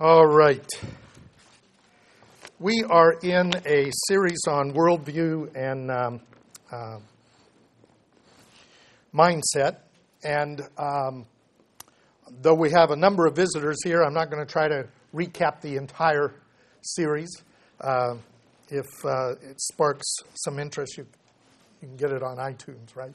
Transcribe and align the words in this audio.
All 0.00 0.28
right. 0.28 0.64
We 2.60 2.84
are 2.88 3.14
in 3.14 3.52
a 3.66 3.90
series 4.06 4.38
on 4.46 4.72
worldview 4.72 5.56
and 5.56 5.90
um, 5.90 6.20
uh, 6.70 6.98
mindset. 9.12 9.78
And 10.22 10.62
um, 10.78 11.26
though 12.30 12.54
we 12.54 12.70
have 12.70 12.92
a 12.92 12.96
number 12.96 13.26
of 13.26 13.34
visitors 13.34 13.78
here, 13.82 14.04
I'm 14.04 14.14
not 14.14 14.30
going 14.30 14.38
to 14.38 14.48
try 14.48 14.68
to 14.68 14.86
recap 15.12 15.62
the 15.62 15.74
entire 15.74 16.32
series. 16.82 17.42
Uh, 17.80 18.18
if 18.68 18.86
uh, 19.04 19.32
it 19.42 19.60
sparks 19.60 20.06
some 20.34 20.60
interest, 20.60 20.96
you, 20.96 21.08
you, 21.82 21.88
can 21.88 21.96
get 21.96 22.12
it 22.12 22.22
on 22.22 22.36
iTunes, 22.36 22.94
right? 22.94 23.14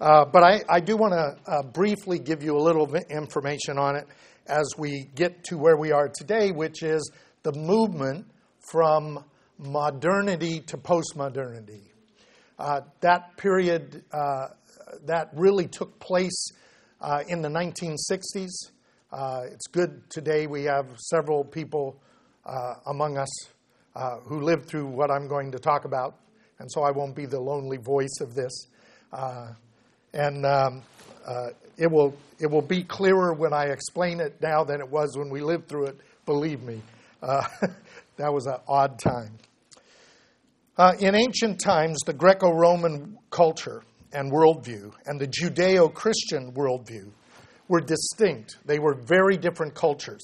Uh, 0.00 0.24
but 0.24 0.44
I, 0.44 0.62
I 0.68 0.78
do 0.78 0.96
want 0.96 1.14
to 1.14 1.50
uh, 1.50 1.62
briefly 1.64 2.20
give 2.20 2.44
you 2.44 2.56
a 2.56 2.62
little 2.62 2.94
information 3.10 3.76
on 3.76 3.96
it 3.96 4.06
as 4.46 4.74
we 4.76 5.08
get 5.14 5.44
to 5.44 5.56
where 5.56 5.76
we 5.76 5.92
are 5.92 6.08
today, 6.08 6.50
which 6.50 6.82
is 6.82 7.10
the 7.42 7.52
movement 7.52 8.26
from 8.70 9.24
modernity 9.58 10.60
to 10.60 10.76
postmodernity. 10.76 11.82
Uh, 12.58 12.80
that 13.00 13.36
period, 13.36 14.04
uh, 14.12 14.48
that 15.04 15.28
really 15.34 15.66
took 15.66 15.98
place 15.98 16.50
uh, 17.00 17.22
in 17.28 17.42
the 17.42 17.48
1960s. 17.48 18.70
Uh, 19.12 19.42
it's 19.50 19.66
good 19.66 20.02
today 20.10 20.46
we 20.46 20.64
have 20.64 20.86
several 20.98 21.44
people 21.44 22.00
uh, 22.46 22.74
among 22.86 23.18
us 23.18 23.28
uh, 23.94 24.16
who 24.24 24.40
lived 24.40 24.66
through 24.66 24.86
what 24.86 25.10
I'm 25.10 25.28
going 25.28 25.52
to 25.52 25.58
talk 25.58 25.84
about, 25.84 26.16
and 26.58 26.70
so 26.70 26.82
I 26.82 26.90
won't 26.90 27.14
be 27.14 27.26
the 27.26 27.40
lonely 27.40 27.76
voice 27.76 28.20
of 28.20 28.34
this. 28.34 28.68
and 30.14 30.46
um, 30.46 30.82
it 31.76 31.90
will 31.90 32.14
it 32.38 32.50
will 32.50 32.62
be 32.62 32.82
clearer 32.82 33.32
when 33.32 33.52
I 33.52 33.66
explain 33.66 34.20
it 34.20 34.40
now 34.40 34.64
than 34.64 34.80
it 34.80 34.88
was 34.88 35.16
when 35.16 35.30
we 35.30 35.40
lived 35.40 35.68
through 35.68 35.86
it. 35.86 35.96
Believe 36.26 36.62
me, 36.62 36.80
uh, 37.22 37.44
that 38.16 38.32
was 38.32 38.46
an 38.46 38.56
odd 38.66 38.98
time. 38.98 39.38
Uh, 40.76 40.94
in 40.98 41.14
ancient 41.14 41.60
times, 41.60 42.00
the 42.06 42.12
Greco-Roman 42.12 43.18
culture 43.30 43.82
and 44.12 44.32
worldview 44.32 44.92
and 45.06 45.20
the 45.20 45.26
Judeo-Christian 45.26 46.52
worldview 46.52 47.10
were 47.68 47.80
distinct. 47.80 48.58
They 48.64 48.78
were 48.78 48.94
very 48.94 49.36
different 49.36 49.74
cultures. 49.74 50.22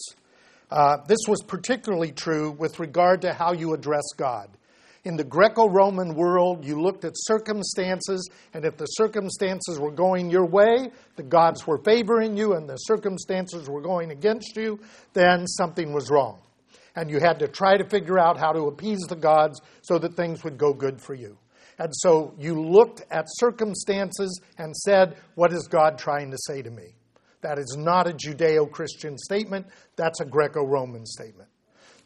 Uh, 0.70 0.98
this 1.06 1.20
was 1.28 1.42
particularly 1.42 2.12
true 2.12 2.50
with 2.50 2.78
regard 2.78 3.22
to 3.22 3.32
how 3.32 3.52
you 3.52 3.72
address 3.74 4.04
God. 4.16 4.50
In 5.08 5.16
the 5.16 5.24
Greco 5.24 5.66
Roman 5.66 6.14
world, 6.14 6.66
you 6.66 6.82
looked 6.82 7.02
at 7.06 7.14
circumstances, 7.14 8.28
and 8.52 8.66
if 8.66 8.76
the 8.76 8.84
circumstances 8.84 9.78
were 9.78 9.90
going 9.90 10.28
your 10.28 10.44
way, 10.44 10.90
the 11.16 11.22
gods 11.22 11.66
were 11.66 11.78
favoring 11.78 12.36
you, 12.36 12.52
and 12.52 12.68
the 12.68 12.76
circumstances 12.76 13.70
were 13.70 13.80
going 13.80 14.10
against 14.10 14.54
you, 14.54 14.78
then 15.14 15.46
something 15.46 15.94
was 15.94 16.10
wrong. 16.10 16.42
And 16.94 17.08
you 17.08 17.20
had 17.20 17.38
to 17.38 17.48
try 17.48 17.78
to 17.78 17.88
figure 17.88 18.18
out 18.18 18.36
how 18.36 18.52
to 18.52 18.64
appease 18.64 19.00
the 19.08 19.16
gods 19.16 19.62
so 19.80 19.98
that 19.98 20.14
things 20.14 20.44
would 20.44 20.58
go 20.58 20.74
good 20.74 21.00
for 21.00 21.14
you. 21.14 21.38
And 21.78 21.90
so 21.90 22.34
you 22.36 22.60
looked 22.60 23.02
at 23.10 23.24
circumstances 23.28 24.42
and 24.58 24.76
said, 24.76 25.16
What 25.36 25.54
is 25.54 25.68
God 25.68 25.96
trying 25.96 26.30
to 26.32 26.38
say 26.38 26.60
to 26.60 26.70
me? 26.70 26.96
That 27.40 27.58
is 27.58 27.76
not 27.78 28.10
a 28.10 28.12
Judeo 28.12 28.70
Christian 28.70 29.16
statement, 29.16 29.68
that's 29.96 30.20
a 30.20 30.26
Greco 30.26 30.66
Roman 30.66 31.06
statement. 31.06 31.48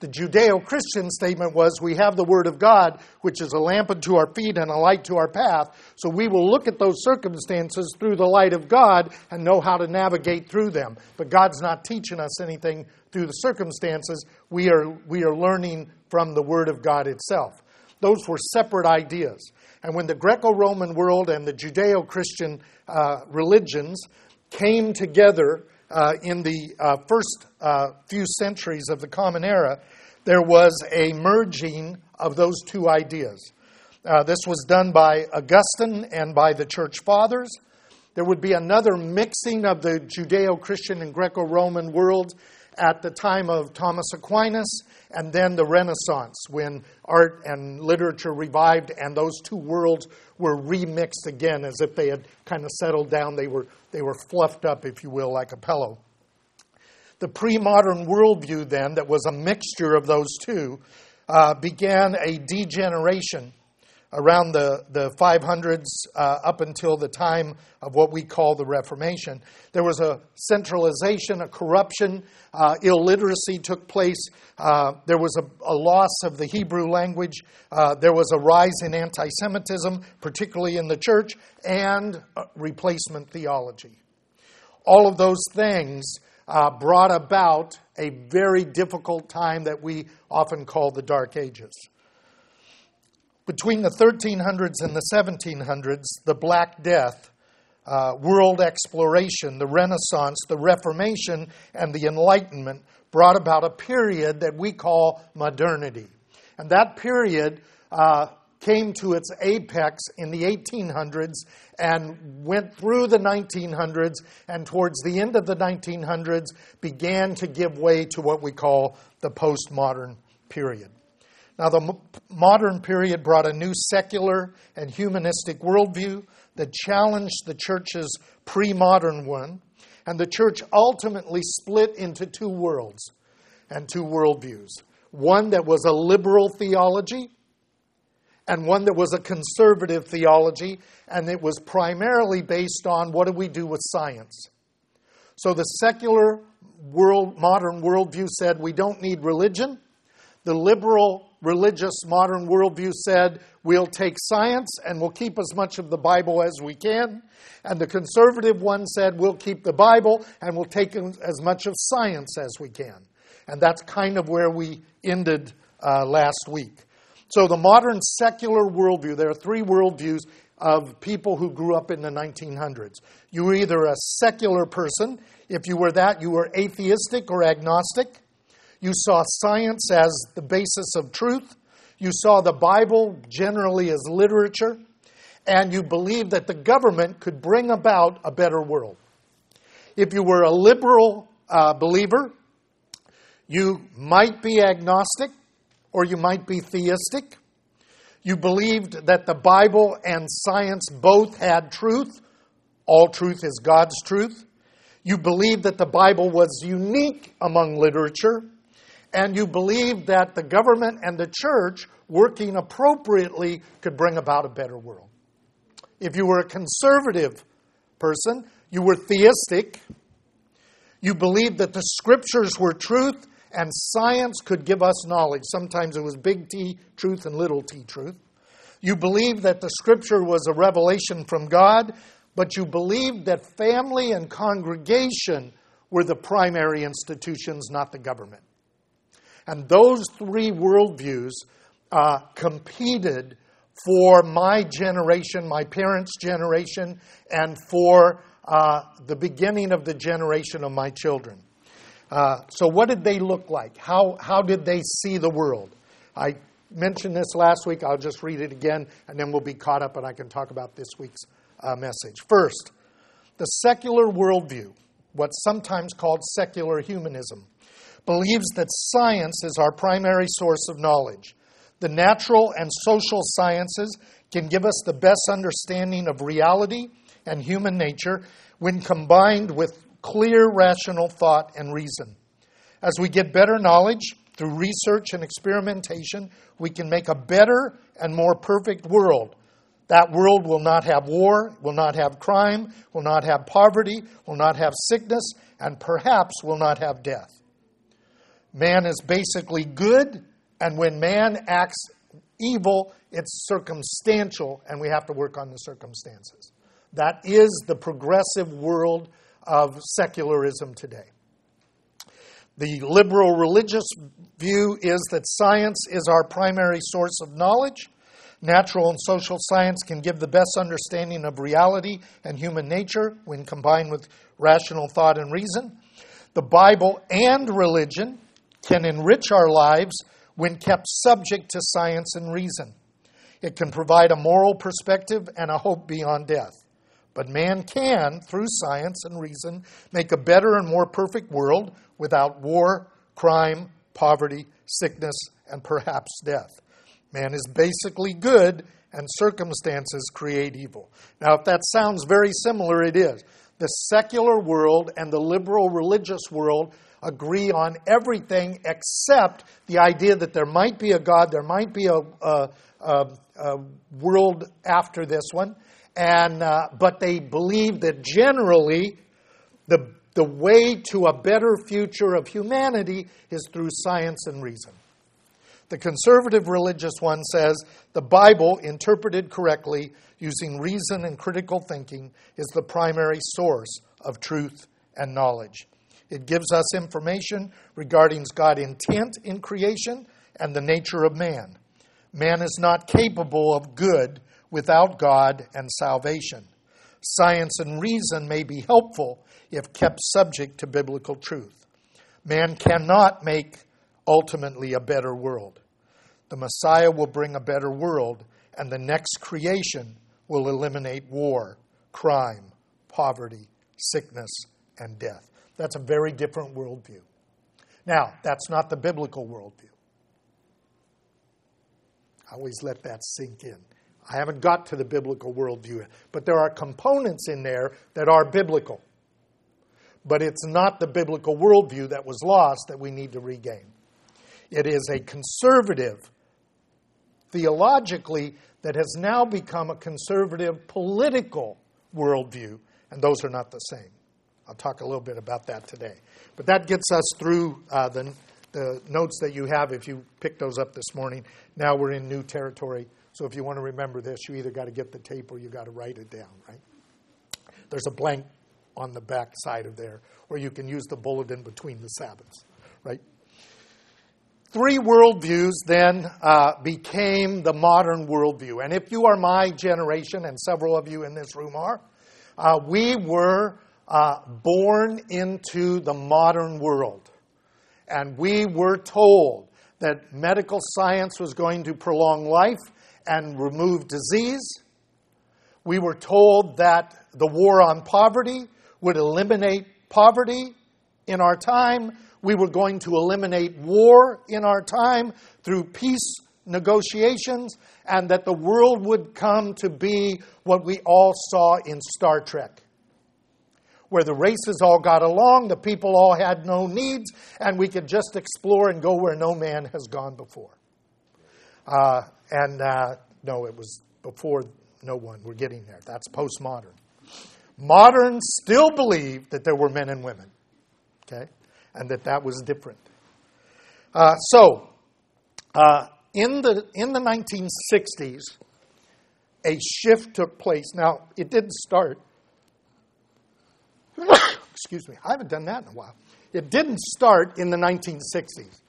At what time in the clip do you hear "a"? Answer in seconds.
3.53-3.59, 4.69-4.77, 30.93-31.13, 55.53-55.57, 59.27-59.31, 62.17-62.37, 70.01-70.21, 71.43-71.47, 75.37-75.45, 75.65-75.77, 78.35-78.39, 87.99-88.11, 103.65-103.71, 123.47-123.53, 135.85-135.93, 139.13-139.19, 173.85-173.97, 188.25-188.31, 190.43-190.51, 214.47-214.49, 216.41-216.45, 230.49-230.55, 287.09-287.15, 334.13-334.17, 335.51-335.59, 340.13-340.17, 360.93-360.99, 361.87-361.99, 361.99-362.51, 362.81-363.07, 363.37-363.57, 371.07-371.13, 404.75-404.81, 407.35-407.41, 415.77-415.81, 434.93-434.99, 439.71-439.77, 444.81-444.85, 457.87-457.91, 529.45-529.59, 535.69-535.73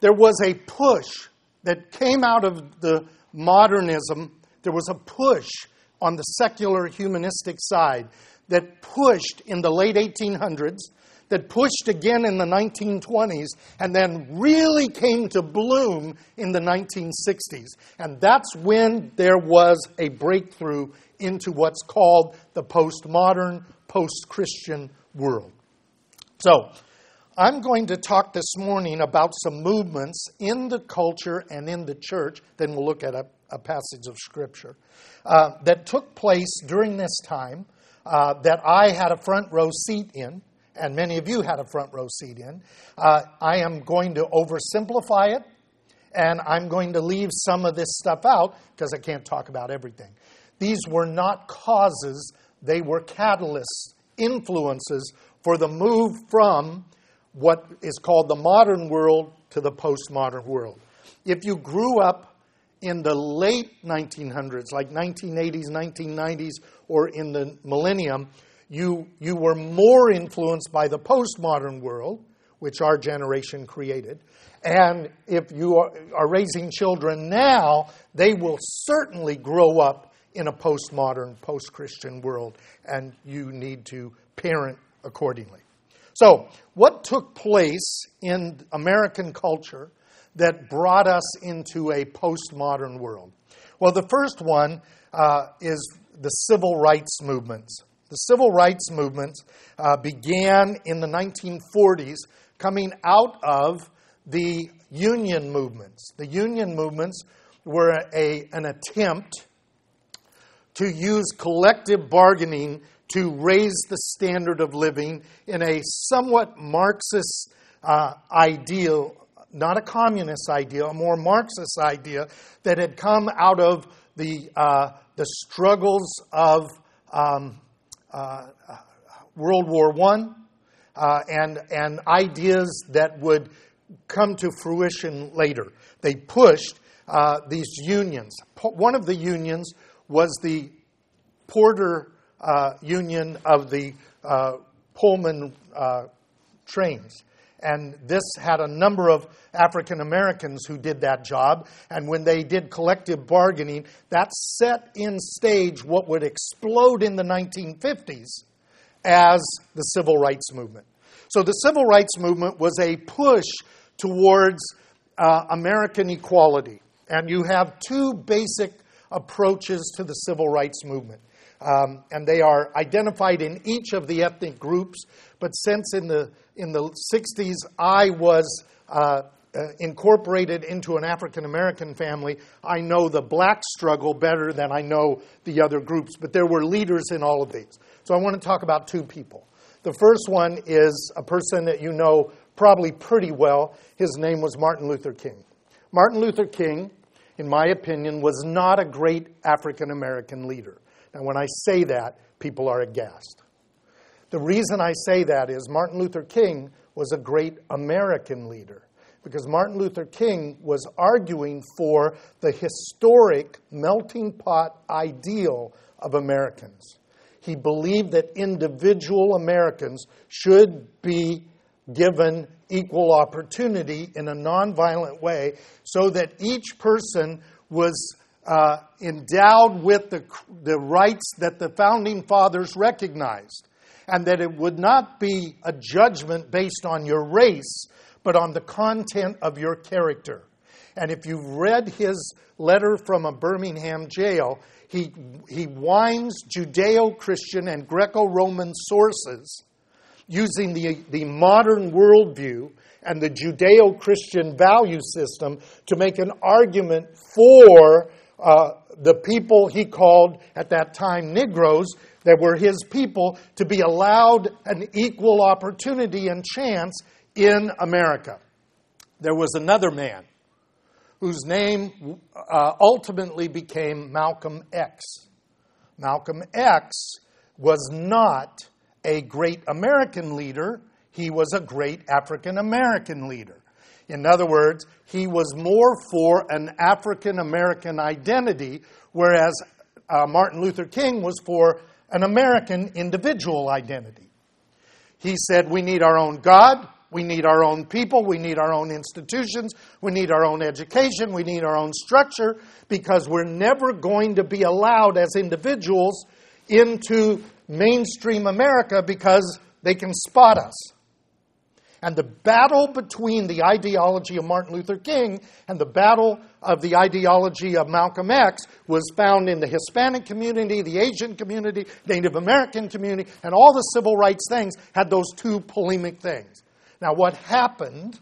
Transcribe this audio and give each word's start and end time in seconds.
There 0.00 0.12
was 0.12 0.40
a 0.44 0.54
push 0.54 1.28
that 1.64 1.90
came 1.90 2.24
out 2.24 2.44
of 2.44 2.80
the 2.80 3.04
modernism. 3.32 4.32
There 4.62 4.72
was 4.72 4.88
a 4.88 4.94
push 4.94 5.48
on 6.00 6.16
the 6.16 6.22
secular 6.22 6.86
humanistic 6.86 7.56
side 7.58 8.08
that 8.48 8.82
pushed 8.82 9.42
in 9.46 9.62
the 9.62 9.70
late 9.70 9.96
1800s, 9.96 10.78
that 11.30 11.48
pushed 11.48 11.88
again 11.88 12.24
in 12.26 12.36
the 12.36 12.44
1920s, 12.44 13.48
and 13.80 13.94
then 13.94 14.26
really 14.30 14.88
came 14.88 15.28
to 15.30 15.42
bloom 15.42 16.16
in 16.36 16.52
the 16.52 16.60
1960s. 16.60 17.68
And 17.98 18.20
that's 18.20 18.54
when 18.56 19.10
there 19.16 19.38
was 19.38 19.78
a 19.98 20.10
breakthrough 20.10 20.92
into 21.18 21.50
what's 21.52 21.82
called 21.82 22.36
the 22.52 22.62
postmodern, 22.62 23.64
post 23.88 24.26
Christian 24.28 24.90
world. 25.14 25.52
So, 26.38 26.70
I'm 27.36 27.60
going 27.60 27.86
to 27.86 27.96
talk 27.96 28.32
this 28.32 28.56
morning 28.56 29.00
about 29.00 29.32
some 29.42 29.60
movements 29.60 30.28
in 30.38 30.68
the 30.68 30.78
culture 30.78 31.44
and 31.50 31.68
in 31.68 31.84
the 31.84 31.96
church. 31.96 32.40
Then 32.58 32.76
we'll 32.76 32.86
look 32.86 33.02
at 33.02 33.16
a, 33.16 33.26
a 33.50 33.58
passage 33.58 34.06
of 34.06 34.16
Scripture 34.18 34.76
uh, 35.26 35.50
that 35.64 35.84
took 35.84 36.14
place 36.14 36.60
during 36.64 36.96
this 36.96 37.18
time 37.26 37.66
uh, 38.06 38.34
that 38.42 38.60
I 38.64 38.90
had 38.90 39.10
a 39.10 39.16
front 39.16 39.50
row 39.50 39.70
seat 39.72 40.12
in, 40.14 40.42
and 40.76 40.94
many 40.94 41.18
of 41.18 41.28
you 41.28 41.42
had 41.42 41.58
a 41.58 41.64
front 41.64 41.92
row 41.92 42.06
seat 42.06 42.38
in. 42.38 42.62
Uh, 42.96 43.22
I 43.40 43.56
am 43.56 43.80
going 43.80 44.14
to 44.14 44.26
oversimplify 44.32 45.34
it, 45.34 45.42
and 46.14 46.40
I'm 46.46 46.68
going 46.68 46.92
to 46.92 47.00
leave 47.00 47.30
some 47.32 47.64
of 47.64 47.74
this 47.74 47.98
stuff 47.98 48.24
out 48.24 48.56
because 48.76 48.94
I 48.94 48.98
can't 48.98 49.24
talk 49.24 49.48
about 49.48 49.72
everything. 49.72 50.12
These 50.60 50.86
were 50.88 51.06
not 51.06 51.48
causes, 51.48 52.32
they 52.62 52.80
were 52.80 53.00
catalysts, 53.00 53.94
influences 54.18 55.12
for 55.42 55.58
the 55.58 55.66
move 55.66 56.12
from 56.30 56.84
what 57.34 57.66
is 57.82 57.98
called 57.98 58.28
the 58.28 58.36
modern 58.36 58.88
world 58.88 59.32
to 59.50 59.60
the 59.60 59.70
postmodern 59.70 60.46
world. 60.46 60.80
If 61.24 61.44
you 61.44 61.56
grew 61.56 62.00
up 62.00 62.36
in 62.80 63.02
the 63.02 63.14
late 63.14 63.82
1900s, 63.84 64.72
like 64.72 64.90
1980s, 64.90 65.68
1990s, 65.70 66.52
or 66.88 67.08
in 67.08 67.32
the 67.32 67.56
millennium, 67.64 68.28
you, 68.68 69.06
you 69.20 69.36
were 69.36 69.54
more 69.54 70.10
influenced 70.10 70.70
by 70.72 70.88
the 70.88 70.98
postmodern 70.98 71.80
world, 71.80 72.24
which 72.58 72.80
our 72.80 72.96
generation 72.96 73.66
created. 73.66 74.20
And 74.64 75.10
if 75.26 75.50
you 75.52 75.76
are, 75.76 75.92
are 76.16 76.28
raising 76.28 76.70
children 76.70 77.28
now, 77.28 77.88
they 78.14 78.34
will 78.34 78.58
certainly 78.60 79.36
grow 79.36 79.80
up 79.80 80.14
in 80.34 80.48
a 80.48 80.52
postmodern, 80.52 81.40
post 81.40 81.72
Christian 81.72 82.20
world, 82.20 82.58
and 82.84 83.12
you 83.24 83.52
need 83.52 83.84
to 83.86 84.12
parent 84.36 84.78
accordingly. 85.04 85.60
So, 86.14 86.48
what 86.74 87.02
took 87.02 87.34
place 87.34 88.06
in 88.22 88.60
American 88.72 89.32
culture 89.32 89.90
that 90.36 90.70
brought 90.70 91.08
us 91.08 91.42
into 91.42 91.90
a 91.90 92.04
postmodern 92.04 93.00
world? 93.00 93.32
Well, 93.80 93.92
the 93.92 94.06
first 94.08 94.40
one 94.40 94.80
uh, 95.12 95.48
is 95.60 95.98
the 96.20 96.28
civil 96.28 96.78
rights 96.78 97.20
movements. 97.20 97.82
The 98.10 98.16
civil 98.16 98.50
rights 98.50 98.92
movements 98.92 99.44
uh, 99.76 99.96
began 99.96 100.76
in 100.84 101.00
the 101.00 101.08
1940s, 101.08 102.18
coming 102.58 102.92
out 103.02 103.42
of 103.42 103.90
the 104.24 104.70
union 104.92 105.50
movements. 105.50 106.12
The 106.16 106.26
union 106.26 106.76
movements 106.76 107.24
were 107.64 107.92
a, 108.14 108.48
an 108.52 108.66
attempt 108.66 109.48
to 110.74 110.88
use 110.88 111.26
collective 111.36 112.08
bargaining 112.08 112.82
to 113.14 113.30
raise 113.30 113.80
the 113.88 113.96
standard 113.96 114.60
of 114.60 114.74
living 114.74 115.22
in 115.46 115.62
a 115.62 115.80
somewhat 115.84 116.58
Marxist 116.58 117.54
uh, 117.84 118.14
ideal, 118.32 119.14
not 119.52 119.78
a 119.78 119.80
communist 119.80 120.50
ideal, 120.50 120.90
a 120.90 120.94
more 120.94 121.16
Marxist 121.16 121.78
idea 121.78 122.26
that 122.64 122.76
had 122.76 122.96
come 122.96 123.30
out 123.38 123.60
of 123.60 123.86
the, 124.16 124.50
uh, 124.56 124.90
the 125.14 125.26
struggles 125.26 126.12
of 126.32 126.68
um, 127.12 127.60
uh, 128.12 128.46
World 129.36 129.68
War 129.68 129.94
I 130.02 130.26
uh, 130.96 131.20
and, 131.28 131.60
and 131.70 132.00
ideas 132.08 132.84
that 132.90 133.20
would 133.20 133.48
come 134.08 134.34
to 134.36 134.50
fruition 134.60 135.30
later. 135.34 135.72
They 136.00 136.16
pushed 136.16 136.80
uh, 137.06 137.42
these 137.48 137.78
unions. 137.80 138.34
One 138.60 138.96
of 138.96 139.06
the 139.06 139.14
unions 139.14 139.72
was 140.08 140.36
the 140.42 140.70
Porter 141.46 142.13
uh, 142.44 142.74
union 142.82 143.38
of 143.44 143.70
the 143.70 143.94
uh, 144.22 144.52
Pullman 144.94 145.54
uh, 145.74 146.04
trains. 146.66 147.24
And 147.62 147.96
this 148.06 148.22
had 148.38 148.60
a 148.60 148.68
number 148.68 149.08
of 149.08 149.26
African 149.54 150.02
Americans 150.02 150.66
who 150.66 150.76
did 150.76 151.00
that 151.00 151.24
job. 151.24 151.66
And 151.90 152.06
when 152.06 152.22
they 152.22 152.42
did 152.42 152.70
collective 152.70 153.26
bargaining, 153.26 153.86
that 154.10 154.32
set 154.34 154.90
in 154.94 155.18
stage 155.18 155.82
what 155.82 156.06
would 156.08 156.22
explode 156.22 157.02
in 157.02 157.16
the 157.16 157.22
1950s 157.22 158.44
as 159.04 159.42
the 159.74 159.82
civil 159.82 160.18
rights 160.18 160.52
movement. 160.52 160.86
So 161.28 161.42
the 161.42 161.52
civil 161.52 161.84
rights 161.84 162.18
movement 162.18 162.60
was 162.60 162.78
a 162.78 162.96
push 162.96 163.48
towards 163.96 164.62
uh, 165.16 165.44
American 165.50 166.10
equality. 166.10 166.80
And 167.08 167.30
you 167.30 167.44
have 167.44 167.78
two 167.78 168.12
basic 168.12 168.72
approaches 169.10 169.94
to 169.96 170.04
the 170.04 170.12
civil 170.12 170.48
rights 170.48 170.84
movement. 170.84 171.20
Um, 171.64 172.04
and 172.10 172.26
they 172.26 172.42
are 172.42 172.70
identified 172.76 173.40
in 173.40 173.60
each 173.64 173.94
of 173.94 174.06
the 174.06 174.22
ethnic 174.22 174.58
groups. 174.58 175.04
But 175.40 175.50
since 175.52 175.94
in 175.94 176.06
the 176.06 176.30
in 176.56 176.72
the 176.72 176.90
60s 177.12 177.56
I 177.78 178.10
was 178.10 178.64
uh, 178.88 179.22
uh, 179.54 179.60
incorporated 179.80 180.64
into 180.64 180.96
an 180.96 181.04
African 181.04 181.44
American 181.44 181.94
family, 181.94 182.38
I 182.62 182.80
know 182.80 183.08
the 183.08 183.22
black 183.22 183.62
struggle 183.64 184.12
better 184.12 184.52
than 184.52 184.72
I 184.72 184.82
know 184.82 185.22
the 185.44 185.62
other 185.62 185.80
groups. 185.80 186.16
But 186.20 186.32
there 186.32 186.46
were 186.46 186.64
leaders 186.64 187.04
in 187.10 187.22
all 187.22 187.42
of 187.42 187.50
these. 187.50 187.78
So 188.04 188.14
I 188.14 188.18
want 188.18 188.40
to 188.40 188.46
talk 188.46 188.62
about 188.62 188.86
two 188.86 189.02
people. 189.02 189.48
The 189.84 189.94
first 189.94 190.28
one 190.28 190.58
is 190.66 191.12
a 191.16 191.22
person 191.22 191.64
that 191.66 191.80
you 191.80 191.92
know 191.92 192.32
probably 192.56 192.92
pretty 192.92 193.32
well. 193.32 193.76
His 193.96 194.16
name 194.18 194.40
was 194.40 194.56
Martin 194.58 194.88
Luther 194.88 195.12
King. 195.12 195.44
Martin 195.92 196.20
Luther 196.20 196.46
King, 196.46 196.90
in 197.38 197.48
my 197.48 197.66
opinion, 197.66 198.20
was 198.20 198.42
not 198.44 198.80
a 198.80 198.84
great 198.84 199.28
African 199.44 199.90
American 199.90 200.46
leader. 200.48 200.78
And 201.14 201.24
when 201.24 201.36
I 201.36 201.46
say 201.46 201.84
that, 201.84 202.18
people 202.38 202.68
are 202.68 202.82
aghast. 202.82 203.42
The 204.30 204.40
reason 204.40 204.80
I 204.80 204.92
say 205.06 205.24
that 205.24 205.48
is 205.48 205.68
Martin 205.70 205.98
Luther 206.00 206.24
King 206.24 206.70
was 206.94 207.12
a 207.12 207.18
great 207.18 207.54
American 207.70 208.48
leader 208.48 208.82
because 209.22 209.48
Martin 209.48 209.78
Luther 209.78 210.04
King 210.04 210.58
was 210.60 210.86
arguing 210.98 211.62
for 211.78 212.16
the 212.40 212.52
historic 212.52 213.58
melting 213.70 214.32
pot 214.32 214.82
ideal 214.90 215.72
of 216.00 216.14
Americans. 216.14 216.98
He 217.40 217.56
believed 217.56 218.12
that 218.12 218.36
individual 218.36 219.36
Americans 219.36 220.06
should 220.28 220.88
be 221.00 221.44
given 221.92 222.48
equal 222.68 223.12
opportunity 223.12 224.10
in 224.14 224.28
a 224.28 224.34
nonviolent 224.34 225.20
way 225.20 225.54
so 225.84 226.10
that 226.10 226.32
each 226.40 226.78
person 226.78 227.42
was 227.70 228.16
uh, 228.46 228.78
endowed 229.00 229.82
with 229.82 230.10
the, 230.10 230.24
the 230.62 230.78
rights 230.78 231.32
that 231.38 231.58
the 231.58 231.70
founding 231.70 232.22
fathers 232.22 232.74
recognized, 232.76 233.68
and 234.06 234.26
that 234.26 234.40
it 234.40 234.54
would 234.54 234.78
not 234.78 235.18
be 235.18 235.56
a 235.62 235.72
judgment 235.72 236.50
based 236.50 236.84
on 236.84 237.06
your 237.06 237.24
race, 237.24 237.86
but 238.22 238.36
on 238.36 238.52
the 238.52 238.60
content 238.60 239.36
of 239.42 239.58
your 239.58 239.76
character. 239.76 240.44
And 240.96 241.10
if 241.10 241.26
you've 241.26 241.44
read 241.44 241.88
his 241.88 242.34
letter 242.58 242.96
from 242.96 243.26
a 243.26 243.32
Birmingham 243.32 244.08
jail, 244.08 244.60
he, 244.88 245.12
he 245.48 245.66
winds 245.66 246.44
Judeo 246.44 247.18
Christian 247.18 247.68
and 247.68 247.86
Greco 247.88 248.26
Roman 248.26 248.72
sources 248.74 249.64
using 250.28 250.72
the, 250.72 250.98
the 251.10 251.24
modern 251.24 251.90
worldview 251.90 252.70
and 253.02 253.20
the 253.20 253.28
Judeo 253.28 253.98
Christian 253.98 254.56
value 254.56 255.00
system 255.02 255.58
to 255.86 255.96
make 255.96 256.18
an 256.18 256.30
argument 256.42 257.06
for 257.34 258.10
uh, 258.38 258.70
the 258.98 259.14
people 259.14 259.68
he 259.68 259.84
called 259.84 260.38
at 260.56 260.70
that 260.70 260.94
time 260.94 261.32
Negroes 261.32 261.94
that 262.24 262.38
were 262.40 262.56
his 262.56 262.82
people 262.90 263.38
to 263.56 263.64
be 263.64 263.80
allowed 263.80 264.50
an 264.64 264.88
equal 264.92 265.42
opportunity 265.42 266.28
and 266.28 266.44
chance 266.44 267.00
in 267.34 267.70
America. 267.78 268.38
There 269.20 269.34
was 269.34 269.54
another 269.54 269.90
man 269.90 270.24
whose 271.20 271.44
name 271.44 272.20
uh, 272.34 272.72
ultimately 272.80 273.48
became 273.48 274.12
Malcolm 274.12 274.62
X. 274.72 275.04
Malcolm 275.98 276.42
X 276.52 276.96
was 277.56 277.88
not 277.92 278.68
a 279.04 279.22
great 279.22 279.62
American 279.68 280.36
leader, 280.36 280.80
he 281.10 281.30
was 281.30 281.52
a 281.54 281.60
great 281.60 282.00
African 282.08 282.58
American 282.58 283.28
leader. 283.28 283.63
In 284.08 284.26
other 284.26 284.46
words, 284.46 284.86
he 285.06 285.26
was 285.26 285.54
more 285.56 285.96
for 286.10 286.46
an 286.50 286.70
African 286.78 287.38
American 287.38 287.98
identity, 287.98 288.82
whereas 289.12 289.54
uh, 290.08 290.26
Martin 290.26 290.60
Luther 290.60 290.84
King 290.84 291.22
was 291.22 291.40
for 291.44 291.80
an 292.10 292.22
American 292.22 292.92
individual 292.94 293.70
identity. 293.70 294.30
He 295.18 295.36
said, 295.36 295.70
We 295.70 295.82
need 295.82 296.02
our 296.02 296.18
own 296.18 296.36
God, 296.36 296.86
we 297.10 297.22
need 297.22 297.46
our 297.46 297.64
own 297.64 297.86
people, 297.86 298.24
we 298.24 298.38
need 298.38 298.58
our 298.58 298.72
own 298.72 298.90
institutions, 298.90 299.72
we 300.00 300.12
need 300.12 300.30
our 300.30 300.44
own 300.44 300.62
education, 300.62 301.32
we 301.32 301.44
need 301.44 301.64
our 301.64 301.76
own 301.76 301.92
structure, 301.92 302.60
because 302.88 303.28
we're 303.28 303.44
never 303.44 303.92
going 303.92 304.34
to 304.34 304.44
be 304.44 304.62
allowed 304.62 305.16
as 305.16 305.34
individuals 305.36 306.26
into 306.68 307.42
mainstream 307.68 308.46
America 308.46 309.02
because 309.02 309.58
they 309.82 309.94
can 309.94 310.12
spot 310.12 310.58
us. 310.58 310.93
And 312.04 312.14
the 312.14 312.22
battle 312.22 312.88
between 312.88 313.46
the 313.46 313.64
ideology 313.64 314.36
of 314.36 314.44
Martin 314.44 314.74
Luther 314.74 314.98
King 314.98 315.40
and 315.68 315.78
the 315.78 315.86
battle 315.86 316.38
of 316.62 316.82
the 316.82 316.96
ideology 316.96 317.78
of 317.78 317.88
Malcolm 317.88 318.30
X 318.30 318.66
was 318.86 319.10
found 319.16 319.48
in 319.48 319.58
the 319.58 319.66
Hispanic 319.66 320.26
community, 320.26 320.82
the 320.82 320.98
Asian 320.98 321.34
community, 321.34 321.86
Native 322.06 322.36
American 322.36 322.90
community, 322.90 323.30
and 323.42 323.54
all 323.54 323.72
the 323.72 323.80
civil 323.94 324.18
rights 324.18 324.44
things 324.50 324.74
had 324.94 325.08
those 325.08 325.32
two 325.34 325.60
polemic 325.60 326.20
things. 326.20 326.62
Now, 327.00 327.14
what 327.14 327.36
happened 327.38 328.20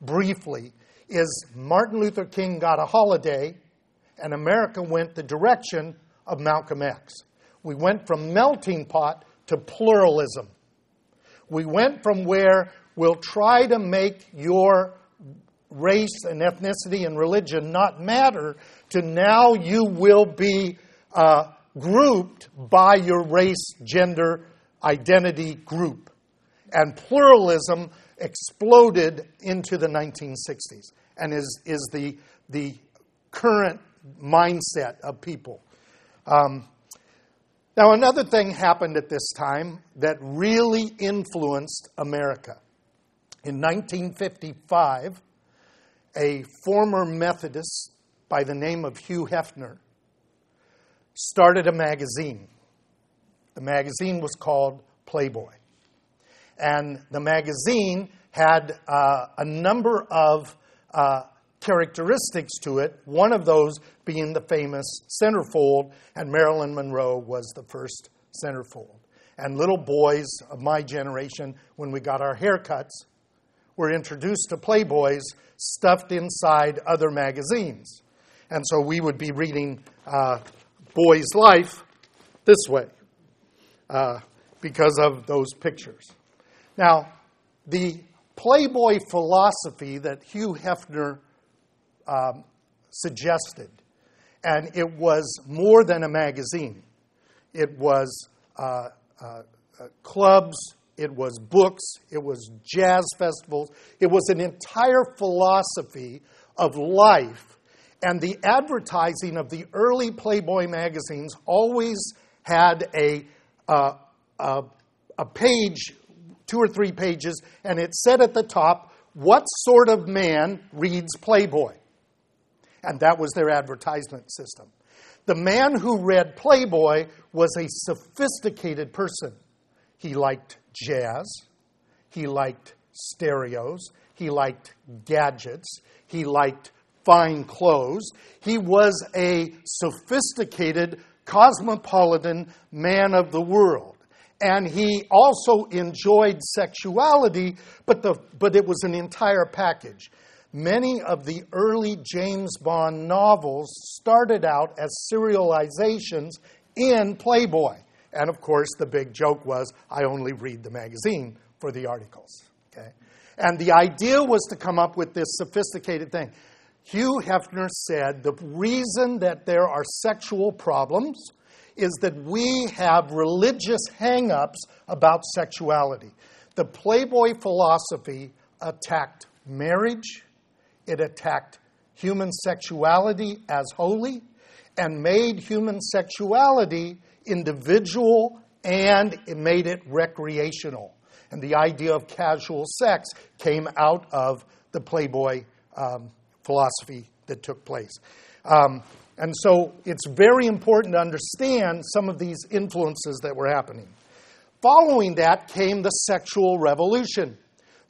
briefly 0.00 0.72
is 1.10 1.44
Martin 1.54 2.00
Luther 2.00 2.24
King 2.24 2.60
got 2.60 2.80
a 2.80 2.86
holiday 2.86 3.54
and 4.16 4.32
America 4.32 4.82
went 4.82 5.14
the 5.14 5.22
direction 5.22 5.96
of 6.26 6.40
Malcolm 6.40 6.80
X. 6.80 7.12
We 7.62 7.74
went 7.74 8.06
from 8.06 8.32
melting 8.32 8.86
pot 8.86 9.26
to 9.48 9.58
pluralism. 9.58 10.48
We 11.50 11.66
went 11.66 12.02
from 12.02 12.24
where 12.24 12.72
we'll 12.96 13.16
try 13.16 13.66
to 13.66 13.78
make 13.78 14.28
your 14.34 14.94
race 15.70 16.24
and 16.24 16.42
ethnicity 16.42 17.06
and 17.06 17.18
religion 17.18 17.72
not 17.72 18.00
matter 18.00 18.56
to 18.90 19.00
now 19.00 19.54
you 19.54 19.84
will 19.84 20.26
be 20.26 20.76
uh, 21.14 21.44
grouped 21.78 22.48
by 22.70 22.96
your 22.96 23.24
race, 23.24 23.74
gender, 23.82 24.46
identity 24.84 25.54
group. 25.54 26.10
And 26.72 26.96
pluralism 26.96 27.90
exploded 28.18 29.28
into 29.40 29.78
the 29.78 29.88
1960s 29.88 30.92
and 31.16 31.32
is, 31.32 31.60
is 31.64 31.88
the, 31.92 32.16
the 32.48 32.74
current 33.30 33.80
mindset 34.22 35.00
of 35.00 35.20
people. 35.20 35.62
Um, 36.26 36.68
now, 37.76 37.92
another 37.92 38.24
thing 38.24 38.50
happened 38.50 38.96
at 38.96 39.08
this 39.08 39.32
time 39.32 39.80
that 39.96 40.18
really 40.20 40.94
influenced 40.98 41.88
America. 41.96 42.58
In 43.44 43.60
1955, 43.60 45.20
a 46.16 46.44
former 46.64 47.04
Methodist 47.04 47.90
by 48.28 48.44
the 48.44 48.54
name 48.54 48.84
of 48.84 48.96
Hugh 48.96 49.26
Hefner 49.26 49.78
started 51.14 51.66
a 51.66 51.72
magazine. 51.72 52.46
The 53.54 53.60
magazine 53.60 54.20
was 54.20 54.36
called 54.38 54.84
Playboy. 55.06 55.54
And 56.56 57.00
the 57.10 57.18
magazine 57.18 58.10
had 58.30 58.78
uh, 58.86 59.26
a 59.36 59.44
number 59.44 60.06
of 60.08 60.56
uh, 60.94 61.22
characteristics 61.58 62.52
to 62.60 62.78
it, 62.78 63.00
one 63.06 63.32
of 63.32 63.44
those 63.44 63.74
being 64.04 64.32
the 64.32 64.42
famous 64.42 64.86
centerfold, 65.20 65.92
and 66.14 66.30
Marilyn 66.30 66.76
Monroe 66.76 67.18
was 67.18 67.52
the 67.56 67.64
first 67.64 68.08
centerfold. 68.44 69.00
And 69.36 69.56
little 69.56 69.78
boys 69.78 70.28
of 70.48 70.60
my 70.60 70.80
generation, 70.80 71.56
when 71.74 71.90
we 71.90 71.98
got 71.98 72.20
our 72.20 72.36
haircuts, 72.36 73.06
were 73.82 73.92
introduced 73.92 74.48
to 74.48 74.56
Playboys 74.56 75.22
stuffed 75.56 76.12
inside 76.12 76.78
other 76.86 77.10
magazines. 77.10 78.02
And 78.48 78.62
so 78.64 78.80
we 78.80 79.00
would 79.00 79.18
be 79.18 79.32
reading 79.32 79.82
uh, 80.06 80.38
Boy's 80.94 81.34
Life 81.34 81.82
this 82.44 82.68
way 82.68 82.86
uh, 83.90 84.20
because 84.60 85.00
of 85.00 85.26
those 85.26 85.52
pictures. 85.54 86.12
Now, 86.78 87.12
the 87.66 87.98
Playboy 88.36 89.00
philosophy 89.10 89.98
that 89.98 90.22
Hugh 90.22 90.54
Hefner 90.54 91.18
um, 92.06 92.44
suggested. 92.90 93.70
And 94.44 94.76
it 94.76 94.92
was 94.92 95.40
more 95.48 95.82
than 95.84 96.04
a 96.04 96.08
magazine, 96.08 96.84
it 97.52 97.76
was 97.76 98.28
uh, 98.56 98.90
uh, 99.20 99.42
clubs, 100.04 100.56
it 101.02 101.14
was 101.14 101.38
books, 101.38 101.82
it 102.10 102.22
was 102.22 102.50
jazz 102.64 103.04
festivals, 103.18 103.70
it 104.00 104.06
was 104.06 104.28
an 104.28 104.40
entire 104.40 105.04
philosophy 105.16 106.22
of 106.56 106.76
life. 106.76 107.58
And 108.02 108.20
the 108.20 108.38
advertising 108.42 109.36
of 109.36 109.48
the 109.48 109.66
early 109.72 110.10
Playboy 110.10 110.68
magazines 110.68 111.34
always 111.46 112.14
had 112.42 112.88
a, 112.94 113.26
uh, 113.68 113.94
a, 114.38 114.62
a 115.18 115.24
page, 115.26 115.94
two 116.46 116.58
or 116.58 116.66
three 116.66 116.92
pages, 116.92 117.40
and 117.62 117.78
it 117.78 117.94
said 117.94 118.20
at 118.20 118.34
the 118.34 118.42
top, 118.42 118.92
What 119.14 119.44
sort 119.44 119.88
of 119.88 120.08
man 120.08 120.60
reads 120.72 121.16
Playboy? 121.16 121.74
And 122.82 122.98
that 123.00 123.18
was 123.18 123.30
their 123.32 123.50
advertisement 123.50 124.32
system. 124.32 124.66
The 125.26 125.36
man 125.36 125.78
who 125.78 126.04
read 126.04 126.34
Playboy 126.34 127.06
was 127.32 127.56
a 127.56 127.66
sophisticated 127.68 128.92
person. 128.92 129.32
He 129.98 130.14
liked 130.14 130.58
jazz, 130.72 131.26
he 132.10 132.26
liked 132.26 132.74
stereos, 132.92 133.90
he 134.14 134.30
liked 134.30 134.74
gadgets, 135.04 135.80
he 136.06 136.24
liked 136.24 136.70
fine 137.04 137.44
clothes. 137.44 138.10
He 138.40 138.58
was 138.58 139.04
a 139.16 139.52
sophisticated, 139.64 141.00
cosmopolitan 141.24 142.52
man 142.70 143.14
of 143.14 143.32
the 143.32 143.40
world. 143.40 143.96
And 144.40 144.66
he 144.66 145.04
also 145.10 145.64
enjoyed 145.66 146.42
sexuality, 146.42 147.56
but, 147.86 148.02
the, 148.02 148.14
but 148.38 148.56
it 148.56 148.66
was 148.66 148.82
an 148.82 148.94
entire 148.94 149.46
package. 149.46 150.10
Many 150.52 151.00
of 151.00 151.24
the 151.24 151.44
early 151.52 151.96
James 152.02 152.58
Bond 152.58 153.08
novels 153.08 153.72
started 153.94 154.44
out 154.44 154.78
as 154.78 155.08
serializations 155.10 156.32
in 156.76 157.16
Playboy. 157.16 157.76
And 158.12 158.28
of 158.28 158.40
course, 158.40 158.68
the 158.78 158.86
big 158.86 159.12
joke 159.12 159.44
was 159.46 159.72
I 159.90 160.04
only 160.04 160.32
read 160.32 160.62
the 160.62 160.70
magazine 160.70 161.38
for 161.58 161.72
the 161.72 161.86
articles. 161.86 162.44
Okay? 162.72 162.90
And 163.38 163.58
the 163.58 163.72
idea 163.72 164.22
was 164.22 164.46
to 164.50 164.56
come 164.56 164.78
up 164.78 164.96
with 164.96 165.14
this 165.14 165.28
sophisticated 165.30 166.12
thing. 166.12 166.32
Hugh 166.84 167.20
Hefner 167.24 167.68
said 167.70 168.22
the 168.22 168.34
reason 168.42 169.18
that 169.20 169.46
there 169.46 169.68
are 169.68 169.84
sexual 169.84 170.52
problems 170.52 171.32
is 171.76 171.92
that 172.02 172.14
we 172.14 172.66
have 172.74 173.12
religious 173.12 173.80
hang 173.98 174.30
ups 174.30 174.60
about 174.88 175.24
sexuality. 175.24 176.10
The 176.54 176.64
Playboy 176.64 177.34
philosophy 177.40 178.32
attacked 178.60 179.26
marriage, 179.46 180.24
it 180.86 181.00
attacked 181.00 181.60
human 181.94 182.32
sexuality 182.32 183.38
as 183.48 183.64
holy 183.74 184.22
and 184.76 185.02
made 185.02 185.38
human 185.38 185.80
sexuality 185.80 186.98
individual 187.26 188.40
and 188.64 189.18
it 189.26 189.36
made 189.36 189.66
it 189.66 189.80
recreational. 189.86 190.94
And 191.30 191.42
the 191.42 191.54
idea 191.54 191.94
of 191.94 192.06
casual 192.06 192.64
sex 192.66 193.08
came 193.38 193.68
out 193.76 194.06
of 194.12 194.44
the 194.72 194.80
Playboy 194.80 195.44
um, 195.76 196.10
philosophy 196.44 197.08
that 197.26 197.42
took 197.42 197.64
place. 197.64 197.92
Um, 198.44 198.82
and 199.18 199.34
so 199.36 199.72
it's 199.84 200.06
very 200.06 200.46
important 200.46 200.94
to 200.94 201.00
understand 201.00 201.82
some 201.94 202.08
of 202.08 202.18
these 202.18 202.38
influences 202.50 203.20
that 203.22 203.34
were 203.36 203.48
happening. 203.48 203.88
Following 204.60 205.16
that 205.16 205.48
came 205.48 205.82
the 205.82 205.90
sexual 205.90 206.58
revolution 206.58 207.36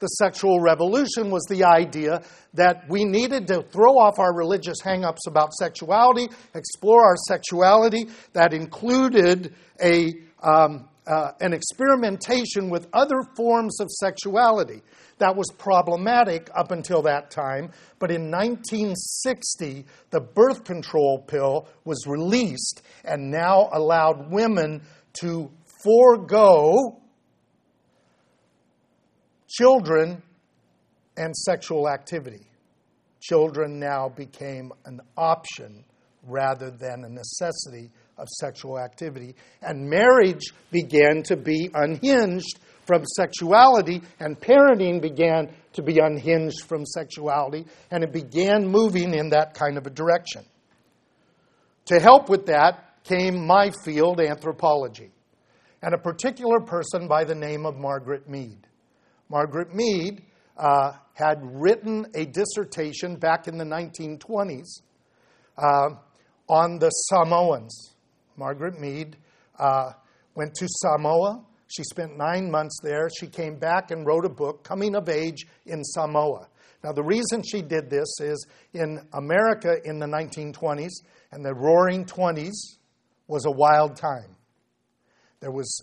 the 0.02 0.08
sexual 0.08 0.60
revolution 0.60 1.30
was 1.30 1.44
the 1.48 1.64
idea 1.64 2.22
that 2.54 2.84
we 2.90 3.04
needed 3.04 3.46
to 3.46 3.62
throw 3.62 3.96
off 3.96 4.18
our 4.18 4.36
religious 4.36 4.80
hang 4.82 5.04
ups 5.04 5.26
about 5.26 5.54
sexuality, 5.54 6.28
explore 6.54 7.06
our 7.06 7.16
sexuality. 7.28 8.08
That 8.32 8.52
included 8.52 9.54
a, 9.80 10.12
um, 10.42 10.88
uh, 11.06 11.30
an 11.40 11.52
experimentation 11.52 12.68
with 12.68 12.88
other 12.92 13.22
forms 13.36 13.80
of 13.80 13.88
sexuality. 13.90 14.82
That 15.18 15.36
was 15.36 15.46
problematic 15.56 16.50
up 16.52 16.72
until 16.72 17.02
that 17.02 17.30
time, 17.30 17.70
but 18.00 18.10
in 18.10 18.28
1960, 18.28 19.86
the 20.10 20.20
birth 20.20 20.64
control 20.64 21.22
pill 21.22 21.68
was 21.84 22.06
released 22.08 22.82
and 23.04 23.30
now 23.30 23.68
allowed 23.72 24.32
women 24.32 24.82
to 25.20 25.48
forego 25.84 27.01
children 29.52 30.22
and 31.16 31.36
sexual 31.36 31.88
activity. 31.88 32.46
Children 33.20 33.78
now 33.78 34.08
became 34.08 34.72
an 34.86 35.00
option 35.16 35.84
rather 36.26 36.70
than 36.70 37.04
a 37.04 37.08
necessity 37.08 37.90
of 38.16 38.28
sexual 38.28 38.78
activity. 38.78 39.34
And 39.60 39.88
marriage 39.88 40.52
began 40.70 41.22
to 41.24 41.36
be 41.36 41.70
unhinged 41.74 42.58
from 42.86 43.04
sexuality, 43.04 44.02
and 44.18 44.40
parenting 44.40 45.00
began 45.00 45.50
to 45.74 45.82
be 45.82 45.98
unhinged 45.98 46.64
from 46.66 46.84
sexuality, 46.84 47.66
and 47.90 48.02
it 48.02 48.12
began 48.12 48.66
moving 48.66 49.14
in 49.14 49.30
that 49.30 49.54
kind 49.54 49.78
of 49.78 49.86
a 49.86 49.90
direction. 49.90 50.44
To 51.86 52.00
help 52.00 52.28
with 52.28 52.46
that 52.46 53.02
came 53.04 53.46
my 53.46 53.70
field, 53.84 54.20
anthropology, 54.20 55.10
and 55.82 55.94
a 55.94 55.98
particular 55.98 56.60
person 56.60 57.06
by 57.06 57.24
the 57.24 57.34
name 57.34 57.66
of 57.66 57.76
Margaret 57.76 58.28
Mead. 58.28 58.66
Margaret 59.32 59.74
Mead 59.74 60.20
uh, 60.58 60.92
had 61.14 61.38
written 61.42 62.04
a 62.14 62.26
dissertation 62.26 63.16
back 63.16 63.48
in 63.48 63.56
the 63.56 63.64
1920s 63.64 64.82
uh, 65.56 65.88
on 66.50 66.78
the 66.78 66.90
Samoans. 66.90 67.94
Margaret 68.36 68.78
Mead 68.78 69.16
uh, 69.58 69.92
went 70.34 70.52
to 70.56 70.66
Samoa. 70.68 71.42
She 71.66 71.82
spent 71.82 72.18
nine 72.18 72.50
months 72.50 72.78
there. 72.82 73.08
She 73.18 73.26
came 73.26 73.58
back 73.58 73.90
and 73.90 74.06
wrote 74.06 74.26
a 74.26 74.28
book, 74.28 74.64
Coming 74.64 74.94
of 74.94 75.08
Age 75.08 75.46
in 75.64 75.82
Samoa. 75.82 76.48
Now, 76.84 76.92
the 76.92 77.02
reason 77.02 77.42
she 77.42 77.62
did 77.62 77.88
this 77.88 78.20
is 78.20 78.46
in 78.74 78.98
America 79.14 79.76
in 79.84 79.98
the 79.98 80.06
1920s 80.06 80.92
and 81.30 81.42
the 81.42 81.54
roaring 81.54 82.04
20s 82.04 82.76
was 83.28 83.46
a 83.46 83.50
wild 83.50 83.96
time. 83.96 84.36
There 85.40 85.52
was 85.52 85.74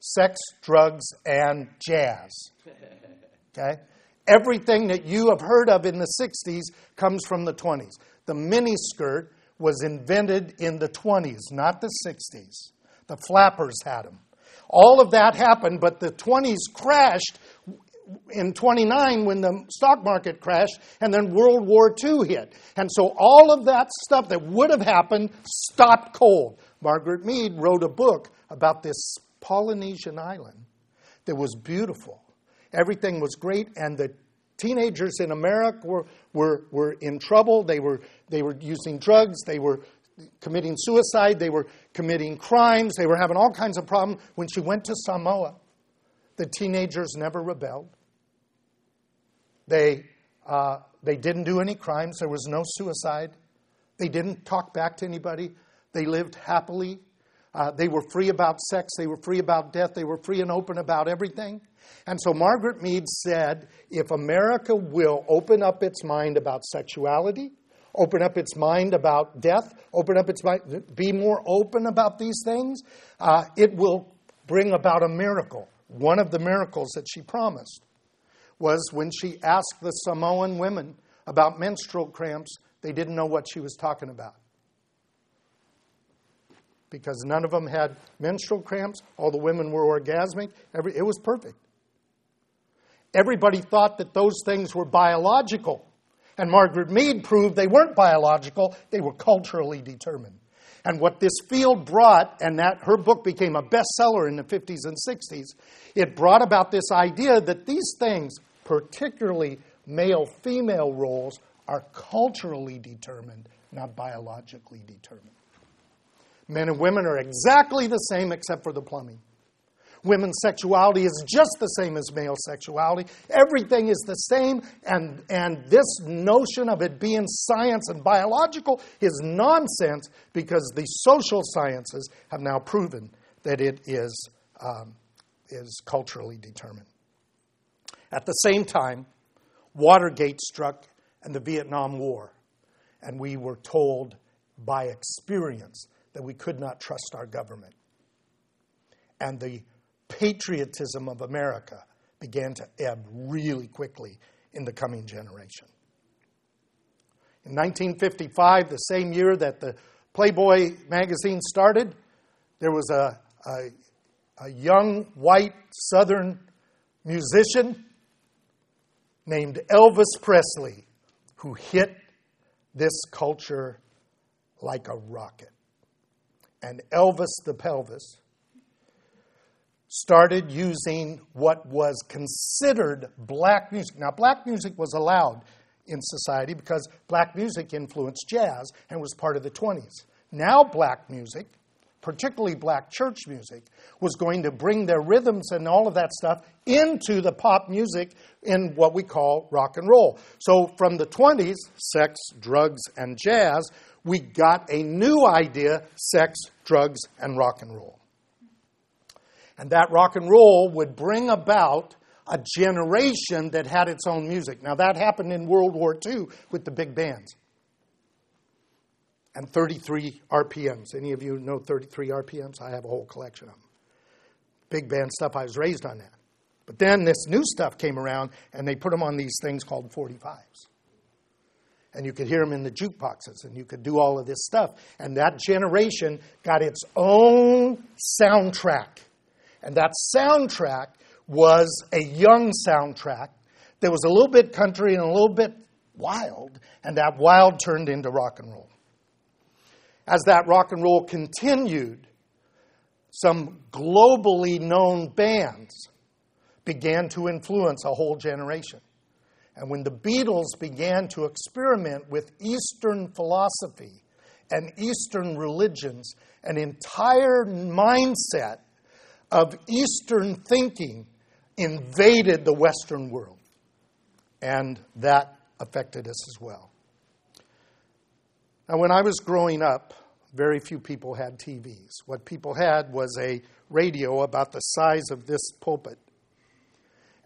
sex, 0.00 0.38
drugs, 0.60 1.06
and 1.24 1.68
jazz. 1.80 2.50
Okay? 3.58 3.80
Everything 4.26 4.88
that 4.88 5.06
you 5.06 5.30
have 5.30 5.40
heard 5.40 5.70
of 5.70 5.86
in 5.86 5.98
the 5.98 6.08
60s 6.20 6.64
comes 6.96 7.24
from 7.26 7.44
the 7.44 7.54
20s. 7.54 7.94
The 8.26 8.34
miniskirt 8.34 9.30
was 9.58 9.82
invented 9.82 10.54
in 10.60 10.78
the 10.78 10.88
20s, 10.88 11.50
not 11.50 11.80
the 11.80 11.90
60s. 12.06 12.72
The 13.06 13.16
flappers 13.16 13.76
had 13.84 14.02
them. 14.02 14.18
All 14.68 15.00
of 15.00 15.12
that 15.12 15.34
happened, 15.34 15.80
but 15.80 15.98
the 15.98 16.12
20s 16.12 16.58
crashed 16.74 17.38
in 18.30 18.52
29 18.52 19.24
when 19.24 19.40
the 19.40 19.64
stock 19.70 20.04
market 20.04 20.40
crashed, 20.40 20.78
and 21.00 21.12
then 21.12 21.34
World 21.34 21.66
War 21.66 21.94
II 22.02 22.26
hit. 22.26 22.54
And 22.76 22.88
so 22.92 23.14
all 23.18 23.50
of 23.52 23.64
that 23.66 23.88
stuff 24.04 24.28
that 24.28 24.42
would 24.42 24.70
have 24.70 24.80
happened 24.80 25.30
stopped 25.44 26.14
cold. 26.14 26.58
Margaret 26.80 27.24
Mead 27.24 27.54
wrote 27.56 27.82
a 27.82 27.88
book 27.88 28.30
about 28.50 28.82
this 28.82 29.16
Polynesian 29.40 30.18
island 30.18 30.64
that 31.24 31.36
was 31.36 31.54
beautiful. 31.54 32.22
Everything 32.72 33.20
was 33.20 33.34
great, 33.34 33.68
and 33.76 33.96
the 33.96 34.12
teenagers 34.58 35.20
in 35.20 35.30
America 35.30 35.86
were, 35.86 36.06
were, 36.32 36.64
were 36.70 36.92
in 37.00 37.18
trouble. 37.18 37.62
They 37.62 37.80
were, 37.80 38.00
they 38.28 38.42
were 38.42 38.56
using 38.60 38.98
drugs. 38.98 39.40
They 39.46 39.58
were 39.58 39.80
committing 40.40 40.74
suicide. 40.76 41.38
They 41.38 41.50
were 41.50 41.66
committing 41.94 42.36
crimes. 42.36 42.94
They 42.96 43.06
were 43.06 43.16
having 43.16 43.36
all 43.36 43.52
kinds 43.52 43.78
of 43.78 43.86
problems. 43.86 44.20
When 44.34 44.48
she 44.48 44.60
went 44.60 44.84
to 44.84 44.94
Samoa, 44.94 45.54
the 46.36 46.46
teenagers 46.46 47.14
never 47.16 47.42
rebelled. 47.42 47.88
They, 49.66 50.06
uh, 50.46 50.78
they 51.02 51.16
didn't 51.16 51.44
do 51.44 51.60
any 51.60 51.74
crimes. 51.74 52.18
There 52.18 52.28
was 52.28 52.46
no 52.46 52.62
suicide. 52.64 53.32
They 53.98 54.08
didn't 54.08 54.44
talk 54.44 54.74
back 54.74 54.96
to 54.98 55.04
anybody. 55.04 55.52
They 55.92 56.04
lived 56.04 56.34
happily. 56.34 57.00
Uh, 57.54 57.70
they 57.70 57.88
were 57.88 58.02
free 58.10 58.28
about 58.28 58.60
sex. 58.60 58.92
They 58.96 59.06
were 59.06 59.20
free 59.22 59.38
about 59.38 59.72
death. 59.72 59.94
They 59.94 60.04
were 60.04 60.20
free 60.22 60.40
and 60.40 60.50
open 60.50 60.78
about 60.78 61.08
everything. 61.08 61.60
And 62.06 62.18
so 62.20 62.32
Margaret 62.32 62.82
Mead 62.82 63.06
said 63.06 63.68
if 63.90 64.10
America 64.10 64.74
will 64.74 65.24
open 65.28 65.62
up 65.62 65.82
its 65.82 66.04
mind 66.04 66.36
about 66.36 66.64
sexuality, 66.64 67.52
open 67.94 68.22
up 68.22 68.36
its 68.36 68.56
mind 68.56 68.94
about 68.94 69.40
death, 69.40 69.74
open 69.92 70.16
up 70.16 70.28
its 70.28 70.44
mind, 70.44 70.84
be 70.94 71.12
more 71.12 71.42
open 71.46 71.86
about 71.86 72.18
these 72.18 72.42
things, 72.44 72.82
uh, 73.20 73.44
it 73.56 73.74
will 73.74 74.12
bring 74.46 74.72
about 74.72 75.02
a 75.02 75.08
miracle. 75.08 75.68
One 75.88 76.18
of 76.18 76.30
the 76.30 76.38
miracles 76.38 76.90
that 76.94 77.06
she 77.08 77.22
promised 77.22 77.82
was 78.58 78.90
when 78.92 79.10
she 79.10 79.38
asked 79.42 79.76
the 79.80 79.90
Samoan 79.90 80.58
women 80.58 80.96
about 81.26 81.58
menstrual 81.58 82.06
cramps, 82.06 82.56
they 82.82 82.92
didn't 82.92 83.14
know 83.14 83.26
what 83.26 83.46
she 83.50 83.60
was 83.60 83.76
talking 83.78 84.08
about. 84.10 84.34
Because 86.90 87.22
none 87.26 87.44
of 87.44 87.50
them 87.50 87.66
had 87.66 87.96
menstrual 88.18 88.62
cramps, 88.62 89.02
all 89.16 89.30
the 89.30 89.38
women 89.38 89.70
were 89.70 90.00
orgasmic, 90.00 90.50
every, 90.74 90.96
it 90.96 91.02
was 91.02 91.18
perfect. 91.22 91.56
Everybody 93.14 93.60
thought 93.60 93.98
that 93.98 94.14
those 94.14 94.34
things 94.44 94.74
were 94.74 94.84
biological. 94.84 95.84
And 96.36 96.50
Margaret 96.50 96.88
Mead 96.88 97.24
proved 97.24 97.56
they 97.56 97.66
weren't 97.66 97.96
biological, 97.96 98.76
they 98.90 99.00
were 99.00 99.12
culturally 99.12 99.82
determined. 99.82 100.38
And 100.84 101.00
what 101.00 101.20
this 101.20 101.32
field 101.48 101.84
brought, 101.84 102.40
and 102.40 102.58
that 102.60 102.78
her 102.82 102.96
book 102.96 103.24
became 103.24 103.56
a 103.56 103.62
bestseller 103.62 104.28
in 104.28 104.36
the 104.36 104.44
50s 104.44 104.84
and 104.84 104.96
60s, 105.06 105.46
it 105.94 106.14
brought 106.14 106.42
about 106.42 106.70
this 106.70 106.92
idea 106.92 107.40
that 107.40 107.66
these 107.66 107.96
things, 107.98 108.36
particularly 108.64 109.58
male 109.86 110.26
female 110.42 110.92
roles, 110.92 111.40
are 111.66 111.84
culturally 111.92 112.78
determined, 112.78 113.48
not 113.72 113.96
biologically 113.96 114.82
determined. 114.86 115.30
Men 116.48 116.68
and 116.68 116.78
women 116.78 117.04
are 117.06 117.18
exactly 117.18 117.86
the 117.86 117.98
same 117.98 118.32
except 118.32 118.64
for 118.64 118.72
the 118.72 118.82
plumbing. 118.82 119.20
Women's 120.04 120.38
sexuality 120.40 121.04
is 121.04 121.24
just 121.26 121.56
the 121.58 121.66
same 121.66 121.96
as 121.96 122.12
male 122.14 122.36
sexuality. 122.46 123.10
Everything 123.30 123.88
is 123.88 124.02
the 124.06 124.14
same, 124.14 124.62
and, 124.84 125.22
and 125.28 125.64
this 125.66 126.00
notion 126.00 126.68
of 126.68 126.82
it 126.82 127.00
being 127.00 127.26
science 127.26 127.88
and 127.88 128.02
biological 128.02 128.80
is 129.00 129.20
nonsense 129.22 130.08
because 130.32 130.72
the 130.74 130.84
social 130.84 131.42
sciences 131.42 132.08
have 132.30 132.40
now 132.40 132.58
proven 132.58 133.10
that 133.42 133.60
it 133.60 133.80
is, 133.86 134.30
um, 134.60 134.94
is 135.50 135.82
culturally 135.84 136.38
determined. 136.38 136.86
At 138.12 138.24
the 138.24 138.32
same 138.32 138.64
time, 138.64 139.04
Watergate 139.74 140.40
struck 140.40 140.86
and 141.22 141.34
the 141.34 141.40
Vietnam 141.40 141.98
War, 141.98 142.32
and 143.02 143.20
we 143.20 143.36
were 143.36 143.56
told 143.56 144.16
by 144.64 144.84
experience 144.84 145.86
that 146.14 146.22
we 146.22 146.34
could 146.34 146.58
not 146.58 146.80
trust 146.80 147.14
our 147.14 147.26
government. 147.26 147.74
And 149.20 149.38
the 149.38 149.62
patriotism 150.08 151.08
of 151.08 151.20
America 151.22 151.84
began 152.20 152.54
to 152.54 152.68
ebb 152.78 153.06
really 153.10 153.68
quickly 153.68 154.18
in 154.52 154.64
the 154.64 154.72
coming 154.72 155.06
generation. 155.06 155.68
In 157.44 157.54
1955, 157.54 158.70
the 158.70 158.76
same 158.76 159.12
year 159.12 159.36
that 159.36 159.60
the 159.60 159.74
Playboy 160.12 160.74
magazine 160.88 161.40
started, 161.40 161.94
there 162.58 162.72
was 162.72 162.90
a, 162.90 163.18
a, 163.46 164.46
a 164.46 164.50
young 164.50 165.04
white 165.14 165.54
southern 165.70 166.40
musician 167.04 167.84
named 169.26 169.60
Elvis 169.70 170.20
Presley 170.20 170.86
who 171.36 171.54
hit 171.54 171.96
this 172.74 173.00
culture 173.10 173.78
like 174.60 174.88
a 174.88 174.96
rocket. 174.96 175.50
And 176.62 176.82
Elvis 176.92 177.28
the 177.44 177.54
Pelvis 177.54 178.18
started 179.88 180.50
using 180.50 181.20
what 181.32 181.66
was 181.66 181.96
considered 182.08 183.06
black 183.16 183.72
music. 183.72 183.98
Now, 183.98 184.10
black 184.10 184.46
music 184.46 184.78
was 184.78 184.92
allowed 184.92 185.42
in 185.86 186.00
society 186.00 186.54
because 186.54 186.86
black 187.08 187.34
music 187.34 187.72
influenced 187.72 188.28
jazz 188.28 188.70
and 188.90 189.00
was 189.00 189.14
part 189.14 189.36
of 189.36 189.42
the 189.42 189.50
20s. 189.50 190.04
Now, 190.30 190.62
black 190.62 191.08
music, 191.08 191.46
particularly 192.00 192.54
black 192.54 192.90
church 192.90 193.26
music, 193.26 193.64
was 194.00 194.14
going 194.14 194.42
to 194.42 194.50
bring 194.50 194.86
their 194.86 195.00
rhythms 195.00 195.50
and 195.52 195.66
all 195.66 195.88
of 195.88 195.94
that 195.94 196.12
stuff 196.12 196.44
into 196.66 197.20
the 197.20 197.32
pop 197.32 197.68
music 197.68 198.12
in 198.42 198.72
what 198.74 198.94
we 198.94 199.02
call 199.02 199.48
rock 199.50 199.76
and 199.76 199.88
roll. 199.88 200.18
So, 200.38 200.68
from 200.78 200.96
the 200.96 201.06
20s, 201.06 201.56
sex, 201.76 202.18
drugs, 202.38 202.82
and 202.96 203.18
jazz, 203.22 203.70
we 204.04 204.20
got 204.20 204.70
a 204.72 204.82
new 204.82 205.26
idea 205.26 205.82
sex, 205.96 206.38
drugs, 206.64 207.00
and 207.18 207.36
rock 207.36 207.62
and 207.62 207.74
roll. 207.74 207.98
And 209.58 209.70
that 209.70 209.88
rock 209.90 210.14
and 210.16 210.30
roll 210.30 210.70
would 210.74 210.94
bring 210.94 211.30
about 211.30 211.96
a 212.30 212.38
generation 212.56 213.50
that 213.50 213.66
had 213.66 213.88
its 213.88 214.06
own 214.06 214.28
music. 214.28 214.62
Now, 214.62 214.74
that 214.76 214.96
happened 214.96 215.32
in 215.32 215.46
World 215.46 215.74
War 215.74 215.98
II 216.06 216.26
with 216.50 216.64
the 216.64 216.70
big 216.70 216.94
bands. 216.94 217.34
And 219.38 219.48
33 219.48 220.20
RPMs. 220.32 220.96
Any 220.96 221.12
of 221.12 221.22
you 221.22 221.38
know 221.38 221.60
33 221.60 222.08
RPMs? 222.08 222.60
I 222.60 222.70
have 222.70 222.84
a 222.84 222.88
whole 222.88 223.06
collection 223.06 223.46
of 223.46 223.54
them. 223.54 223.62
big 224.68 224.88
band 224.88 225.12
stuff. 225.12 225.36
I 225.36 225.44
was 225.44 225.56
raised 225.56 225.86
on 225.86 225.98
that. 225.98 226.10
But 226.66 226.80
then 226.80 227.04
this 227.04 227.28
new 227.28 227.42
stuff 227.44 227.78
came 227.78 228.00
around, 228.00 228.30
and 228.52 228.66
they 228.66 228.74
put 228.74 228.90
them 228.90 229.00
on 229.00 229.16
these 229.16 229.38
things 229.40 229.62
called 229.62 229.92
45s. 229.92 230.66
And 231.94 232.04
you 232.04 232.12
could 232.12 232.26
hear 232.26 232.40
them 232.40 232.52
in 232.52 232.64
the 232.64 232.72
jukeboxes, 232.72 233.44
and 233.44 233.56
you 233.56 233.64
could 233.64 233.84
do 233.84 234.00
all 234.00 234.18
of 234.18 234.26
this 234.26 234.44
stuff. 234.44 234.72
And 234.98 235.16
that 235.18 235.38
generation 235.38 236.18
got 236.42 236.60
its 236.60 236.80
own 236.96 237.84
soundtrack. 238.20 238.98
And 239.62 239.76
that 239.76 239.92
soundtrack 240.16 240.94
was 241.28 241.84
a 241.92 242.02
young 242.02 242.50
soundtrack 242.66 243.28
that 243.78 243.92
was 243.92 244.02
a 244.04 244.08
little 244.08 244.32
bit 244.32 244.52
country 244.52 244.94
and 244.94 245.02
a 245.04 245.06
little 245.06 245.32
bit 245.32 245.54
wild, 245.94 246.58
and 246.82 246.96
that 246.96 247.18
wild 247.18 247.60
turned 247.64 247.88
into 247.88 248.10
rock 248.10 248.40
and 248.40 248.50
roll. 248.50 248.68
As 250.08 250.22
that 250.24 250.46
rock 250.46 250.72
and 250.72 250.82
roll 250.82 251.04
continued, 251.04 252.06
some 253.10 253.60
globally 253.70 254.58
known 254.58 255.10
bands 255.10 255.88
began 256.64 257.10
to 257.10 257.28
influence 257.28 257.84
a 257.84 257.92
whole 257.92 258.16
generation. 258.16 258.80
And 259.54 259.70
when 259.70 259.82
the 259.82 259.90
Beatles 259.90 260.58
began 260.58 261.08
to 261.08 261.24
experiment 261.24 262.08
with 262.08 262.30
Eastern 262.40 263.08
philosophy 263.08 264.02
and 264.50 264.72
Eastern 264.78 265.36
religions, 265.36 266.14
an 266.42 266.56
entire 266.56 267.44
mindset 267.44 268.60
of 269.30 269.58
Eastern 269.68 270.36
thinking 270.48 271.06
invaded 271.58 272.46
the 272.46 272.54
Western 272.54 273.10
world. 273.10 273.38
And 274.40 274.78
that 274.96 275.36
affected 275.60 276.08
us 276.08 276.28
as 276.28 276.40
well. 276.40 276.70
Now, 278.68 278.76
when 278.76 278.90
I 278.90 279.00
was 279.00 279.16
growing 279.16 279.62
up, 279.62 279.94
very 280.34 280.60
few 280.60 280.78
people 280.78 281.14
had 281.14 281.38
TVs. 281.38 282.02
What 282.04 282.24
people 282.24 282.52
had 282.52 282.92
was 282.92 283.16
a 283.18 283.40
radio 283.70 284.22
about 284.22 284.52
the 284.52 284.60
size 284.60 285.10
of 285.10 285.26
this 285.26 285.40
pulpit. 285.60 285.98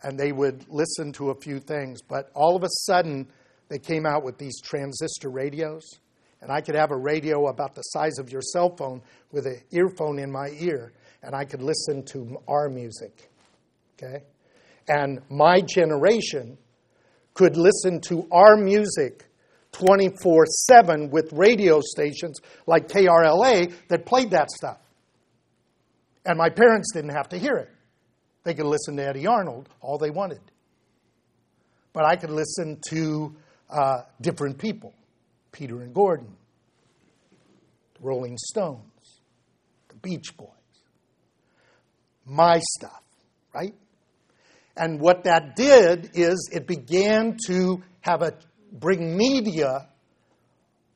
And 0.05 0.19
they 0.19 0.31
would 0.33 0.67
listen 0.69 1.13
to 1.15 1.31
a 1.31 1.41
few 1.41 1.59
things. 1.59 2.01
But 2.01 2.31
all 2.35 2.55
of 2.55 2.63
a 2.63 2.69
sudden, 2.87 3.29
they 3.69 3.79
came 3.79 4.07
out 4.07 4.23
with 4.23 4.39
these 4.39 4.61
transistor 4.61 5.31
radios. 5.31 5.83
And 6.41 6.51
I 6.51 6.61
could 6.61 6.75
have 6.75 6.91
a 6.91 6.97
radio 6.97 7.49
about 7.49 7.75
the 7.75 7.83
size 7.83 8.19
of 8.19 8.31
your 8.31 8.43
cell 8.43 8.75
phone 8.77 9.03
with 9.31 9.47
an 9.47 9.63
earphone 9.71 10.19
in 10.19 10.31
my 10.31 10.49
ear, 10.59 10.93
and 11.23 11.37
I 11.37 11.45
could 11.45 11.63
listen 11.63 12.05
to 12.07 12.39
our 12.49 12.69
music. 12.69 13.31
Okay? 13.97 14.25
And 14.89 15.21
my 15.31 15.61
generation 15.61 16.59
could 17.35 17.57
listen 17.57 18.01
to 18.09 18.27
our 18.33 18.57
music 18.57 19.25
24 19.73 20.47
7 20.47 21.11
with 21.11 21.33
radio 21.33 21.81
stations 21.81 22.41
like 22.67 22.89
KRLA 22.89 23.73
that 23.89 24.07
played 24.07 24.31
that 24.31 24.51
stuff. 24.51 24.79
And 26.25 26.39
my 26.39 26.51
parents 26.51 26.93
didn't 26.93 27.15
have 27.15 27.29
to 27.31 27.39
hear 27.39 27.57
it. 27.57 27.71
They 28.45 28.55
could 28.55 28.67
listen 28.67 28.97
to 28.97 29.07
Eddy 29.07 29.27
Arnold 29.27 29.69
all 29.81 29.99
they 29.99 30.11
wanted. 30.11 30.41
But 31.93 32.05
I 32.05 32.17
could 32.17 32.31
listen 32.31 32.81
to 32.91 33.35
uh, 33.71 34.03
different 34.21 34.59
people 34.59 34.95
Peter 35.53 35.83
and 35.83 35.95
Gordon, 35.95 36.35
the 37.95 38.01
Rolling 38.01 38.37
Stones, 38.39 39.21
the 39.89 39.97
Beach 39.97 40.37
Boys, 40.37 40.49
my 42.25 42.61
stuff, 42.79 43.03
right? 43.55 43.75
And 44.77 45.01
what 45.01 45.25
that 45.25 45.55
did 45.55 46.13
is 46.15 46.49
it 46.53 46.67
began 46.67 47.37
to 47.47 47.83
have 48.01 48.23
a 48.23 48.33
bring 48.73 49.17
media 49.17 49.89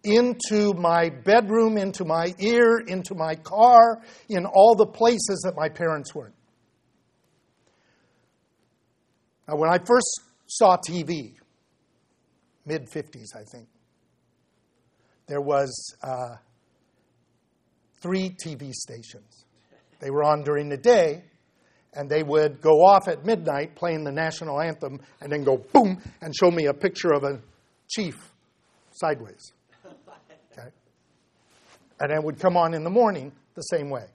into 0.02 0.72
my 0.74 1.10
bedroom, 1.10 1.76
into 1.76 2.04
my 2.04 2.32
ear, 2.38 2.78
into 2.78 3.14
my 3.14 3.34
car, 3.34 4.00
in 4.28 4.46
all 4.46 4.74
the 4.76 4.86
places 4.86 5.42
that 5.44 5.54
my 5.56 5.68
parents 5.68 6.14
weren't. 6.14 6.34
Now, 9.48 9.56
when 9.56 9.70
I 9.70 9.78
first 9.78 10.20
saw 10.46 10.76
TV, 10.76 11.34
mid 12.64 12.88
50s, 12.88 13.34
I 13.34 13.44
think, 13.44 13.68
there 15.26 15.40
was 15.40 15.94
uh, 16.02 16.36
three 18.00 18.30
TV 18.30 18.72
stations. 18.72 19.44
They 19.98 20.10
were 20.10 20.22
on 20.22 20.44
during 20.44 20.68
the 20.68 20.76
day, 20.76 21.24
and 21.94 22.08
they 22.08 22.22
would 22.22 22.60
go 22.60 22.84
off 22.84 23.08
at 23.08 23.24
midnight 23.24 23.74
playing 23.74 24.04
the 24.04 24.12
national 24.12 24.60
anthem 24.60 25.00
and 25.20 25.32
then 25.32 25.42
go 25.42 25.56
boom 25.56 26.00
and 26.20 26.34
show 26.34 26.50
me 26.50 26.66
a 26.66 26.74
picture 26.74 27.12
of 27.12 27.24
a 27.24 27.40
chief 27.88 28.32
sideways. 28.92 29.52
Okay? 30.52 30.68
And 32.00 32.12
it 32.12 32.22
would 32.22 32.38
come 32.38 32.56
on 32.56 32.74
in 32.74 32.84
the 32.84 32.90
morning 32.90 33.32
the 33.54 33.62
same 33.62 33.90
way, 33.90 34.06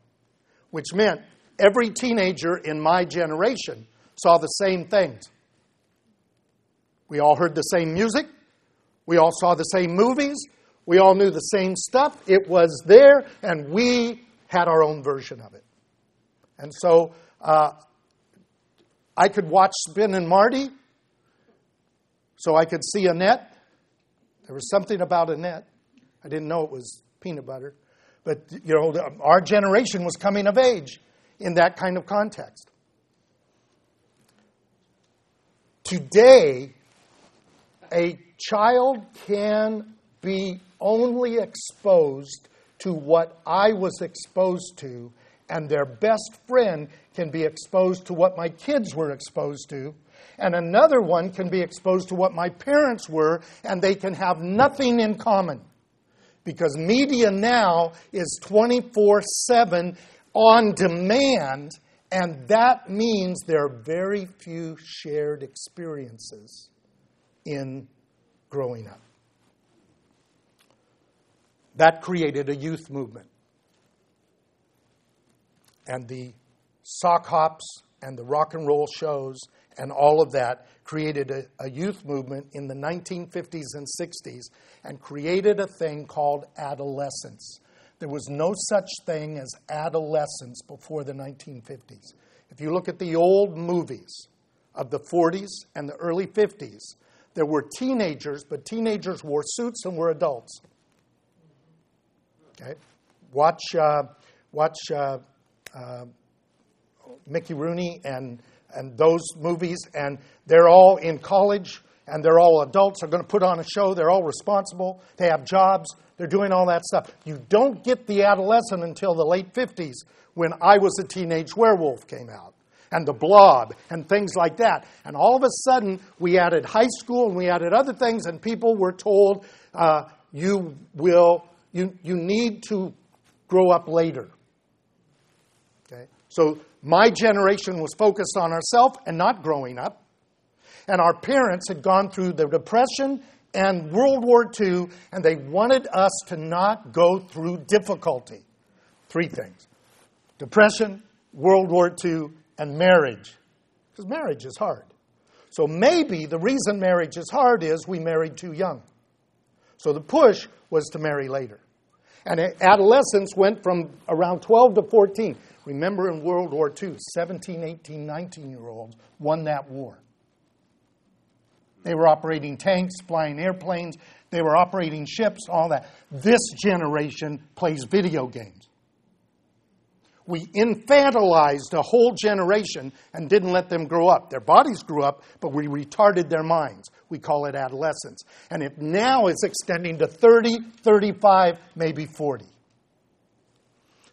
which 0.72 0.94
meant 0.94 1.22
every 1.60 1.90
teenager 1.90 2.58
in 2.58 2.80
my 2.80 3.06
generation 3.06 3.88
saw 4.16 4.38
the 4.38 4.48
same 4.48 4.86
things. 4.86 5.24
We 7.10 7.20
all 7.20 7.36
heard 7.36 7.56
the 7.56 7.62
same 7.62 7.94
music, 7.94 8.28
we 9.06 9.18
all 9.18 9.32
saw 9.34 9.56
the 9.56 9.64
same 9.64 9.96
movies, 9.96 10.38
we 10.86 11.00
all 11.00 11.16
knew 11.16 11.30
the 11.30 11.40
same 11.40 11.76
stuff. 11.76 12.22
It 12.28 12.48
was 12.48 12.84
there, 12.86 13.26
and 13.42 13.70
we 13.70 14.22
had 14.48 14.68
our 14.68 14.84
own 14.84 15.04
version 15.04 15.42
of 15.42 15.54
it. 15.54 15.64
And 16.58 16.72
so 16.74 17.14
uh, 17.40 17.72
I 19.16 19.28
could 19.28 19.50
watch 19.50 19.72
Spin 19.90 20.14
and 20.16 20.28
Marty, 20.28 20.70
so 22.38 22.56
I 22.56 22.66
could 22.66 22.84
see 22.84 23.08
Annette. 23.08 23.51
There 24.52 24.56
was 24.56 24.70
something 24.70 25.00
about 25.00 25.30
Annette. 25.30 25.66
I 26.26 26.28
didn't 26.28 26.50
know 26.50 26.66
it 26.66 26.72
was 26.72 27.04
peanut 27.22 27.46
butter. 27.46 27.74
But, 28.26 28.52
you 28.52 28.74
know, 28.74 28.94
our 29.22 29.40
generation 29.40 30.04
was 30.04 30.18
coming 30.18 30.46
of 30.46 30.58
age 30.58 31.00
in 31.40 31.54
that 31.54 31.78
kind 31.78 31.96
of 31.96 32.06
context. 32.06 32.70
Today, 35.86 36.74
a 37.94 38.20
child 38.38 39.06
can 39.26 39.94
be 40.20 40.60
only 40.82 41.38
exposed 41.38 42.50
to 42.80 42.92
what 42.92 43.40
I 43.48 43.72
was 43.72 44.02
exposed 44.02 44.80
to, 44.80 45.14
and 45.50 45.70
their 45.70 45.86
best 45.86 46.30
friend 46.46 46.90
can 47.16 47.30
be 47.30 47.44
exposed 47.44 48.08
to 48.08 48.14
what 48.14 48.36
my 48.36 48.50
kids 48.50 48.94
were 48.94 49.12
exposed 49.12 49.70
to, 49.70 49.96
and 50.38 50.56
another 50.56 51.02
one 51.02 51.32
can 51.32 51.50
be 51.50 51.62
exposed 51.62 52.10
to 52.10 52.16
what 52.16 52.34
my 52.34 52.50
parents 52.50 53.10
were, 53.10 53.42
and 53.64 53.82
they 53.82 53.96
can 53.96 54.14
have 54.14 54.40
nothing 54.40 55.00
in 55.00 55.16
common. 55.16 55.62
Because 56.44 56.76
media 56.78 57.30
now 57.30 57.94
is 58.12 58.40
24 58.44 59.22
7 59.22 59.98
on 60.34 60.74
demand, 60.74 61.72
and 62.12 62.48
that 62.48 62.90
means 62.90 63.42
there 63.46 63.66
are 63.66 63.82
very 63.84 64.26
few 64.26 64.76
shared 64.84 65.44
experiences 65.44 66.70
in 67.46 67.88
growing 68.50 68.88
up. 68.88 69.00
That 71.76 72.02
created 72.02 72.50
a 72.50 72.56
youth 72.56 72.90
movement. 72.90 73.28
And 75.88 76.08
the 76.08 76.34
sock 76.84 77.26
hops 77.26 77.66
and 78.02 78.18
the 78.18 78.24
rock 78.24 78.54
and 78.54 78.68
roll 78.68 78.88
shows 78.88 79.40
and 79.78 79.92
all 79.92 80.22
of 80.22 80.32
that 80.32 80.68
created 80.84 81.32
a, 81.32 81.44
a, 81.60 81.70
youth 81.70 82.04
movement 82.06 82.48
in 82.54 82.68
the 82.68 82.76
1950s 82.76 83.76
and 83.76 83.88
60s 84.00 84.50
and 84.84 85.00
created 85.00 85.60
a 85.60 85.68
thing 85.68 86.06
called 86.06 86.46
adolescence. 86.58 87.60
There 88.00 88.10
was 88.10 88.28
no 88.30 88.54
such 88.56 88.90
thing 89.06 89.38
as 89.38 89.50
adolescence 89.70 90.62
before 90.68 91.04
the 91.04 91.14
1950s. 91.14 92.14
If 92.50 92.60
you 92.60 92.74
look 92.74 92.90
at 92.90 93.00
the 93.00 93.16
old 93.16 93.56
movies 93.56 94.28
of 94.76 94.90
the 94.90 95.00
40s 95.00 95.50
and 95.76 95.88
the 95.88 95.96
early 95.96 96.28
50s, 96.28 96.96
there 97.34 97.46
were 97.46 97.66
teenagers, 97.78 98.44
but 98.44 98.66
teenagers 98.66 99.24
wore 99.24 99.44
suits 99.46 99.86
and 99.86 99.96
were 99.96 100.10
adults. 100.10 100.62
Okay? 102.60 102.74
Watch, 103.32 103.62
uh, 103.76 104.04
watch 104.52 104.78
uh, 104.94 105.20
uh, 105.74 106.06
Mickey 107.28 107.54
Rooney 107.54 108.02
and, 108.04 108.40
and 108.74 108.98
those 108.98 109.22
movies, 109.38 109.80
and 109.94 110.18
they're 110.46 110.70
all 110.70 110.98
in 110.98 111.20
college 111.20 111.82
and 112.08 112.24
they're 112.24 112.40
all 112.40 112.62
adults. 112.62 113.02
They're 113.02 113.10
going 113.10 113.24
to 113.24 113.28
put 113.28 113.44
on 113.44 113.60
a 113.60 113.64
show. 113.64 113.94
They're 113.94 114.10
all 114.10 114.24
responsible. 114.24 115.02
They 115.18 115.28
have 115.28 115.46
jobs. 115.46 115.96
They're 116.18 116.28
doing 116.28 116.52
all 116.52 116.68
that 116.68 116.84
stuff. 116.84 117.10
You 117.26 117.42
don't 117.50 117.84
get 117.84 118.06
the 118.06 118.24
adolescent 118.24 118.84
until 118.84 119.16
the 119.16 119.26
late 119.26 119.54
50s 119.54 119.96
when 120.34 120.52
I 120.62 120.78
Was 120.78 121.00
a 121.00 121.08
Teenage 121.08 121.56
Werewolf 121.56 122.08
came 122.08 122.30
out 122.30 122.54
and 122.92 123.08
the 123.08 123.14
blob 123.14 123.74
and 123.90 124.08
things 124.08 124.36
like 124.36 124.58
that. 124.58 124.86
And 125.06 125.16
all 125.16 125.36
of 125.36 125.44
a 125.44 125.50
sudden, 125.50 126.00
we 126.20 126.38
added 126.38 126.66
high 126.66 126.90
school 127.00 127.28
and 127.28 127.36
we 127.36 127.50
added 127.50 127.74
other 127.74 127.94
things, 127.94 128.26
and 128.26 128.42
people 128.42 128.76
were 128.76 128.92
told, 128.92 129.46
uh, 129.74 130.04
you 130.32 130.78
will, 130.94 131.46
you, 131.72 131.98
you 132.04 132.16
need 132.16 132.64
to 132.64 132.94
grow 133.48 133.72
up 133.72 133.88
later. 133.88 134.30
So 136.32 136.60
my 136.82 137.10
generation 137.10 137.82
was 137.82 137.94
focused 137.98 138.38
on 138.38 138.54
ourselves 138.54 138.98
and 139.06 139.18
not 139.18 139.44
growing 139.44 139.78
up. 139.78 140.02
And 140.88 141.02
our 141.02 141.14
parents 141.14 141.68
had 141.68 141.82
gone 141.82 142.10
through 142.10 142.34
the 142.34 142.48
Depression 142.48 143.22
and 143.54 143.92
World 143.92 144.24
War 144.24 144.50
II, 144.60 144.88
and 145.12 145.24
they 145.24 145.36
wanted 145.36 145.88
us 145.92 146.12
to 146.28 146.38
not 146.38 146.94
go 146.94 147.20
through 147.20 147.66
difficulty. 147.68 148.46
Three 149.10 149.28
things 149.28 149.68
Depression, 150.38 151.04
World 151.34 151.70
War 151.70 151.94
II, 152.04 152.30
and 152.58 152.78
marriage. 152.78 153.36
Because 153.92 154.08
marriage 154.08 154.46
is 154.46 154.56
hard. 154.58 154.86
So 155.50 155.68
maybe 155.68 156.26
the 156.28 156.40
reason 156.40 156.80
marriage 156.80 157.18
is 157.18 157.30
hard 157.30 157.62
is 157.62 157.86
we 157.86 158.00
married 158.00 158.38
too 158.38 158.54
young. 158.54 158.82
So 159.76 159.92
the 159.92 160.00
push 160.00 160.48
was 160.70 160.88
to 160.92 161.00
marry 161.00 161.28
later. 161.28 161.60
And 162.26 162.40
adolescence 162.62 163.36
went 163.36 163.64
from 163.64 163.90
around 164.08 164.42
12 164.42 164.76
to 164.76 164.84
14. 164.84 165.36
Remember 165.66 166.10
in 166.10 166.24
World 166.24 166.52
War 166.52 166.72
II, 166.82 166.96
17, 167.14 167.64
18, 167.64 168.06
19 168.06 168.50
year 168.50 168.68
olds 168.68 168.96
won 169.20 169.44
that 169.46 169.70
war. 169.70 170.00
They 171.84 171.96
were 171.96 172.08
operating 172.08 172.58
tanks, 172.58 172.96
flying 173.08 173.40
airplanes, 173.40 173.98
they 174.30 174.42
were 174.42 174.56
operating 174.56 175.06
ships, 175.06 175.48
all 175.50 175.70
that. 175.70 175.90
This 176.12 176.40
generation 176.64 177.42
plays 177.56 177.84
video 177.84 178.28
games. 178.28 178.68
We 180.26 180.46
infantilized 180.46 181.74
a 181.74 181.82
whole 181.82 182.14
generation 182.14 182.94
and 183.14 183.28
didn't 183.28 183.52
let 183.52 183.70
them 183.70 183.88
grow 183.88 184.08
up. 184.08 184.30
Their 184.30 184.40
bodies 184.40 184.84
grew 184.84 185.04
up, 185.04 185.24
but 185.42 185.52
we 185.52 185.68
retarded 185.68 186.30
their 186.30 186.44
minds. 186.44 186.90
We 187.10 187.20
call 187.20 187.48
it 187.48 187.56
adolescence. 187.56 188.24
And 188.50 188.64
it 188.64 188.78
now 188.78 189.28
is 189.28 189.44
extending 189.44 189.98
to 189.98 190.08
30, 190.08 190.60
35, 190.84 191.60
maybe 191.76 192.06
40. 192.06 192.46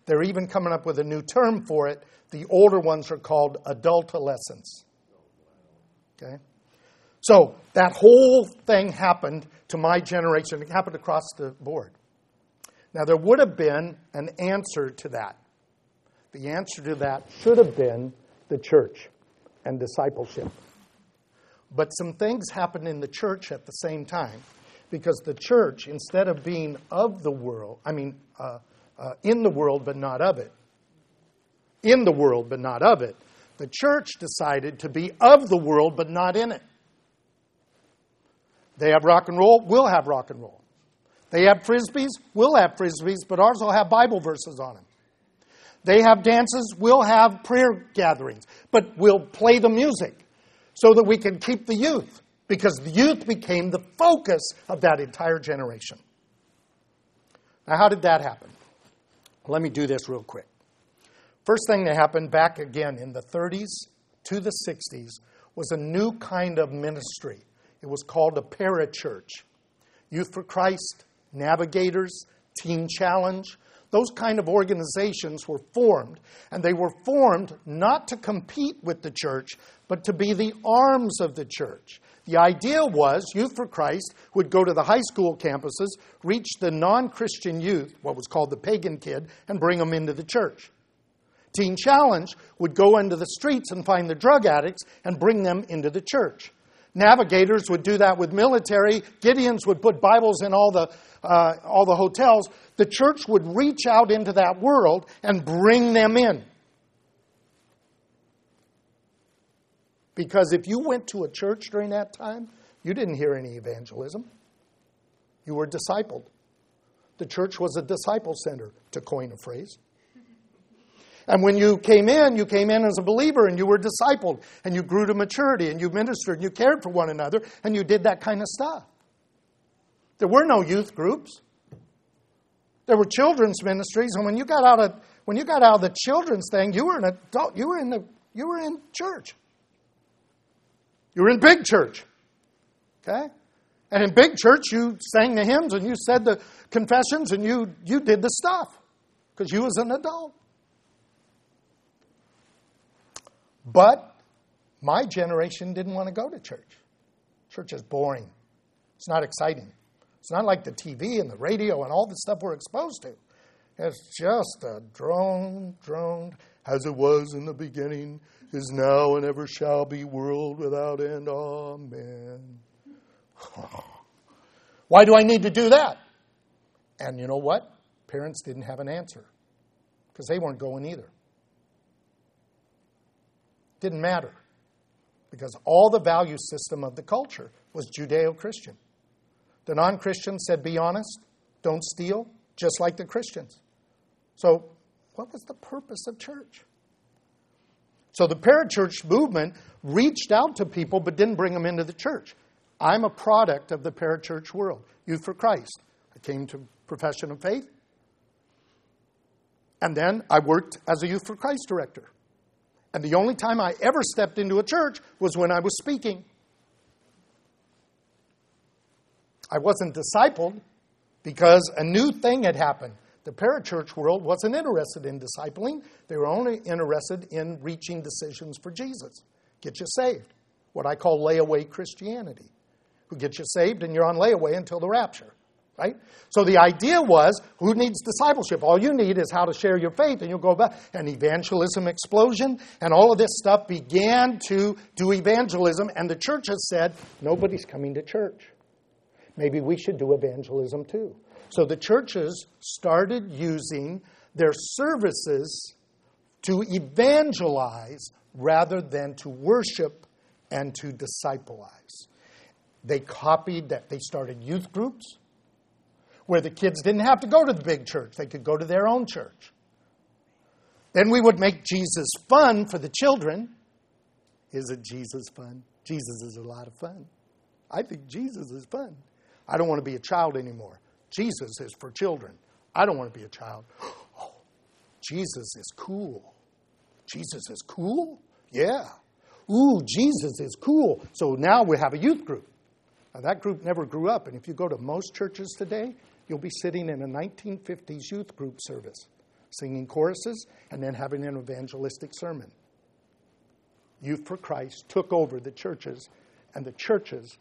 They're 0.09 0.23
even 0.23 0.47
coming 0.47 0.73
up 0.73 0.87
with 0.87 0.99
a 0.99 1.05
new 1.05 1.21
term 1.21 1.67
for 1.67 1.87
it. 1.87 2.03
The 2.31 2.47
older 2.47 2.81
ones 2.81 3.11
are 3.11 3.19
called 3.19 3.59
adultolescence. 3.67 4.85
Okay? 6.17 6.39
So 7.21 7.57
that 7.75 7.93
whole 7.93 8.47
thing 8.67 8.91
happened 8.91 9.47
to 9.69 9.77
my 9.77 10.01
generation. 10.01 10.63
It 10.63 10.71
happened 10.71 10.97
across 10.97 11.25
the 11.37 11.51
board. 11.61 11.93
Now, 12.95 13.05
there 13.05 13.19
would 13.19 13.39
have 13.39 13.55
been 13.55 13.99
an 14.15 14.31
answer 14.39 14.89
to 14.89 15.09
that. 15.11 15.37
The 16.33 16.49
answer 16.49 16.83
to 16.85 16.95
that 16.97 17.25
should 17.41 17.59
have 17.59 17.77
been 17.77 18.15
the 18.49 18.57
church 18.57 19.11
and 19.67 19.79
discipleship. 19.79 20.49
But 21.77 21.91
some 21.91 22.15
things 22.15 22.49
happened 22.49 22.89
in 22.89 23.01
the 23.01 23.09
church 23.09 23.53
at 23.53 23.67
the 23.67 23.73
same 23.73 24.07
time 24.07 24.41
because 24.91 25.21
the 25.23 25.35
church, 25.35 25.87
instead 25.87 26.29
of 26.29 26.43
being 26.45 26.79
of 26.91 27.23
the 27.23 27.31
world, 27.31 27.81
I 27.85 27.93
mean, 27.93 28.19
uh, 28.39 28.61
uh, 28.99 29.13
in 29.23 29.43
the 29.43 29.51
world 29.51 29.85
but 29.85 29.97
not 29.97 30.21
of 30.21 30.39
it, 30.39 30.53
in 31.83 32.05
the 32.05 32.13
world 32.13 32.49
but 32.49 32.61
not 32.61 32.83
of 32.83 33.03
it, 33.03 33.17
the 33.59 33.69
church 33.71 34.13
decided 34.19 34.81
to 34.81 34.89
be 34.89 35.13
of 35.21 35.49
the 35.49 35.57
world 35.57 35.97
but 35.97 36.09
not 36.11 36.37
in 36.37 36.53
it. 36.53 36.63
They 38.79 38.91
have 38.91 39.05
rock 39.05 39.29
and 39.29 39.39
roll, 39.39 39.65
we'll 39.67 39.87
have 39.87 40.07
rock 40.07 40.31
and 40.31 40.41
roll. 40.41 40.61
They 41.31 41.45
have 41.45 41.59
frisbees, 41.59 42.11
we'll 42.33 42.55
have 42.55 42.77
frisbees, 42.77 43.27
but 43.29 43.39
ours 43.41 43.59
will 43.61 43.73
have 43.73 43.91
Bible 43.91 44.21
verses 44.21 44.61
on 44.61 44.77
them. 44.77 44.85
They 45.85 46.03
have 46.03 46.23
dances, 46.23 46.75
we'll 46.79 47.03
have 47.03 47.43
prayer 47.45 47.87
gatherings, 47.95 48.47
but 48.71 48.97
we'll 48.97 49.21
play 49.21 49.59
the 49.59 49.69
music 49.69 50.15
so 50.75 50.95
that 50.95 51.05
we 51.05 51.19
can 51.19 51.39
keep 51.39 51.67
the 51.67 51.75
youth 51.75 52.23
because 52.47 52.75
the 52.83 52.91
youth 52.91 53.27
became 53.27 53.71
the 53.71 53.83
focus 53.99 54.41
of 54.69 54.81
that 54.81 55.01
entire 55.01 55.39
generation. 55.39 55.99
Now, 57.67 57.77
how 57.77 57.89
did 57.89 58.03
that 58.03 58.23
happen? 58.23 58.51
Let 59.49 59.63
me 59.63 59.71
do 59.71 59.87
this 59.87 60.09
real 60.09 60.23
quick. 60.23 60.47
First 61.45 61.65
thing 61.67 61.85
that 61.85 61.97
happened 61.97 62.31
back 62.31 62.59
again 62.59 62.99
in 62.99 63.13
the 63.13 63.23
30s 63.23 63.89
to 64.25 64.41
the 64.41 64.53
60s 64.69 65.21
was 65.57 65.73
a 65.73 65.77
new 65.77 66.13
kind 66.19 66.59
of 66.59 66.71
ministry 66.71 67.43
it 67.83 67.87
was 67.87 68.03
called 68.03 68.39
a 68.39 68.43
parachurch. 68.43 69.45
Youth 70.11 70.33
for 70.33 70.43
Christ, 70.43 71.05
Navigators, 71.33 72.27
Teen 72.61 72.89
Challenge, 72.89 73.57
those 73.91 74.11
kind 74.15 74.39
of 74.39 74.49
organizations 74.49 75.47
were 75.47 75.61
formed. 75.73 76.21
And 76.51 76.63
they 76.63 76.73
were 76.73 76.93
formed 77.05 77.55
not 77.65 78.09
to 78.09 78.17
compete 78.17 78.77
with 78.83 79.03
the 79.03 79.11
church, 79.11 79.57
but 79.87 80.05
to 80.05 80.13
be 80.13 80.33
the 80.33 80.53
arms 80.65 81.21
of 81.21 81.35
the 81.35 81.45
church. 81.45 82.01
The 82.29 82.37
idea 82.37 82.85
was 82.85 83.25
Youth 83.35 83.57
for 83.57 83.67
Christ 83.67 84.15
would 84.35 84.51
go 84.51 84.63
to 84.63 84.75
the 84.75 84.83
high 84.83 85.01
school 85.01 85.35
campuses, 85.35 85.89
reach 86.23 86.47
the 86.61 86.71
non 86.71 87.09
Christian 87.09 87.59
youth, 87.59 87.95
what 88.03 88.17
was 88.17 88.27
called 88.27 88.51
the 88.51 88.57
pagan 88.59 88.99
kid, 88.99 89.29
and 89.49 89.59
bring 89.59 89.79
them 89.79 89.95
into 89.95 90.13
the 90.13 90.25
church. 90.25 90.71
Teen 91.57 91.75
Challenge 91.75 92.37
would 92.59 92.75
go 92.75 92.99
into 92.99 93.17
the 93.17 93.25
streets 93.25 93.73
and 93.73 93.83
find 93.83 94.11
the 94.11 94.15
drug 94.15 94.45
addicts 94.45 94.83
and 95.07 95.19
bring 95.19 95.43
them 95.43 95.65
into 95.71 95.89
the 95.89 96.03
church. 96.03 96.53
Navigators 96.95 97.71
would 97.71 97.83
do 97.83 97.97
that 97.97 98.19
with 98.19 98.31
military. 98.31 99.01
Gideons 99.23 99.67
would 99.67 99.81
put 99.81 100.03
Bibles 100.03 100.43
in 100.43 100.53
all 100.53 100.71
the, 100.71 100.91
uh, 101.23 101.55
all 101.65 101.87
the 101.87 101.97
hotels. 101.97 102.51
The 102.77 102.85
church 102.85 103.27
would 103.27 103.57
reach 103.57 103.87
out 103.89 104.11
into 104.11 104.35
that 104.35 104.61
world 104.61 105.07
and 105.23 105.47
bring 105.47 105.95
them 105.95 106.19
in. 106.19 106.45
Because 110.19 110.53
if 110.53 110.67
you 110.67 110.81
went 110.81 111.07
to 111.09 111.23
a 111.23 111.29
church 111.31 111.71
during 111.71 111.91
that 111.91 112.13
time, 112.13 112.49
you 112.83 112.93
didn't 112.93 113.15
hear 113.15 113.35
any 113.35 113.51
evangelism. 113.51 114.25
You 115.47 115.55
were 115.55 115.69
discipled. 115.69 116.25
The 117.19 117.27
church 117.27 117.61
was 117.61 117.77
a 117.77 117.83
disciple 117.83 118.35
center, 118.35 118.73
to 118.91 119.01
coin 119.01 119.31
a 119.31 119.37
phrase. 119.37 119.79
And 121.29 121.41
when 121.41 121.57
you 121.57 121.79
came 121.79 122.09
in, 122.09 122.37
you 122.37 122.47
came 122.47 122.69
in 122.69 122.85
as 122.85 122.99
a 122.99 123.03
believer 123.03 123.47
and 123.47 123.57
you 123.57 123.65
were 123.65 123.79
discipled 123.79 124.43
and 124.65 124.75
you 124.75 124.83
grew 124.83 125.07
to 125.07 125.15
maturity 125.15 125.71
and 125.71 125.81
you 125.81 125.89
ministered 125.89 126.39
and 126.39 126.43
you 126.43 126.51
cared 126.51 126.83
for 126.83 126.89
one 126.89 127.11
another 127.11 127.41
and 127.63 127.77
you 127.77 127.85
did 127.85 128.03
that 128.03 128.21
kind 128.21 128.41
of 128.41 128.49
stuff. 128.49 128.87
There 130.19 130.27
were 130.27 130.45
no 130.45 130.63
youth 130.63 130.97
groups. 130.97 131.43
There 132.87 132.97
were 132.97 133.05
children's 133.05 133.63
ministries, 133.63 134.17
and 134.17 134.25
when 134.25 134.37
you 134.37 134.45
got 134.45 134.65
out 134.65 134.81
of 134.81 135.01
when 135.27 135.37
you 135.37 135.45
got 135.45 135.63
out 135.63 135.77
of 135.77 135.81
the 135.83 135.95
children's 135.97 136.49
thing, 136.51 136.73
you 136.73 136.87
were 136.87 136.97
an 136.97 137.05
adult. 137.05 137.57
You 137.57 137.69
were 137.69 137.79
in 137.79 137.91
the 137.91 138.05
you 138.35 138.49
were 138.49 138.59
in 138.59 138.81
church. 138.93 139.37
You 141.19 141.25
were 141.25 141.31
in 141.31 141.41
big 141.41 141.65
church. 141.65 142.05
Okay? 143.03 143.27
And 143.91 144.05
in 144.05 144.15
big 144.15 144.37
church, 144.37 144.71
you 144.71 144.97
sang 145.01 145.35
the 145.35 145.45
hymns 145.45 145.75
and 145.75 145.85
you 145.85 145.95
said 146.07 146.25
the 146.25 146.41
confessions 146.71 147.33
and 147.33 147.43
you 147.43 147.75
you 147.85 147.99
did 147.99 148.23
the 148.23 148.31
stuff 148.31 148.79
because 149.35 149.51
you 149.51 149.63
was 149.63 149.77
an 149.79 149.91
adult. 149.91 150.33
But 153.67 154.15
my 154.81 155.05
generation 155.07 155.73
didn't 155.73 155.95
want 155.95 156.07
to 156.07 156.15
go 156.15 156.31
to 156.31 156.39
church. 156.39 156.69
Church 157.51 157.73
is 157.73 157.83
boring. 157.83 158.31
It's 158.97 159.09
not 159.09 159.25
exciting. 159.25 159.73
It's 160.21 160.31
not 160.31 160.45
like 160.45 160.63
the 160.63 160.73
TV 160.73 161.21
and 161.21 161.29
the 161.29 161.37
radio 161.37 161.83
and 161.83 161.91
all 161.91 162.07
the 162.07 162.17
stuff 162.17 162.39
we're 162.43 162.55
exposed 162.55 163.03
to. 163.03 163.15
It's 163.77 164.17
just 164.17 164.63
a 164.63 164.83
drone, 164.95 165.75
drone, 165.85 166.37
as 166.65 166.87
it 166.87 166.95
was 166.95 167.35
in 167.35 167.45
the 167.45 167.55
beginning, 167.55 168.21
is 168.53 168.71
now, 168.73 169.17
and 169.17 169.25
ever 169.25 169.47
shall 169.47 169.85
be, 169.85 170.05
world 170.05 170.59
without 170.59 171.01
end. 171.01 171.29
Amen. 171.29 172.61
Why 174.89 175.05
do 175.05 175.15
I 175.15 175.23
need 175.23 175.43
to 175.43 175.51
do 175.51 175.71
that? 175.71 175.99
And 176.99 177.19
you 177.19 177.27
know 177.27 177.37
what? 177.37 177.71
Parents 178.07 178.43
didn't 178.43 178.63
have 178.63 178.81
an 178.81 178.89
answer 178.89 179.27
because 180.13 180.27
they 180.27 180.39
weren't 180.39 180.59
going 180.59 180.87
either. 180.87 181.11
Didn't 183.81 184.01
matter 184.01 184.33
because 185.31 185.55
all 185.65 185.91
the 185.91 186.01
value 186.01 186.37
system 186.39 186.83
of 186.83 186.97
the 186.97 187.03
culture 187.03 187.53
was 187.73 187.91
Judeo 187.97 188.37
Christian. 188.37 188.77
The 189.67 189.75
non 189.75 189.99
Christians 189.99 190.45
said, 190.47 190.63
be 190.63 190.79
honest, 190.79 191.21
don't 191.63 191.85
steal, 191.85 192.27
just 192.57 192.81
like 192.81 192.97
the 192.97 193.05
Christians. 193.05 193.61
So, 194.37 194.71
what 195.15 195.33
was 195.33 195.43
the 195.43 195.55
purpose 195.55 196.07
of 196.07 196.19
church? 196.19 196.65
So, 198.19 198.27
the 198.27 198.35
parachurch 198.35 199.09
movement 199.09 199.55
reached 199.85 200.33
out 200.33 200.57
to 200.57 200.67
people 200.67 200.99
but 200.99 201.15
didn't 201.15 201.37
bring 201.37 201.55
them 201.55 201.65
into 201.65 201.85
the 201.85 201.93
church. 201.93 202.35
I'm 202.81 203.05
a 203.05 203.11
product 203.11 203.71
of 203.71 203.85
the 203.85 203.93
parachurch 203.93 204.53
world, 204.53 204.83
Youth 205.07 205.25
for 205.25 205.35
Christ. 205.35 205.81
I 206.17 206.19
came 206.19 206.45
to 206.49 206.67
profession 206.89 207.31
of 207.31 207.41
faith, 207.41 207.71
and 209.81 209.97
then 209.97 210.25
I 210.29 210.41
worked 210.41 210.79
as 210.89 211.05
a 211.05 211.07
Youth 211.07 211.29
for 211.29 211.37
Christ 211.37 211.67
director. 211.69 212.11
And 212.93 213.05
the 213.05 213.15
only 213.15 213.37
time 213.37 213.61
I 213.61 213.75
ever 213.81 214.03
stepped 214.03 214.41
into 214.41 214.59
a 214.59 214.65
church 214.65 214.99
was 215.21 215.37
when 215.37 215.53
I 215.53 215.61
was 215.61 215.79
speaking. 215.79 216.25
I 219.49 219.59
wasn't 219.59 219.95
discipled 219.95 220.61
because 221.23 221.71
a 221.77 221.85
new 221.85 222.11
thing 222.11 222.43
had 222.43 222.57
happened. 222.57 222.95
The 223.29 223.35
parachurch 223.35 223.95
world 223.95 224.25
wasn't 224.25 224.57
interested 224.57 225.05
in 225.05 225.21
discipling, 225.21 225.83
they 226.07 226.17
were 226.17 226.27
only 226.27 226.63
interested 226.65 227.31
in 227.31 227.59
reaching 227.61 228.01
decisions 228.01 228.57
for 228.57 228.71
Jesus. 228.71 229.23
Get 229.61 229.79
you 229.81 229.87
saved. 229.87 230.33
What 230.73 230.87
I 230.87 230.95
call 230.95 231.23
layaway 231.23 231.69
Christianity. 231.69 232.51
Who 233.09 233.17
gets 233.17 233.39
you 233.39 233.45
saved 233.47 233.83
and 233.83 233.95
you're 233.95 234.07
on 234.07 234.17
layaway 234.17 234.57
until 234.57 234.81
the 234.81 234.89
rapture 234.89 235.35
right? 235.77 235.95
So 236.31 236.43
the 236.43 236.59
idea 236.59 237.01
was 237.01 237.41
who 237.59 237.73
needs 237.75 238.03
discipleship? 238.03 238.65
All 238.65 238.81
you 238.81 238.93
need 238.93 239.17
is 239.17 239.31
how 239.31 239.45
to 239.45 239.53
share 239.53 239.77
your 239.77 239.93
faith, 239.93 240.23
and 240.23 240.29
you'll 240.29 240.41
go 240.41 240.57
back. 240.57 240.77
An 240.93 241.07
evangelism 241.07 241.87
explosion, 241.87 242.59
and 242.81 242.93
all 242.93 243.13
of 243.13 243.19
this 243.19 243.39
stuff 243.39 243.69
began 243.69 244.41
to 244.49 244.77
do 244.97 245.13
evangelism, 245.13 245.89
and 245.95 246.11
the 246.11 246.17
church 246.17 246.49
has 246.49 246.67
said, 246.67 246.95
nobody's 247.21 247.65
coming 247.65 247.95
to 247.95 248.03
church. 248.03 248.49
Maybe 249.37 249.61
we 249.61 249.77
should 249.77 249.99
do 249.99 250.15
evangelism 250.15 250.85
too. 250.85 251.15
So 251.51 251.65
the 251.65 251.77
churches 251.77 252.47
started 252.61 253.31
using 253.31 254.03
their 254.35 254.53
services 254.53 255.75
to 256.43 256.63
evangelize 256.69 258.11
rather 258.35 258.81
than 258.81 259.15
to 259.15 259.29
worship 259.29 260.07
and 260.51 260.75
to 260.77 260.89
discipleize. 260.89 262.07
They 262.85 263.01
copied 263.01 263.71
that. 263.71 263.89
They 263.89 263.99
started 263.99 264.43
youth 264.43 264.71
groups 264.73 265.19
where 266.27 266.41
the 266.43 266.51
kids 266.51 266.83
didn't 266.83 267.01
have 267.01 267.21
to 267.21 267.27
go 267.27 267.45
to 267.45 267.55
the 267.55 267.63
big 267.63 267.87
church, 267.87 268.15
they 268.17 268.27
could 268.27 268.45
go 268.45 268.57
to 268.57 268.67
their 268.67 268.87
own 268.87 269.07
church. 269.07 269.53
Then 270.93 271.11
we 271.11 271.21
would 271.21 271.39
make 271.39 271.65
Jesus 271.65 272.09
fun 272.29 272.67
for 272.67 272.79
the 272.79 272.91
children. 272.91 273.55
Isn't 274.53 274.85
Jesus 274.85 275.25
fun? 275.35 275.63
Jesus 275.85 276.23
is 276.23 276.37
a 276.37 276.43
lot 276.43 276.67
of 276.67 276.75
fun. 276.75 277.07
I 277.71 277.83
think 277.83 278.07
Jesus 278.09 278.51
is 278.51 278.67
fun. 278.67 278.95
I 279.49 279.57
don't 279.57 279.69
want 279.69 279.79
to 279.79 279.91
be 279.91 279.97
a 279.97 280.01
child 280.01 280.37
anymore. 280.37 280.79
Jesus 281.11 281.61
is 281.61 281.75
for 281.79 281.91
children. 281.91 282.33
I 282.75 282.87
don't 282.87 282.99
want 282.99 283.13
to 283.13 283.19
be 283.19 283.25
a 283.25 283.29
child. 283.29 283.65
Oh, 284.21 284.33
Jesus 285.01 285.55
is 285.55 285.73
cool. 285.77 286.35
Jesus 287.07 287.49
is 287.51 287.63
cool? 287.67 288.21
Yeah. 288.51 288.89
Ooh, 289.51 289.81
Jesus 289.87 290.41
is 290.41 290.57
cool. 290.61 291.03
So 291.13 291.35
now 291.35 291.63
we 291.63 291.79
have 291.79 291.95
a 291.95 291.99
youth 291.99 292.25
group. 292.25 292.49
Now, 293.15 293.21
that 293.21 293.41
group 293.41 293.65
never 293.65 293.87
grew 293.87 294.09
up. 294.11 294.27
And 294.27 294.37
if 294.37 294.49
you 294.49 294.55
go 294.55 294.69
to 294.69 294.77
most 294.77 295.15
churches 295.15 295.55
today, 295.57 295.95
you'll 296.29 296.39
be 296.39 296.51
sitting 296.51 296.89
in 296.89 297.03
a 297.03 297.07
1950s 297.07 298.11
youth 298.11 298.37
group 298.37 298.57
service, 298.59 299.07
singing 299.51 299.87
choruses 299.87 300.47
and 300.71 300.83
then 300.83 300.95
having 300.95 301.25
an 301.25 301.37
evangelistic 301.39 302.11
sermon. 302.13 302.51
Youth 304.03 304.27
for 304.27 304.37
Christ 304.37 304.85
took 304.89 305.13
over 305.13 305.41
the 305.41 305.51
churches, 305.51 306.09
and 306.55 306.65
the 306.65 306.73
churches 306.73 307.37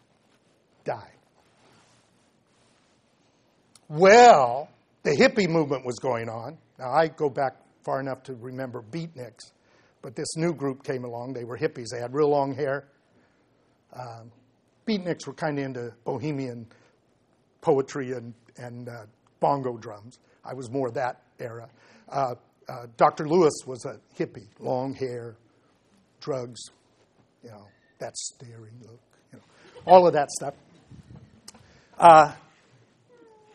died. 0.83 1.16
Well, 3.89 4.69
the 5.03 5.11
hippie 5.11 5.47
movement 5.47 5.85
was 5.85 5.97
going 5.99 6.29
on. 6.29 6.57
Now, 6.77 6.91
I 6.91 7.07
go 7.07 7.29
back 7.29 7.53
far 7.83 8.01
enough 8.01 8.23
to 8.23 8.33
remember 8.33 8.83
beatniks, 8.91 9.51
but 10.01 10.15
this 10.15 10.35
new 10.35 10.53
group 10.53 10.83
came 10.83 11.05
along. 11.05 11.33
They 11.33 11.45
were 11.45 11.57
hippies, 11.57 11.87
they 11.91 11.99
had 11.99 12.13
real 12.13 12.29
long 12.29 12.53
hair. 12.53 12.87
Um, 13.93 14.31
beatniks 14.85 15.25
were 15.25 15.33
kind 15.33 15.57
of 15.57 15.65
into 15.65 15.93
bohemian 16.03 16.67
poetry 17.61 18.11
and, 18.11 18.33
and 18.57 18.89
uh, 18.89 19.05
bongo 19.39 19.77
drums. 19.77 20.19
I 20.43 20.53
was 20.53 20.69
more 20.69 20.91
that 20.91 21.21
era. 21.39 21.69
Uh, 22.09 22.35
uh, 22.67 22.87
Dr. 22.97 23.27
Lewis 23.27 23.53
was 23.65 23.85
a 23.85 23.99
hippie, 24.21 24.47
long 24.59 24.93
hair, 24.93 25.37
drugs, 26.19 26.59
you 27.43 27.49
know, 27.49 27.67
that 27.99 28.17
staring 28.17 28.73
look, 28.81 28.99
you 29.31 29.39
know, 29.39 29.43
all 29.85 30.05
of 30.05 30.13
that 30.13 30.29
stuff. 30.31 30.53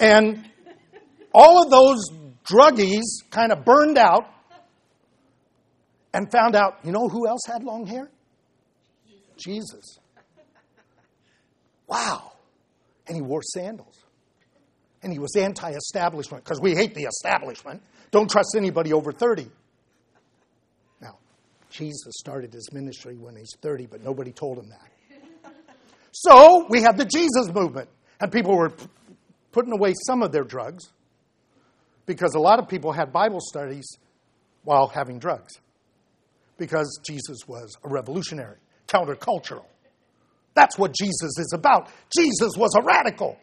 And 0.02 0.44
all 1.32 1.62
of 1.62 1.70
those 1.70 2.10
druggies 2.44 3.04
kind 3.30 3.52
of 3.52 3.64
burned 3.64 3.96
out 3.96 4.24
and 6.12 6.30
found 6.32 6.56
out, 6.56 6.78
you 6.82 6.90
know 6.90 7.08
who 7.08 7.28
else 7.28 7.42
had 7.46 7.62
long 7.62 7.86
hair? 7.86 8.10
Jesus. 9.36 10.00
Wow. 11.86 12.32
And 13.06 13.14
he 13.14 13.22
wore 13.22 13.42
sandals. 13.44 13.96
And 15.04 15.12
he 15.12 15.20
was 15.20 15.36
anti 15.36 15.70
establishment 15.70 16.42
because 16.42 16.60
we 16.60 16.74
hate 16.74 16.94
the 16.94 17.04
establishment. 17.04 17.80
Don't 18.10 18.28
trust 18.28 18.56
anybody 18.56 18.92
over 18.92 19.12
30. 19.12 19.48
Now, 21.00 21.16
Jesus 21.70 22.14
started 22.18 22.52
his 22.52 22.72
ministry 22.72 23.16
when 23.16 23.36
he's 23.36 23.54
30, 23.62 23.86
but 23.86 24.02
nobody 24.02 24.32
told 24.32 24.58
him 24.58 24.68
that. 24.70 25.52
So 26.10 26.66
we 26.68 26.82
had 26.82 26.98
the 26.98 27.04
Jesus 27.04 27.54
movement, 27.54 27.88
and 28.20 28.30
people 28.30 28.56
were 28.56 28.72
putting 29.52 29.72
away 29.72 29.94
some 30.06 30.22
of 30.22 30.32
their 30.32 30.44
drugs 30.44 30.90
because 32.06 32.34
a 32.34 32.40
lot 32.40 32.58
of 32.58 32.68
people 32.68 32.92
had 32.92 33.12
Bible 33.12 33.40
studies 33.40 33.86
while 34.64 34.88
having 34.88 35.18
drugs 35.18 35.60
because 36.58 37.00
Jesus 37.06 37.46
was 37.46 37.76
a 37.84 37.88
revolutionary, 37.88 38.58
countercultural. 38.88 39.64
That's 40.54 40.78
what 40.78 40.94
Jesus 40.94 41.38
is 41.38 41.52
about. 41.54 41.88
Jesus 42.16 42.52
was 42.56 42.74
a 42.76 42.82
radical. 42.82 43.38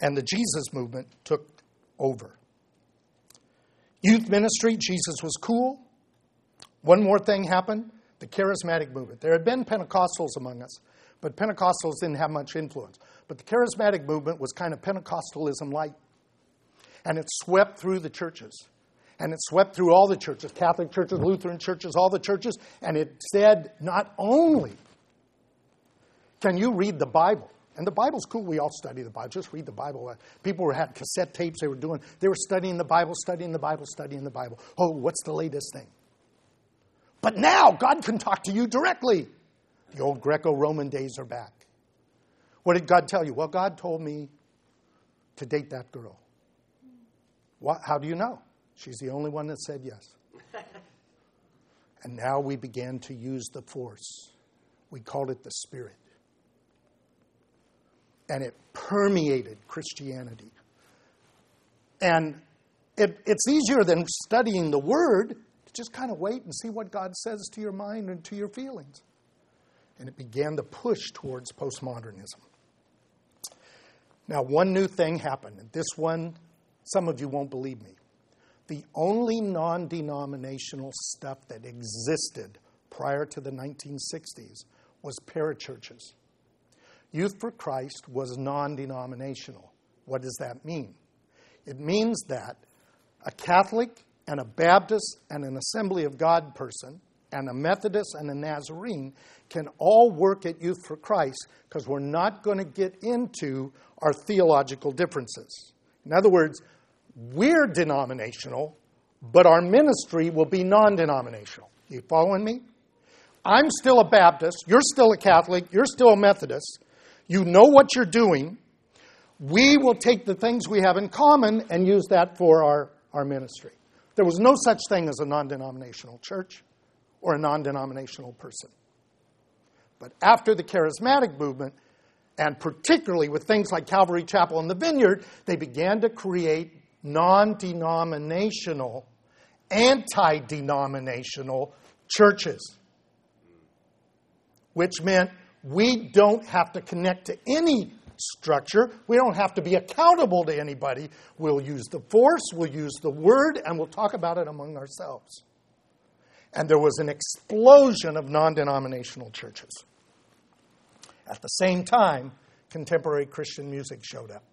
And 0.00 0.16
the 0.16 0.22
Jesus 0.22 0.72
movement 0.72 1.06
took 1.24 1.46
over. 1.98 2.36
Youth 4.02 4.28
ministry, 4.28 4.76
Jesus 4.76 5.16
was 5.22 5.36
cool. 5.40 5.80
One 6.82 7.02
more 7.04 7.20
thing 7.20 7.44
happened 7.44 7.92
the 8.22 8.28
charismatic 8.28 8.92
movement. 8.92 9.20
There 9.20 9.32
had 9.32 9.44
been 9.44 9.64
Pentecostals 9.64 10.36
among 10.36 10.62
us, 10.62 10.78
but 11.22 11.36
Pentecostals 11.36 12.00
didn't 12.00 12.16
have 12.16 12.30
much 12.30 12.56
influence. 12.56 12.98
But 13.28 13.38
the 13.38 13.44
charismatic 13.44 14.06
movement 14.06 14.38
was 14.40 14.52
kind 14.52 14.74
of 14.74 14.82
Pentecostalism 14.82 15.72
light. 15.72 15.94
And 17.06 17.16
it 17.16 17.26
swept 17.28 17.78
through 17.78 18.00
the 18.00 18.10
churches. 18.10 18.66
And 19.18 19.32
it 19.32 19.38
swept 19.40 19.74
through 19.74 19.94
all 19.94 20.08
the 20.08 20.16
churches 20.16 20.52
Catholic 20.52 20.90
churches, 20.90 21.20
Lutheran 21.20 21.58
churches, 21.58 21.94
all 21.96 22.10
the 22.10 22.18
churches. 22.18 22.58
And 22.82 22.96
it 22.96 23.22
said 23.30 23.72
not 23.80 24.12
only 24.18 24.72
can 26.40 26.58
you 26.58 26.74
read 26.74 26.98
the 26.98 27.06
Bible, 27.06 27.48
and 27.76 27.86
the 27.86 27.92
Bible's 27.92 28.26
cool. 28.26 28.44
We 28.44 28.58
all 28.58 28.70
study 28.70 29.02
the 29.02 29.10
Bible. 29.10 29.30
Just 29.30 29.52
read 29.52 29.64
the 29.64 29.72
Bible. 29.72 30.08
Uh, 30.08 30.16
people 30.42 30.66
were 30.66 30.74
had 30.74 30.94
cassette 30.94 31.32
tapes. 31.32 31.60
They 31.60 31.68
were 31.68 31.76
doing. 31.76 32.00
They 32.20 32.28
were 32.28 32.34
studying 32.34 32.76
the 32.76 32.84
Bible, 32.84 33.14
studying 33.14 33.50
the 33.50 33.58
Bible, 33.58 33.86
studying 33.86 34.24
the 34.24 34.30
Bible. 34.30 34.58
Oh, 34.76 34.90
what's 34.90 35.22
the 35.22 35.32
latest 35.32 35.72
thing? 35.72 35.86
But 37.22 37.38
now 37.38 37.70
God 37.70 38.02
can 38.02 38.18
talk 38.18 38.42
to 38.42 38.52
you 38.52 38.66
directly. 38.66 39.28
The 39.94 40.02
old 40.02 40.20
Greco-Roman 40.20 40.88
days 40.88 41.18
are 41.18 41.24
back. 41.24 41.52
What 42.62 42.74
did 42.74 42.86
God 42.86 43.08
tell 43.08 43.24
you? 43.24 43.34
Well, 43.34 43.48
God 43.48 43.76
told 43.76 44.00
me 44.00 44.28
to 45.36 45.46
date 45.46 45.70
that 45.70 45.90
girl. 45.92 46.18
What, 47.58 47.80
how 47.84 47.98
do 47.98 48.08
you 48.08 48.14
know? 48.14 48.40
She's 48.74 48.98
the 48.98 49.10
only 49.10 49.30
one 49.30 49.46
that 49.48 49.58
said 49.58 49.82
yes. 49.84 50.14
and 52.02 52.16
now 52.16 52.40
we 52.40 52.56
began 52.56 52.98
to 53.00 53.14
use 53.14 53.48
the 53.52 53.62
force. 53.62 54.32
We 54.90 55.00
called 55.00 55.30
it 55.30 55.42
the 55.42 55.50
Spirit 55.50 55.96
and 58.28 58.42
it 58.42 58.54
permeated 58.72 59.58
Christianity. 59.68 60.50
And 62.00 62.40
it, 62.96 63.18
it's 63.26 63.46
easier 63.46 63.84
than 63.84 64.06
studying 64.06 64.70
the 64.70 64.78
Word 64.78 65.36
to 65.66 65.72
just 65.74 65.92
kind 65.92 66.10
of 66.10 66.18
wait 66.18 66.42
and 66.42 66.54
see 66.54 66.70
what 66.70 66.90
God 66.90 67.14
says 67.14 67.48
to 67.52 67.60
your 67.60 67.72
mind 67.72 68.08
and 68.08 68.24
to 68.24 68.34
your 68.34 68.48
feelings. 68.48 69.02
And 70.02 70.08
it 70.08 70.16
began 70.16 70.56
to 70.56 70.64
push 70.64 71.12
towards 71.14 71.52
postmodernism. 71.52 72.40
Now, 74.26 74.42
one 74.42 74.72
new 74.72 74.88
thing 74.88 75.16
happened, 75.16 75.60
and 75.60 75.70
this 75.70 75.86
one, 75.94 76.34
some 76.82 77.06
of 77.06 77.20
you 77.20 77.28
won't 77.28 77.50
believe 77.50 77.80
me. 77.80 77.94
The 78.66 78.82
only 78.96 79.40
non 79.40 79.86
denominational 79.86 80.90
stuff 80.92 81.38
that 81.46 81.64
existed 81.64 82.58
prior 82.90 83.24
to 83.26 83.40
the 83.40 83.52
1960s 83.52 84.64
was 85.02 85.16
parachurches. 85.24 86.14
Youth 87.12 87.34
for 87.38 87.52
Christ 87.52 88.08
was 88.08 88.36
non 88.36 88.74
denominational. 88.74 89.70
What 90.06 90.22
does 90.22 90.36
that 90.40 90.64
mean? 90.64 90.96
It 91.64 91.78
means 91.78 92.24
that 92.24 92.56
a 93.24 93.30
Catholic 93.30 94.04
and 94.26 94.40
a 94.40 94.44
Baptist 94.44 95.20
and 95.30 95.44
an 95.44 95.56
Assembly 95.56 96.02
of 96.02 96.18
God 96.18 96.56
person 96.56 97.00
and 97.32 97.48
a 97.48 97.54
Methodist 97.54 98.14
and 98.18 98.30
a 98.30 98.34
Nazarene 98.34 99.12
can 99.48 99.68
all 99.78 100.10
work 100.10 100.46
at 100.46 100.60
Youth 100.60 100.86
for 100.86 100.96
Christ 100.96 101.48
because 101.68 101.86
we're 101.86 102.00
not 102.00 102.42
going 102.42 102.58
to 102.58 102.64
get 102.64 102.96
into 103.02 103.72
our 103.98 104.12
theological 104.12 104.92
differences. 104.92 105.72
In 106.04 106.12
other 106.12 106.30
words, 106.30 106.60
we're 107.16 107.66
denominational, 107.66 108.76
but 109.22 109.46
our 109.46 109.60
ministry 109.60 110.30
will 110.30 110.46
be 110.46 110.64
non 110.64 110.96
denominational. 110.96 111.70
You 111.88 112.02
following 112.08 112.44
me? 112.44 112.60
I'm 113.44 113.70
still 113.70 114.00
a 114.00 114.08
Baptist, 114.08 114.64
you're 114.66 114.80
still 114.82 115.12
a 115.12 115.16
Catholic, 115.16 115.72
you're 115.72 115.84
still 115.84 116.10
a 116.10 116.16
Methodist, 116.16 116.84
you 117.26 117.44
know 117.44 117.64
what 117.64 117.94
you're 117.94 118.04
doing. 118.04 118.58
We 119.40 119.76
will 119.76 119.96
take 119.96 120.24
the 120.24 120.34
things 120.34 120.68
we 120.68 120.80
have 120.80 120.96
in 120.96 121.08
common 121.08 121.64
and 121.68 121.86
use 121.86 122.06
that 122.10 122.38
for 122.38 122.62
our, 122.62 122.90
our 123.12 123.24
ministry. 123.24 123.72
There 124.14 124.24
was 124.24 124.38
no 124.38 124.54
such 124.54 124.78
thing 124.88 125.08
as 125.08 125.18
a 125.18 125.26
non 125.26 125.48
denominational 125.48 126.18
church 126.18 126.62
or 127.22 127.34
a 127.34 127.38
non 127.38 127.62
denominational 127.62 128.32
person. 128.32 128.68
But 129.98 130.12
after 130.20 130.54
the 130.54 130.64
charismatic 130.64 131.38
movement, 131.38 131.74
and 132.36 132.58
particularly 132.58 133.28
with 133.28 133.44
things 133.44 133.70
like 133.70 133.86
Calvary 133.86 134.24
Chapel 134.24 134.58
and 134.58 134.68
the 134.68 134.74
Vineyard, 134.74 135.24
they 135.46 135.56
began 135.56 136.00
to 136.00 136.10
create 136.10 136.72
non 137.02 137.56
denominational, 137.56 139.06
anti 139.70 140.40
denominational 140.40 141.74
churches, 142.08 142.76
which 144.72 145.00
meant 145.02 145.30
we 145.62 146.08
don't 146.10 146.44
have 146.46 146.72
to 146.72 146.80
connect 146.80 147.26
to 147.26 147.38
any 147.46 147.92
structure. 148.16 148.90
We 149.06 149.16
don't 149.16 149.36
have 149.36 149.54
to 149.54 149.62
be 149.62 149.74
accountable 149.76 150.44
to 150.44 150.58
anybody. 150.58 151.10
We'll 151.38 151.60
use 151.60 151.84
the 151.90 152.00
force, 152.10 152.42
we'll 152.52 152.70
use 152.70 152.94
the 153.00 153.10
word, 153.10 153.60
and 153.64 153.78
we'll 153.78 153.86
talk 153.86 154.14
about 154.14 154.38
it 154.38 154.48
among 154.48 154.76
ourselves. 154.76 155.44
And 156.54 156.68
there 156.68 156.78
was 156.78 156.98
an 156.98 157.08
explosion 157.08 158.16
of 158.16 158.28
non 158.28 158.54
denominational 158.54 159.30
churches. 159.30 159.70
At 161.26 161.40
the 161.40 161.48
same 161.48 161.84
time, 161.84 162.32
contemporary 162.68 163.26
Christian 163.26 163.70
music 163.70 164.00
showed 164.02 164.30
up. 164.30 164.44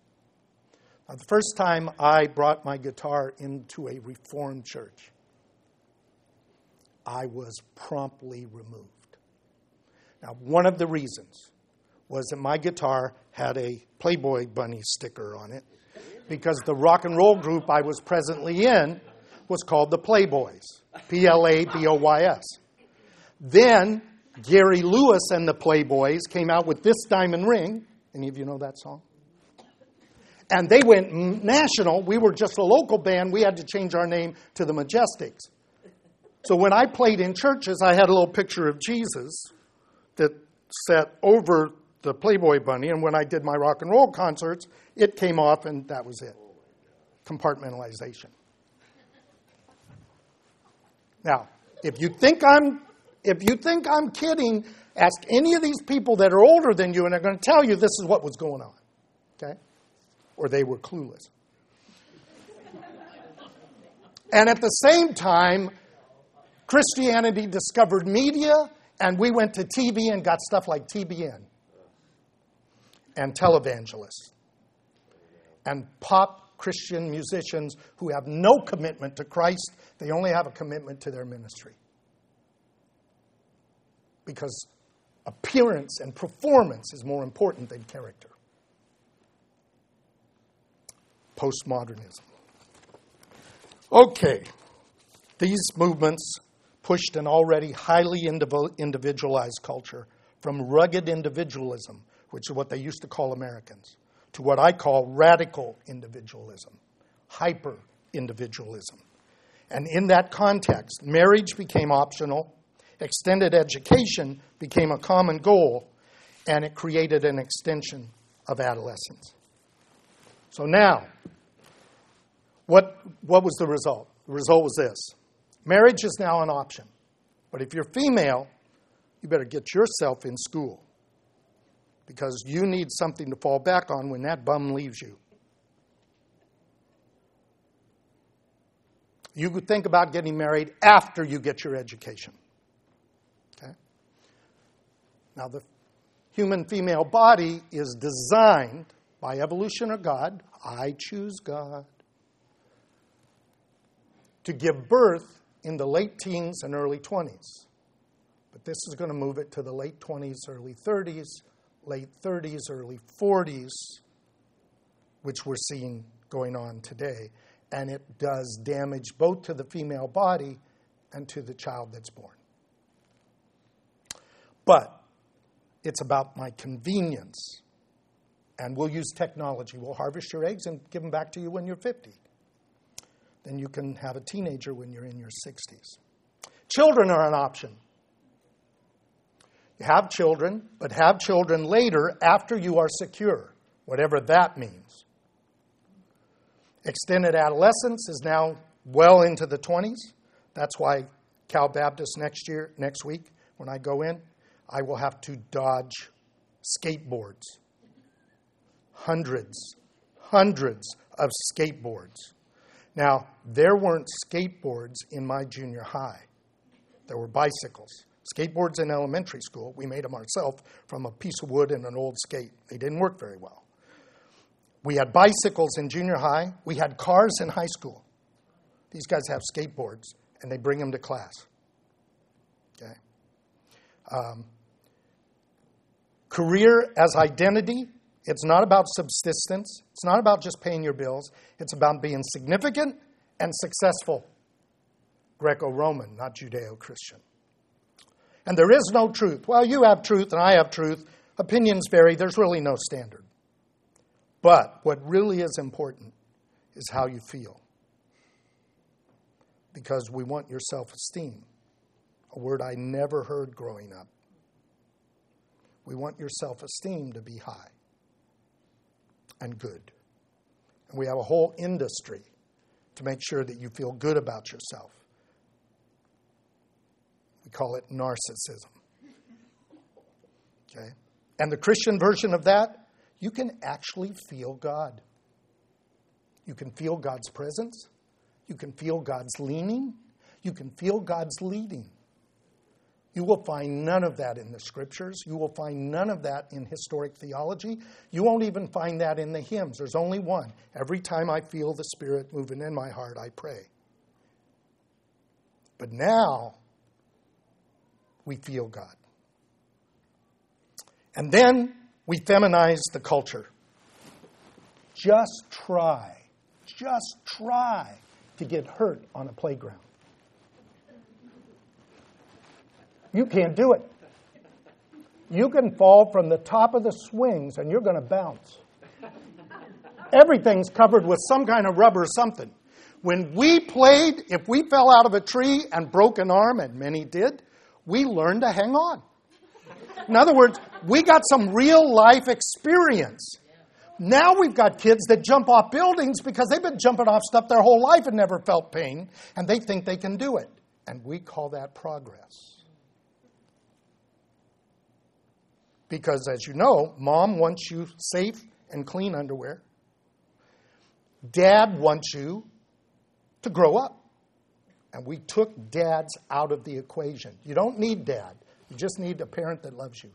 Now, 1.07 1.15
the 1.15 1.25
first 1.27 1.55
time 1.57 1.89
I 1.99 2.27
brought 2.27 2.63
my 2.63 2.77
guitar 2.77 3.33
into 3.39 3.87
a 3.87 3.99
Reformed 3.99 4.65
church, 4.65 5.11
I 7.05 7.25
was 7.25 7.59
promptly 7.75 8.45
removed. 8.45 8.87
Now, 10.21 10.35
one 10.39 10.65
of 10.65 10.77
the 10.77 10.85
reasons 10.85 11.51
was 12.09 12.25
that 12.27 12.37
my 12.37 12.57
guitar 12.57 13.15
had 13.31 13.57
a 13.57 13.83
Playboy 13.99 14.47
bunny 14.47 14.81
sticker 14.83 15.35
on 15.35 15.51
it 15.51 15.63
because 16.27 16.61
the 16.65 16.75
rock 16.75 17.05
and 17.05 17.17
roll 17.17 17.35
group 17.35 17.69
I 17.69 17.81
was 17.81 17.99
presently 17.99 18.65
in 18.65 18.99
was 19.47 19.63
called 19.63 19.89
the 19.89 19.97
Playboys, 19.97 20.78
P 21.07 21.27
L 21.27 21.47
A 21.47 21.65
B 21.65 21.87
O 21.87 21.93
Y 21.93 22.23
S. 22.23 22.43
Then 23.39 24.01
Gary 24.43 24.81
Lewis 24.81 25.31
and 25.31 25.47
the 25.47 25.53
Playboys 25.53 26.21
came 26.29 26.49
out 26.49 26.65
with 26.65 26.83
this 26.83 27.05
diamond 27.09 27.47
ring. 27.47 27.85
Any 28.15 28.27
of 28.27 28.37
you 28.37 28.45
know 28.45 28.57
that 28.57 28.77
song? 28.77 29.01
And 30.51 30.67
they 30.67 30.81
went 30.83 31.13
national. 31.43 32.01
We 32.01 32.17
were 32.17 32.33
just 32.33 32.57
a 32.57 32.63
local 32.63 32.97
band. 32.97 33.31
We 33.31 33.41
had 33.41 33.57
to 33.57 33.63
change 33.63 33.93
our 33.93 34.07
name 34.07 34.33
to 34.55 34.65
the 34.65 34.73
Majestics. 34.73 35.49
So 36.43 36.55
when 36.55 36.73
I 36.73 36.85
played 36.85 37.19
in 37.19 37.35
churches, 37.35 37.81
I 37.83 37.93
had 37.93 38.05
a 38.09 38.13
little 38.13 38.27
picture 38.27 38.67
of 38.67 38.79
Jesus 38.79 39.45
that 40.15 40.31
sat 40.87 41.13
over 41.21 41.69
the 42.01 42.13
Playboy 42.13 42.61
Bunny. 42.61 42.89
And 42.89 43.03
when 43.03 43.13
I 43.13 43.23
did 43.23 43.43
my 43.43 43.53
rock 43.53 43.81
and 43.81 43.91
roll 43.91 44.11
concerts, 44.11 44.67
it 44.95 45.15
came 45.15 45.37
off, 45.37 45.65
and 45.65 45.87
that 45.89 46.05
was 46.05 46.21
it. 46.21 46.35
Compartmentalization. 47.25 48.27
Now, 51.23 51.47
if 51.83 51.99
you 51.99 52.09
think 52.09 52.43
I'm 52.45 52.81
if 53.23 53.43
you 53.43 53.55
think 53.55 53.87
I'm 53.89 54.11
kidding, 54.11 54.65
ask 54.95 55.25
any 55.29 55.53
of 55.53 55.61
these 55.61 55.81
people 55.81 56.15
that 56.17 56.31
are 56.31 56.43
older 56.43 56.73
than 56.73 56.93
you, 56.93 57.05
and 57.05 57.13
they're 57.13 57.19
going 57.19 57.37
to 57.37 57.43
tell 57.43 57.63
you 57.63 57.75
this 57.75 57.91
is 57.99 58.05
what 58.05 58.23
was 58.23 58.35
going 58.37 58.61
on. 58.61 58.73
Okay? 59.41 59.59
Or 60.37 60.47
they 60.47 60.63
were 60.63 60.77
clueless. 60.77 61.29
and 64.31 64.49
at 64.49 64.61
the 64.61 64.69
same 64.69 65.13
time, 65.13 65.71
Christianity 66.67 67.45
discovered 67.47 68.07
media, 68.07 68.53
and 69.01 69.17
we 69.17 69.31
went 69.31 69.53
to 69.55 69.63
TV 69.63 70.11
and 70.13 70.23
got 70.23 70.39
stuff 70.39 70.67
like 70.67 70.87
TBN 70.87 71.41
and 73.17 73.37
televangelists 73.37 74.31
and 75.65 75.87
pop 75.99 76.48
Christian 76.59 77.09
musicians 77.09 77.75
who 77.95 78.11
have 78.13 78.27
no 78.27 78.59
commitment 78.59 79.15
to 79.15 79.23
Christ, 79.23 79.71
they 79.97 80.11
only 80.11 80.29
have 80.29 80.45
a 80.45 80.51
commitment 80.51 81.01
to 81.01 81.09
their 81.09 81.25
ministry. 81.25 81.73
Because 84.25 84.67
appearance 85.25 85.99
and 86.01 86.13
performance 86.13 86.93
is 86.93 87.03
more 87.03 87.23
important 87.23 87.69
than 87.69 87.83
character. 87.85 88.29
Postmodernism. 91.35 92.21
Okay, 93.91 94.43
these 95.39 95.65
movements 95.75 96.35
pushed 96.83 97.15
an 97.15 97.25
already 97.25 97.71
highly 97.71 98.27
individualized 98.27 99.59
culture 99.63 100.07
from 100.41 100.61
rugged 100.61 101.09
individualism, 101.09 102.03
which 102.29 102.49
is 102.49 102.55
what 102.55 102.69
they 102.69 102.77
used 102.77 103.01
to 103.01 103.07
call 103.07 103.33
Americans, 103.33 103.95
to 104.33 104.41
what 104.41 104.59
I 104.59 104.71
call 104.71 105.07
radical 105.07 105.77
individualism, 105.87 106.73
hyper 107.27 107.77
individualism. 108.13 108.99
And 109.71 109.87
in 109.87 110.07
that 110.07 110.31
context, 110.31 111.01
marriage 111.03 111.55
became 111.55 111.91
optional, 111.91 112.53
extended 112.99 113.53
education 113.53 114.41
became 114.57 114.91
a 114.91 114.97
common 114.97 115.37
goal, 115.37 115.87
and 116.47 116.65
it 116.65 116.73
created 116.75 117.23
an 117.25 117.37
extension 117.37 118.09
of 118.47 118.59
adolescence. 118.59 119.33
So 120.49 120.63
now, 120.63 121.05
what, 122.65 122.97
what 123.21 123.43
was 123.43 123.55
the 123.55 123.67
result? 123.67 124.09
The 124.25 124.33
result 124.33 124.63
was 124.63 124.75
this 124.75 125.15
Marriage 125.65 126.03
is 126.03 126.17
now 126.19 126.41
an 126.41 126.49
option. 126.49 126.85
But 127.51 127.61
if 127.61 127.73
you're 127.73 127.83
female, 127.83 128.47
you 129.21 129.29
better 129.29 129.45
get 129.45 129.73
yourself 129.73 130.25
in 130.25 130.37
school 130.37 130.81
because 132.09 132.43
you 132.43 132.65
need 132.65 132.87
something 132.89 133.29
to 133.29 133.35
fall 133.35 133.59
back 133.59 133.91
on 133.91 134.09
when 134.09 134.23
that 134.23 134.43
bum 134.43 134.73
leaves 134.73 134.99
you. 134.99 135.15
You 139.35 139.51
could 139.51 139.67
think 139.67 139.85
about 139.85 140.11
getting 140.11 140.35
married 140.35 140.71
after 140.81 141.23
you 141.23 141.37
get 141.37 141.63
your 141.63 141.75
education. 141.75 142.33
Okay? 143.55 143.73
Now, 145.35 145.49
the 145.49 145.61
human 146.31 146.65
female 146.65 147.03
body 147.03 147.61
is 147.71 147.95
designed 147.99 148.87
by 149.21 149.37
evolution 149.37 149.91
or 149.91 149.97
God, 149.97 150.41
I 150.65 150.95
choose 150.97 151.39
God, 151.39 151.85
to 154.45 154.51
give 154.51 154.89
birth 154.89 155.43
in 155.63 155.77
the 155.77 155.85
late 155.85 156.17
teens 156.17 156.63
and 156.63 156.73
early 156.73 156.97
20s. 156.97 157.67
But 158.51 158.65
this 158.65 158.77
is 158.87 158.95
going 158.95 159.11
to 159.11 159.15
move 159.15 159.37
it 159.37 159.51
to 159.51 159.61
the 159.61 159.71
late 159.71 159.99
20s, 159.99 160.49
early 160.49 160.73
30s, 160.73 161.27
late 161.85 162.09
30s, 162.21 162.69
early 162.69 162.99
40s, 163.21 163.71
which 165.23 165.45
we're 165.45 165.55
seeing 165.55 166.05
going 166.29 166.55
on 166.55 166.81
today. 166.81 167.29
And 167.71 167.89
it 167.89 168.01
does 168.17 168.59
damage 168.63 169.17
both 169.17 169.43
to 169.43 169.53
the 169.53 169.63
female 169.65 170.07
body 170.07 170.59
and 171.13 171.27
to 171.29 171.41
the 171.41 171.53
child 171.53 171.89
that's 171.93 172.09
born. 172.09 172.35
But 174.65 175.01
it's 175.83 176.01
about 176.01 176.35
my 176.35 176.51
convenience. 176.51 177.61
And 178.57 178.75
we'll 178.75 178.89
use 178.89 179.11
technology. 179.15 179.77
We'll 179.77 179.93
harvest 179.93 180.33
your 180.33 180.43
eggs 180.43 180.65
and 180.65 180.79
give 180.89 181.01
them 181.01 181.11
back 181.11 181.31
to 181.33 181.39
you 181.39 181.49
when 181.49 181.65
you're 181.65 181.77
50 181.77 182.11
then 183.43 183.57
you 183.57 183.67
can 183.67 183.95
have 183.95 184.15
a 184.15 184.21
teenager 184.21 184.73
when 184.73 184.91
you're 184.91 185.05
in 185.05 185.17
your 185.17 185.29
60s. 185.45 185.97
Children 186.69 187.09
are 187.09 187.27
an 187.27 187.33
option. 187.33 187.75
Have 189.81 190.09
children, 190.09 190.67
but 190.77 190.91
have 190.91 191.19
children 191.19 191.63
later 191.63 192.17
after 192.21 192.57
you 192.57 192.79
are 192.79 192.89
secure, 192.89 193.53
whatever 193.85 194.19
that 194.19 194.57
means. 194.57 195.05
Extended 196.85 197.33
adolescence 197.33 198.09
is 198.09 198.21
now 198.23 198.57
well 198.85 199.21
into 199.21 199.45
the 199.45 199.57
20s. 199.57 200.13
That's 200.53 200.77
why 200.77 201.05
Cal 201.47 201.69
Baptist 201.69 202.17
next 202.17 202.47
year, 202.47 202.73
next 202.77 203.05
week, 203.05 203.31
when 203.57 203.69
I 203.69 203.77
go 203.77 204.01
in, 204.01 204.21
I 204.69 204.81
will 204.81 204.97
have 204.97 205.21
to 205.21 205.37
dodge 205.51 206.09
skateboards. 206.63 207.41
Hundreds, 208.93 209.75
hundreds 210.19 210.95
of 211.17 211.29
skateboards. 211.53 212.33
Now, 212.95 213.27
there 213.45 213.77
weren't 213.77 214.07
skateboards 214.25 214.95
in 215.11 215.25
my 215.25 215.45
junior 215.45 215.83
high, 215.83 216.21
there 217.07 217.17
were 217.17 217.27
bicycles. 217.27 218.05
Skateboards 218.35 218.79
in 218.79 218.91
elementary 218.91 219.41
school, 219.41 219.73
we 219.75 219.85
made 219.85 220.03
them 220.03 220.13
ourselves 220.13 220.61
from 220.87 221.05
a 221.05 221.11
piece 221.11 221.41
of 221.41 221.49
wood 221.49 221.71
and 221.71 221.85
an 221.85 221.95
old 221.95 222.17
skate. 222.19 222.51
They 222.69 222.77
didn't 222.77 222.99
work 222.99 223.19
very 223.19 223.37
well. 223.37 223.63
We 224.83 224.95
had 224.95 225.11
bicycles 225.11 225.77
in 225.77 225.89
junior 225.89 226.15
high, 226.15 226.53
we 226.65 226.75
had 226.75 226.97
cars 226.97 227.39
in 227.41 227.49
high 227.49 227.67
school. 227.67 228.05
These 228.91 229.07
guys 229.07 229.23
have 229.29 229.41
skateboards, 229.53 230.15
and 230.41 230.51
they 230.51 230.57
bring 230.57 230.79
them 230.79 230.91
to 230.91 230.97
class. 230.97 231.33
Okay? 232.81 232.93
Um, 234.11 234.45
career 236.29 236.93
as 236.97 237.15
identity 237.15 237.89
it's 238.29 238.45
not 238.45 238.61
about 238.61 238.85
subsistence. 238.87 239.81
It's 239.91 240.05
not 240.05 240.19
about 240.19 240.43
just 240.43 240.61
paying 240.61 240.83
your 240.83 240.93
bills. 240.93 241.31
It's 241.57 241.73
about 241.73 242.01
being 242.01 242.21
significant 242.21 242.95
and 243.39 243.51
successful. 243.55 244.23
Greco 245.39 245.69
Roman, 245.69 246.15
not 246.15 246.35
Judeo 246.35 246.77
Christian. 246.77 247.17
And 248.49 248.57
there 248.57 248.71
is 248.71 248.89
no 248.91 249.11
truth. 249.11 249.47
Well, 249.47 249.63
you 249.63 249.83
have 249.83 250.01
truth 250.01 250.33
and 250.33 250.41
I 250.41 250.53
have 250.53 250.71
truth. 250.71 251.05
Opinions 251.37 251.83
vary. 251.91 252.15
There's 252.15 252.35
really 252.35 252.59
no 252.59 252.73
standard. 252.75 253.23
But 254.41 254.79
what 254.81 254.97
really 255.07 255.41
is 255.41 255.59
important 255.59 256.11
is 256.75 256.89
how 256.91 257.05
you 257.05 257.19
feel. 257.19 257.61
Because 259.71 260.09
we 260.11 260.23
want 260.23 260.49
your 260.49 260.59
self 260.59 260.91
esteem, 260.91 261.45
a 262.35 262.39
word 262.39 262.63
I 262.63 262.73
never 262.75 263.23
heard 263.23 263.55
growing 263.55 263.93
up. 263.93 264.07
We 265.85 265.93
want 265.93 266.17
your 266.17 266.29
self 266.29 266.63
esteem 266.63 267.13
to 267.13 267.21
be 267.21 267.37
high 267.37 267.69
and 269.41 269.59
good. 269.59 269.91
And 270.89 270.97
we 270.97 271.05
have 271.05 271.19
a 271.19 271.23
whole 271.23 271.53
industry 271.59 272.23
to 272.95 273.03
make 273.03 273.19
sure 273.21 273.43
that 273.43 273.59
you 273.59 273.69
feel 273.69 273.91
good 273.91 274.17
about 274.17 274.51
yourself. 274.51 274.98
We 277.49 277.57
call 277.57 277.75
it 277.77 277.85
narcissism. 277.91 278.67
Okay? 280.69 280.89
And 281.39 281.51
the 281.51 281.57
Christian 281.57 281.97
version 281.97 282.35
of 282.35 282.43
that, 282.43 282.87
you 283.19 283.31
can 283.31 283.57
actually 283.63 284.13
feel 284.29 284.53
God. 284.53 285.01
You 286.45 286.53
can 286.53 286.69
feel 286.71 286.95
God's 286.95 287.27
presence. 287.29 287.87
You 288.47 288.53
can 288.53 288.71
feel 288.73 288.99
God's 288.99 289.39
leaning. 289.39 289.95
You 290.43 290.51
can 290.53 290.69
feel 290.69 290.99
God's 290.99 291.41
leading. 291.41 291.89
You 293.15 293.23
will 293.23 293.43
find 293.43 293.83
none 293.83 294.03
of 294.03 294.17
that 294.17 294.37
in 294.37 294.51
the 294.51 294.59
scriptures. 294.59 295.23
You 295.25 295.35
will 295.35 295.53
find 295.55 295.89
none 295.89 296.11
of 296.11 296.21
that 296.23 296.49
in 296.51 296.65
historic 296.65 297.17
theology. 297.17 297.79
You 298.11 298.21
won't 298.21 298.43
even 298.43 298.67
find 298.67 299.01
that 299.01 299.17
in 299.17 299.33
the 299.33 299.41
hymns. 299.41 299.79
There's 299.79 299.95
only 299.95 300.19
one. 300.19 300.53
Every 300.75 300.99
time 300.99 301.31
I 301.31 301.41
feel 301.41 301.73
the 301.73 301.83
Spirit 301.85 302.31
moving 302.31 302.61
in 302.61 302.75
my 302.75 302.89
heart, 302.89 303.17
I 303.17 303.29
pray. 303.29 303.61
But 305.79 305.91
now, 305.91 306.58
we 308.29 308.35
feel 308.35 308.67
God. 308.67 308.93
And 311.15 311.31
then 311.31 311.73
we 312.05 312.19
feminize 312.19 312.79
the 312.93 312.99
culture. 312.99 313.49
Just 314.93 315.45
try, 315.49 316.15
just 316.67 317.17
try 317.25 317.97
to 318.37 318.45
get 318.45 318.67
hurt 318.67 319.03
on 319.15 319.27
a 319.27 319.33
playground. 319.33 319.79
You 323.13 323.25
can't 323.25 323.55
do 323.55 323.73
it. 323.73 323.81
You 325.31 325.49
can 325.49 325.75
fall 325.75 326.11
from 326.11 326.29
the 326.29 326.37
top 326.37 326.75
of 326.75 326.83
the 326.83 326.91
swings 326.91 327.57
and 327.57 327.71
you're 327.71 327.81
going 327.81 327.95
to 327.95 328.07
bounce. 328.07 328.59
Everything's 330.13 330.69
covered 330.69 331.03
with 331.03 331.17
some 331.27 331.47
kind 331.47 331.65
of 331.65 331.79
rubber 331.79 332.03
or 332.03 332.07
something. 332.15 332.51
When 333.01 333.33
we 333.33 333.59
played, 333.59 334.25
if 334.27 334.47
we 334.47 334.69
fell 334.69 334.91
out 334.91 335.07
of 335.07 335.15
a 335.15 335.21
tree 335.21 335.65
and 335.71 335.89
broke 335.91 336.19
an 336.19 336.29
arm, 336.29 336.59
and 336.59 336.75
many 336.75 337.05
did, 337.05 337.41
we 337.89 338.05
learned 338.05 338.41
to 338.41 338.51
hang 338.51 338.75
on. 338.75 339.01
In 340.07 340.15
other 340.15 340.33
words, 340.33 340.59
we 340.85 341.03
got 341.03 341.23
some 341.29 341.53
real 341.53 341.93
life 341.93 342.27
experience. 342.27 343.37
Now 343.99 344.35
we've 344.39 344.53
got 344.53 344.77
kids 344.77 345.05
that 345.07 345.23
jump 345.23 345.49
off 345.49 345.71
buildings 345.71 346.21
because 346.21 346.47
they've 346.49 346.61
been 346.61 346.79
jumping 346.79 347.07
off 347.07 347.21
stuff 347.23 347.49
their 347.49 347.61
whole 347.61 347.81
life 347.81 348.07
and 348.07 348.15
never 348.15 348.39
felt 348.39 348.71
pain, 348.71 349.09
and 349.35 349.47
they 349.47 349.59
think 349.59 349.83
they 349.85 349.97
can 349.97 350.15
do 350.15 350.37
it. 350.37 350.49
And 350.87 351.03
we 351.03 351.19
call 351.19 351.49
that 351.49 351.75
progress. 351.75 352.55
Because, 355.89 356.29
as 356.31 356.47
you 356.47 356.53
know, 356.53 356.95
mom 356.97 357.39
wants 357.39 357.69
you 357.69 357.87
safe 357.97 358.41
and 358.71 358.85
clean 358.85 359.15
underwear. 359.15 359.61
Dad 361.29 361.77
wants 361.77 362.13
you 362.13 362.45
to 363.41 363.49
grow 363.49 363.75
up. 363.75 363.98
And 364.93 365.05
we 365.05 365.17
took 365.17 365.71
dads 365.71 366.17
out 366.31 366.51
of 366.51 366.63
the 366.63 366.75
equation. 366.75 367.37
You 367.45 367.53
don't 367.53 367.77
need 367.77 368.05
dad, 368.05 368.35
you 368.69 368.75
just 368.75 368.99
need 368.99 369.21
a 369.21 369.25
parent 369.25 369.63
that 369.63 369.73
loves 369.73 370.03
you. 370.03 370.09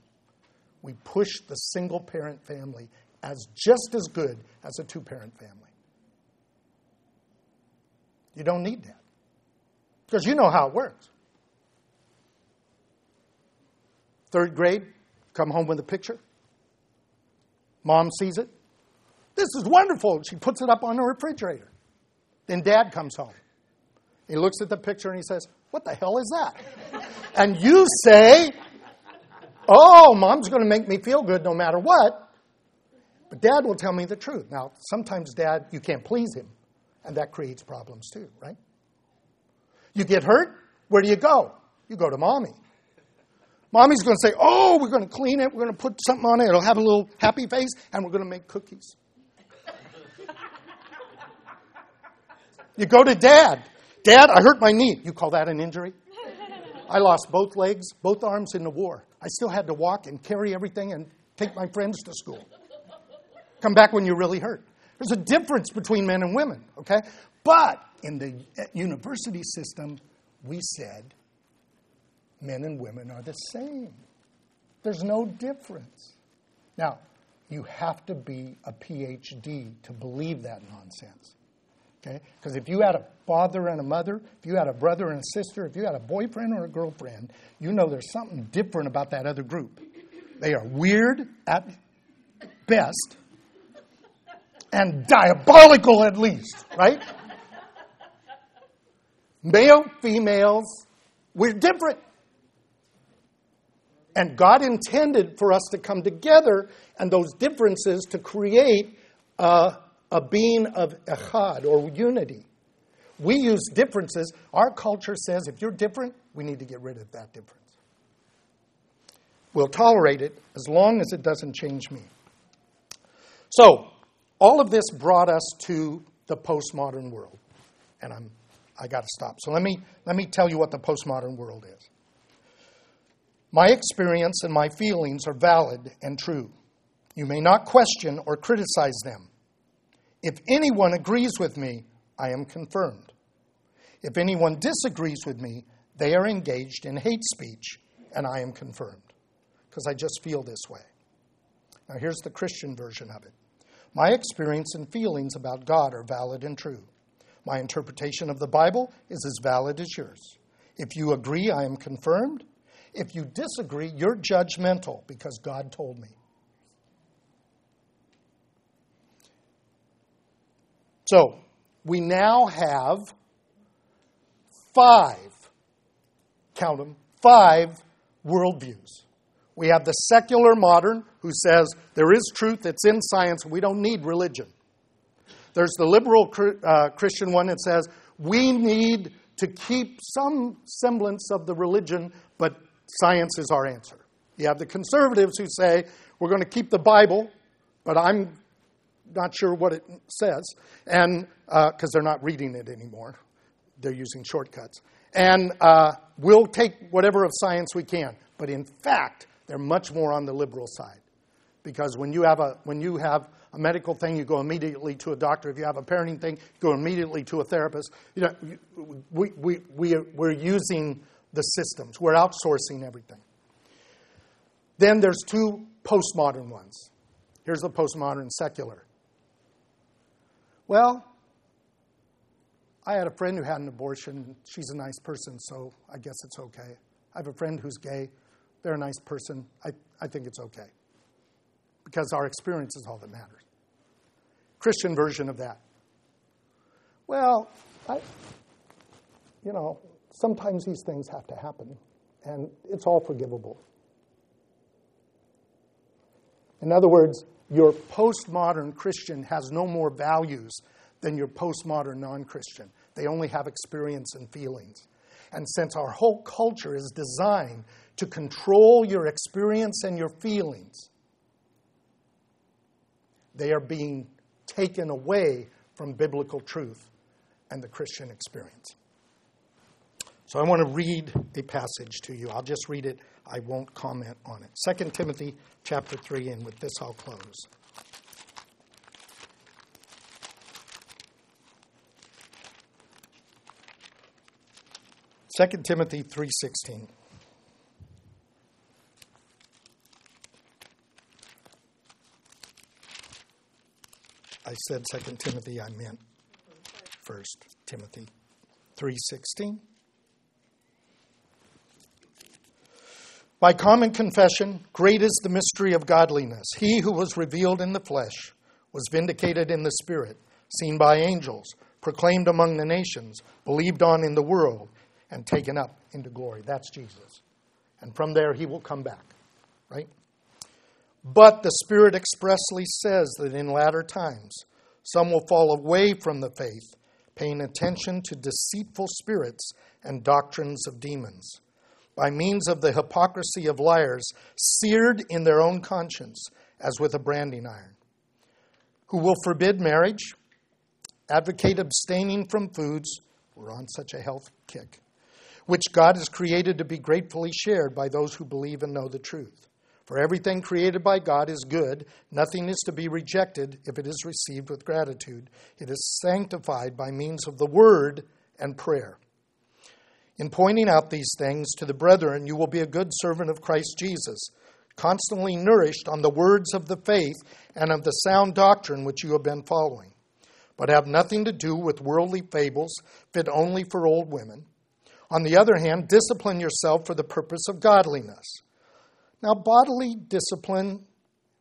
We 0.82 0.94
pushed 1.04 1.48
the 1.48 1.54
single 1.54 2.00
parent 2.00 2.44
family 2.44 2.88
as 3.22 3.46
just 3.54 3.94
as 3.94 4.02
good 4.12 4.38
as 4.62 4.78
a 4.78 4.84
two 4.84 5.00
parent 5.00 5.38
family. 5.38 5.54
You 8.34 8.44
don't 8.44 8.62
need 8.62 8.82
that. 8.84 9.00
Because 10.06 10.26
you 10.26 10.34
know 10.34 10.50
how 10.50 10.68
it 10.68 10.74
works. 10.74 11.08
Third 14.30 14.54
grade, 14.54 14.82
come 15.32 15.50
home 15.50 15.66
with 15.66 15.78
a 15.78 15.84
picture. 15.84 16.18
Mom 17.84 18.10
sees 18.18 18.38
it. 18.38 18.48
This 19.36 19.48
is 19.56 19.64
wonderful. 19.64 20.22
She 20.28 20.36
puts 20.36 20.60
it 20.60 20.68
up 20.68 20.84
on 20.84 20.96
the 20.96 21.02
refrigerator. 21.02 21.68
Then 22.46 22.62
dad 22.62 22.92
comes 22.92 23.16
home. 23.16 23.32
He 24.28 24.36
looks 24.36 24.60
at 24.62 24.68
the 24.68 24.76
picture 24.76 25.08
and 25.08 25.16
he 25.16 25.22
says, 25.22 25.46
What 25.70 25.84
the 25.84 25.94
hell 25.94 26.18
is 26.18 26.32
that? 26.34 27.04
and 27.36 27.56
you 27.60 27.86
say, 28.04 28.52
Oh, 29.68 30.14
mom's 30.14 30.48
going 30.48 30.62
to 30.62 30.68
make 30.68 30.88
me 30.88 30.98
feel 30.98 31.22
good 31.22 31.42
no 31.42 31.54
matter 31.54 31.78
what. 31.78 32.30
But 33.30 33.40
dad 33.40 33.64
will 33.64 33.74
tell 33.74 33.92
me 33.92 34.04
the 34.04 34.16
truth. 34.16 34.50
Now, 34.50 34.72
sometimes 34.78 35.34
dad, 35.34 35.66
you 35.72 35.80
can't 35.80 36.04
please 36.04 36.34
him, 36.34 36.48
and 37.04 37.16
that 37.16 37.32
creates 37.32 37.62
problems 37.62 38.10
too, 38.10 38.28
right? 38.40 38.56
You 39.94 40.04
get 40.04 40.22
hurt, 40.22 40.56
where 40.88 41.02
do 41.02 41.08
you 41.08 41.16
go? 41.16 41.52
You 41.88 41.96
go 41.96 42.10
to 42.10 42.18
mommy. 42.18 42.52
Mommy's 43.72 44.02
going 44.02 44.16
to 44.16 44.28
say, 44.28 44.34
Oh, 44.38 44.78
we're 44.80 44.90
going 44.90 45.02
to 45.02 45.08
clean 45.08 45.40
it, 45.40 45.52
we're 45.52 45.64
going 45.64 45.72
to 45.74 45.78
put 45.78 45.98
something 46.06 46.24
on 46.24 46.40
it, 46.40 46.48
it'll 46.48 46.60
have 46.60 46.76
a 46.76 46.82
little 46.82 47.10
happy 47.18 47.46
face, 47.46 47.70
and 47.92 48.04
we're 48.04 48.10
going 48.10 48.24
to 48.24 48.30
make 48.30 48.46
cookies. 48.46 48.96
You 52.76 52.86
go 52.86 53.04
to 53.04 53.14
dad. 53.14 53.62
Dad, 54.04 54.28
I 54.30 54.42
hurt 54.42 54.60
my 54.60 54.70
knee. 54.70 55.00
You 55.02 55.12
call 55.12 55.30
that 55.30 55.48
an 55.48 55.60
injury? 55.60 55.92
I 56.88 56.98
lost 56.98 57.28
both 57.30 57.56
legs, 57.56 57.92
both 58.02 58.22
arms 58.22 58.54
in 58.54 58.62
the 58.62 58.70
war. 58.70 59.04
I 59.22 59.28
still 59.28 59.48
had 59.48 59.66
to 59.66 59.74
walk 59.74 60.06
and 60.06 60.22
carry 60.22 60.54
everything 60.54 60.92
and 60.92 61.06
take 61.36 61.56
my 61.56 61.66
friends 61.72 62.02
to 62.02 62.12
school. 62.12 62.46
Come 63.62 63.72
back 63.72 63.94
when 63.94 64.04
you're 64.04 64.18
really 64.18 64.38
hurt. 64.38 64.62
There's 64.98 65.18
a 65.18 65.22
difference 65.22 65.70
between 65.70 66.06
men 66.06 66.22
and 66.22 66.36
women, 66.36 66.62
okay? 66.78 67.00
But 67.42 67.82
in 68.02 68.18
the 68.18 68.34
university 68.74 69.42
system, 69.42 69.98
we 70.44 70.60
said 70.60 71.14
men 72.42 72.62
and 72.64 72.78
women 72.78 73.10
are 73.10 73.22
the 73.22 73.32
same. 73.32 73.94
There's 74.82 75.02
no 75.02 75.24
difference. 75.24 76.12
Now, 76.76 76.98
you 77.48 77.62
have 77.62 78.04
to 78.06 78.14
be 78.14 78.58
a 78.64 78.72
PhD 78.72 79.72
to 79.82 79.92
believe 79.92 80.42
that 80.42 80.60
nonsense. 80.70 81.34
Okay? 82.06 82.20
Because 82.36 82.56
if 82.56 82.68
you 82.68 82.80
had 82.80 82.94
a 82.94 83.06
father 83.26 83.68
and 83.68 83.80
a 83.80 83.82
mother, 83.82 84.20
if 84.38 84.46
you 84.46 84.56
had 84.56 84.68
a 84.68 84.72
brother 84.72 85.08
and 85.08 85.20
a 85.20 85.24
sister, 85.32 85.66
if 85.66 85.74
you 85.74 85.84
had 85.84 85.94
a 85.94 86.00
boyfriend 86.00 86.52
or 86.52 86.64
a 86.64 86.68
girlfriend, 86.68 87.32
you 87.60 87.72
know 87.72 87.88
there's 87.88 88.10
something 88.12 88.44
different 88.50 88.88
about 88.88 89.10
that 89.10 89.26
other 89.26 89.42
group. 89.42 89.80
They 90.40 90.52
are 90.54 90.66
weird 90.66 91.28
at 91.46 91.68
best 92.66 93.16
and 94.72 95.06
diabolical 95.06 96.04
at 96.04 96.18
least, 96.18 96.66
right? 96.76 97.02
Male, 99.42 99.84
females, 100.02 100.86
we're 101.34 101.52
different. 101.52 102.00
And 104.16 104.36
God 104.36 104.62
intended 104.62 105.38
for 105.38 105.52
us 105.52 105.62
to 105.70 105.78
come 105.78 106.02
together 106.02 106.68
and 106.98 107.10
those 107.10 107.32
differences 107.34 108.04
to 108.10 108.18
create 108.18 108.98
a 109.38 109.76
a 110.14 110.20
being 110.20 110.66
of 110.68 110.94
echad 111.04 111.66
or 111.66 111.90
unity. 111.90 112.46
We 113.18 113.36
use 113.36 113.68
differences. 113.72 114.32
Our 114.54 114.70
culture 114.70 115.16
says 115.16 115.48
if 115.48 115.60
you're 115.60 115.70
different, 115.70 116.14
we 116.32 116.44
need 116.44 116.60
to 116.60 116.64
get 116.64 116.80
rid 116.80 116.96
of 116.96 117.10
that 117.12 117.32
difference. 117.32 117.60
We'll 119.52 119.68
tolerate 119.68 120.22
it 120.22 120.40
as 120.56 120.68
long 120.68 121.00
as 121.00 121.12
it 121.12 121.22
doesn't 121.22 121.54
change 121.54 121.90
me. 121.90 122.00
So, 123.50 123.90
all 124.40 124.60
of 124.60 124.70
this 124.70 124.84
brought 124.90 125.28
us 125.28 125.48
to 125.66 126.02
the 126.26 126.36
postmodern 126.36 127.10
world. 127.10 127.38
And 128.02 128.12
I'm 128.12 128.30
I 128.78 128.88
got 128.88 129.02
to 129.02 129.08
stop. 129.08 129.36
So 129.40 129.52
let 129.52 129.62
me 129.62 129.78
let 130.04 130.16
me 130.16 130.26
tell 130.26 130.48
you 130.50 130.58
what 130.58 130.70
the 130.70 130.78
postmodern 130.78 131.36
world 131.36 131.64
is. 131.64 131.88
My 133.52 133.68
experience 133.68 134.42
and 134.42 134.52
my 134.52 134.68
feelings 134.68 135.26
are 135.26 135.34
valid 135.34 135.92
and 136.02 136.18
true. 136.18 136.50
You 137.14 137.26
may 137.26 137.40
not 137.40 137.66
question 137.66 138.18
or 138.26 138.36
criticize 138.36 138.98
them. 139.04 139.28
If 140.26 140.38
anyone 140.48 140.94
agrees 140.94 141.32
with 141.38 141.58
me, 141.58 141.84
I 142.18 142.30
am 142.30 142.46
confirmed. 142.46 143.12
If 144.02 144.16
anyone 144.16 144.58
disagrees 144.58 145.18
with 145.26 145.38
me, 145.38 145.66
they 145.98 146.14
are 146.14 146.26
engaged 146.26 146.86
in 146.86 146.96
hate 146.96 147.22
speech, 147.34 147.78
and 148.14 148.26
I 148.26 148.40
am 148.40 148.50
confirmed. 148.50 149.12
Because 149.68 149.86
I 149.86 149.92
just 149.92 150.20
feel 150.22 150.42
this 150.42 150.62
way. 150.70 150.80
Now, 151.90 151.96
here's 152.00 152.22
the 152.24 152.30
Christian 152.30 152.74
version 152.74 153.10
of 153.14 153.22
it 153.26 153.34
My 153.94 154.12
experience 154.12 154.74
and 154.74 154.90
feelings 154.90 155.36
about 155.36 155.66
God 155.66 155.92
are 155.92 156.06
valid 156.08 156.42
and 156.42 156.56
true. 156.56 156.82
My 157.44 157.58
interpretation 157.60 158.30
of 158.30 158.38
the 158.38 158.48
Bible 158.48 158.94
is 159.10 159.22
as 159.26 159.42
valid 159.42 159.78
as 159.78 159.94
yours. 159.94 160.38
If 160.78 160.96
you 160.96 161.12
agree, 161.12 161.50
I 161.50 161.64
am 161.64 161.76
confirmed. 161.76 162.44
If 162.94 163.14
you 163.14 163.26
disagree, 163.26 163.92
you're 163.94 164.16
judgmental 164.16 165.06
because 165.06 165.38
God 165.42 165.70
told 165.70 165.98
me. 165.98 166.08
So, 171.06 171.38
we 171.84 172.00
now 172.00 172.46
have 172.46 173.14
five, 174.74 175.50
count 176.54 176.78
them, 176.78 176.96
five 177.22 177.82
worldviews. 178.26 179.02
We 179.56 179.68
have 179.68 179.84
the 179.84 179.92
secular 179.92 180.54
modern 180.56 181.04
who 181.20 181.30
says 181.32 181.72
there 181.94 182.12
is 182.12 182.32
truth, 182.34 182.66
it's 182.66 182.84
in 182.84 183.00
science, 183.02 183.44
we 183.46 183.60
don't 183.60 183.80
need 183.80 184.04
religion. 184.04 184.46
There's 185.52 185.74
the 185.78 185.86
liberal 185.86 186.32
uh, 186.64 186.88
Christian 186.90 187.32
one 187.32 187.46
that 187.46 187.60
says 187.60 187.88
we 188.18 188.52
need 188.52 189.12
to 189.36 189.46
keep 189.46 189.98
some 190.02 190.56
semblance 190.64 191.30
of 191.30 191.46
the 191.46 191.54
religion, 191.54 192.12
but 192.38 192.56
science 192.86 193.38
is 193.38 193.50
our 193.52 193.66
answer. 193.66 193.96
You 194.36 194.48
have 194.48 194.58
the 194.58 194.66
conservatives 194.66 195.38
who 195.38 195.46
say 195.48 195.84
we're 196.18 196.28
going 196.28 196.42
to 196.42 196.48
keep 196.48 196.70
the 196.70 196.78
Bible, 196.78 197.30
but 197.84 197.96
I'm 197.96 198.34
not 199.14 199.34
sure 199.34 199.54
what 199.54 199.72
it 199.72 199.82
says, 200.08 200.44
and 200.86 201.26
because 201.46 201.74
uh, 201.82 201.88
they're 201.92 202.02
not 202.02 202.22
reading 202.22 202.54
it 202.54 202.68
anymore, 202.68 203.16
they're 203.80 203.92
using 203.92 204.24
shortcuts. 204.24 204.80
And 205.14 205.52
uh, 205.60 205.92
we'll 206.18 206.46
take 206.46 206.74
whatever 206.90 207.24
of 207.24 207.30
science 207.34 207.74
we 207.74 207.84
can, 207.84 208.16
but 208.38 208.50
in 208.50 208.64
fact, 208.64 209.26
they're 209.46 209.58
much 209.58 209.92
more 209.92 210.12
on 210.12 210.24
the 210.24 210.32
liberal 210.32 210.66
side, 210.66 211.00
because 211.62 211.96
when 211.96 212.12
you 212.12 212.22
have 212.22 212.40
a 212.40 212.58
when 212.64 212.80
you 212.80 212.96
have 212.96 213.28
a 213.52 213.58
medical 213.58 213.94
thing, 213.94 214.16
you 214.16 214.24
go 214.24 214.40
immediately 214.40 214.96
to 214.96 215.12
a 215.12 215.16
doctor. 215.16 215.48
If 215.48 215.58
you 215.58 215.64
have 215.64 215.76
a 215.76 215.82
parenting 215.82 216.20
thing, 216.20 216.34
you 216.36 216.60
go 216.60 216.72
immediately 216.72 217.22
to 217.24 217.40
a 217.40 217.44
therapist. 217.44 217.92
You 218.16 218.22
know, 218.22 218.34
we, 219.12 219.30
we, 219.36 219.60
we 219.76 219.94
are, 219.94 220.02
we're 220.14 220.32
using 220.32 221.00
the 221.32 221.42
systems. 221.42 222.00
We're 222.00 222.14
outsourcing 222.14 222.84
everything. 222.84 223.20
Then 224.78 224.98
there's 224.98 225.22
two 225.24 225.64
postmodern 225.84 226.48
ones. 226.48 226.90
Here's 227.44 227.60
the 227.60 227.70
postmodern 227.70 228.28
secular. 228.30 228.82
Well, 230.66 231.04
I 232.86 232.94
had 232.94 233.06
a 233.06 233.10
friend 233.16 233.36
who 233.36 233.44
had 233.44 233.60
an 233.60 233.68
abortion. 233.68 234.36
She's 234.44 234.70
a 234.70 234.76
nice 234.76 234.98
person, 235.02 235.38
so 235.38 235.72
I 235.92 235.98
guess 235.98 236.14
it's 236.24 236.38
okay. 236.38 236.76
I 237.14 237.18
have 237.18 237.26
a 237.26 237.32
friend 237.32 237.60
who's 237.60 237.76
gay. 237.76 238.10
They're 238.62 238.74
a 238.74 238.78
nice 238.78 238.98
person. 239.04 239.46
I, 239.64 239.70
I 240.00 240.06
think 240.06 240.26
it's 240.26 240.40
okay. 240.40 240.68
Because 241.84 242.12
our 242.12 242.26
experience 242.26 242.76
is 242.76 242.86
all 242.88 242.98
that 242.98 243.10
matters. 243.10 243.42
Christian 244.58 244.96
version 244.96 245.28
of 245.28 245.36
that. 245.38 245.58
Well, 247.06 247.50
I, 247.86 248.00
you 249.44 249.52
know, 249.52 249.78
sometimes 250.10 250.64
these 250.64 250.82
things 250.86 251.06
have 251.08 251.26
to 251.26 251.36
happen, 251.36 251.76
and 252.24 252.48
it's 252.70 252.86
all 252.86 253.00
forgivable. 253.00 253.60
In 256.64 256.72
other 256.72 256.88
words, 256.88 257.24
your 257.50 257.72
postmodern 257.72 258.74
Christian 258.74 259.22
has 259.24 259.50
no 259.52 259.66
more 259.66 259.90
values 259.90 260.58
than 261.02 261.14
your 261.14 261.28
postmodern 261.28 261.98
non 261.98 262.24
Christian. 262.24 262.70
They 262.94 263.06
only 263.06 263.28
have 263.28 263.46
experience 263.46 264.14
and 264.14 264.32
feelings. 264.32 264.86
And 265.32 265.46
since 265.48 265.76
our 265.76 265.90
whole 265.90 266.22
culture 266.22 266.74
is 266.74 266.90
designed 266.94 267.64
to 267.96 268.06
control 268.06 268.86
your 268.86 269.06
experience 269.06 269.84
and 269.84 269.98
your 269.98 270.08
feelings, 270.08 270.88
they 273.34 273.52
are 273.52 273.60
being 273.60 274.06
taken 274.46 274.88
away 274.88 275.48
from 275.74 275.92
biblical 275.92 276.40
truth 276.40 276.88
and 277.50 277.62
the 277.62 277.68
Christian 277.68 278.10
experience. 278.10 278.74
So 280.26 280.38
I 280.38 280.44
want 280.44 280.66
to 280.66 280.72
read 280.72 281.12
a 281.36 281.42
passage 281.42 282.00
to 282.04 282.14
you. 282.14 282.30
I'll 282.30 282.42
just 282.42 282.68
read 282.70 282.86
it. 282.86 283.00
I 283.26 283.40
won't 283.40 283.72
comment 283.74 284.16
on 284.26 284.42
it. 284.42 284.50
2 284.76 284.90
Timothy 284.90 285.34
chapter 285.64 285.96
3, 285.96 286.28
and 286.28 286.44
with 286.44 286.58
this 286.60 286.72
I'll 286.80 286.94
close. 286.94 287.46
Second 295.36 295.64
Timothy 295.64 296.04
3:16 296.04 296.88
I 304.46 304.54
said 304.68 304.84
Second 304.92 305.18
Timothy 305.18 305.60
I 305.60 305.70
meant 305.70 305.98
First 307.02 307.44
Timothy 307.66 308.08
3:16 308.76 309.58
By 313.44 313.52
common 313.52 313.90
confession, 313.90 314.64
great 314.72 315.02
is 315.02 315.20
the 315.22 315.28
mystery 315.28 315.74
of 315.74 315.84
godliness. 315.84 316.46
He 316.56 316.78
who 316.80 316.90
was 316.90 317.18
revealed 317.18 317.60
in 317.60 317.74
the 317.74 317.80
flesh 317.80 318.32
was 318.72 318.88
vindicated 318.90 319.50
in 319.50 319.62
the 319.62 319.70
spirit, 319.82 320.16
seen 320.48 320.78
by 320.78 320.96
angels, 320.96 321.54
proclaimed 321.82 322.26
among 322.26 322.56
the 322.56 322.64
nations, 322.64 323.20
believed 323.44 323.82
on 323.82 324.02
in 324.02 324.14
the 324.14 324.22
world, 324.22 324.70
and 325.10 325.26
taken 325.26 325.58
up 325.58 325.78
into 325.92 326.08
glory. 326.08 326.40
That's 326.46 326.70
Jesus. 326.70 327.20
And 327.82 327.94
from 327.94 328.14
there 328.14 328.32
he 328.32 328.46
will 328.46 328.62
come 328.62 328.82
back, 328.82 329.04
right? 329.68 329.90
But 331.04 331.42
the 331.42 331.52
Spirit 331.64 331.94
expressly 331.94 332.64
says 332.64 333.14
that 333.18 333.34
in 333.34 333.52
latter 333.52 333.82
times 333.82 334.34
some 334.84 335.10
will 335.10 335.26
fall 335.28 335.54
away 335.54 335.92
from 335.92 336.22
the 336.22 336.30
faith, 336.30 336.74
paying 337.14 337.42
attention 337.42 338.00
to 338.06 338.16
deceitful 338.16 338.86
spirits 338.88 339.52
and 339.82 340.02
doctrines 340.02 340.66
of 340.66 340.80
demons 340.80 341.42
by 341.96 342.10
means 342.10 342.48
of 342.48 342.60
the 342.60 342.72
hypocrisy 342.72 343.46
of 343.46 343.60
liars, 343.60 344.10
seared 344.36 345.02
in 345.10 345.24
their 345.24 345.40
own 345.40 345.60
conscience 345.60 346.26
as 346.60 346.80
with 346.80 346.94
a 346.94 346.98
branding 346.98 347.46
iron, 347.46 347.76
who 348.86 348.98
will 348.98 349.16
forbid 349.24 349.60
marriage, 349.60 350.14
advocate 351.10 351.58
abstaining 351.58 352.26
from 352.26 352.48
foods, 352.48 353.00
we're 353.34 353.52
on 353.52 353.68
such 353.68 353.94
a 353.94 354.00
health 354.00 354.30
kick, 354.46 354.80
which 355.46 355.72
God 355.72 355.96
has 355.96 356.08
created 356.08 356.58
to 356.58 356.64
be 356.64 356.78
gratefully 356.78 357.32
shared 357.32 357.74
by 357.74 357.88
those 357.88 358.14
who 358.14 358.24
believe 358.24 358.62
and 358.62 358.72
know 358.72 358.88
the 358.88 358.98
truth. 358.98 359.48
For 359.86 359.98
everything 359.98 360.40
created 360.40 360.82
by 360.82 360.98
God 360.98 361.28
is 361.28 361.44
good. 361.46 361.84
Nothing 362.10 362.48
is 362.48 362.56
to 362.64 362.72
be 362.72 362.88
rejected 362.88 363.58
if 363.66 363.78
it 363.78 363.86
is 363.86 364.04
received 364.06 364.48
with 364.48 364.64
gratitude. 364.64 365.28
It 365.58 365.68
is 365.68 365.98
sanctified 366.00 366.74
by 366.74 366.90
means 366.90 367.26
of 367.26 367.36
the 367.36 367.46
word 367.46 368.04
and 368.38 368.56
prayer. 368.56 368.96
In 370.16 370.30
pointing 370.30 370.68
out 370.68 370.90
these 370.90 371.12
things 371.18 371.52
to 371.56 371.64
the 371.64 371.74
brethren, 371.74 372.26
you 372.26 372.36
will 372.36 372.46
be 372.46 372.60
a 372.60 372.66
good 372.66 372.88
servant 372.92 373.30
of 373.30 373.40
Christ 373.40 373.74
Jesus, 373.78 374.28
constantly 374.76 375.34
nourished 375.34 375.88
on 375.88 376.02
the 376.02 376.10
words 376.10 376.54
of 376.54 376.68
the 376.68 376.76
faith 376.76 377.16
and 377.56 377.72
of 377.72 377.82
the 377.82 377.90
sound 377.90 378.34
doctrine 378.34 378.84
which 378.84 379.02
you 379.02 379.12
have 379.12 379.24
been 379.24 379.42
following. 379.42 379.92
But 380.56 380.68
have 380.68 380.86
nothing 380.86 381.24
to 381.24 381.32
do 381.32 381.56
with 381.56 381.80
worldly 381.80 382.22
fables 382.30 382.72
fit 383.12 383.28
only 383.28 383.64
for 383.64 383.88
old 383.88 384.12
women. 384.12 384.44
On 385.10 385.24
the 385.24 385.36
other 385.36 385.56
hand, 385.56 385.88
discipline 385.88 386.38
yourself 386.38 386.86
for 386.86 386.94
the 386.94 387.02
purpose 387.02 387.48
of 387.48 387.58
godliness. 387.58 388.42
Now, 389.20 389.34
bodily 389.34 389.96
discipline 389.96 390.84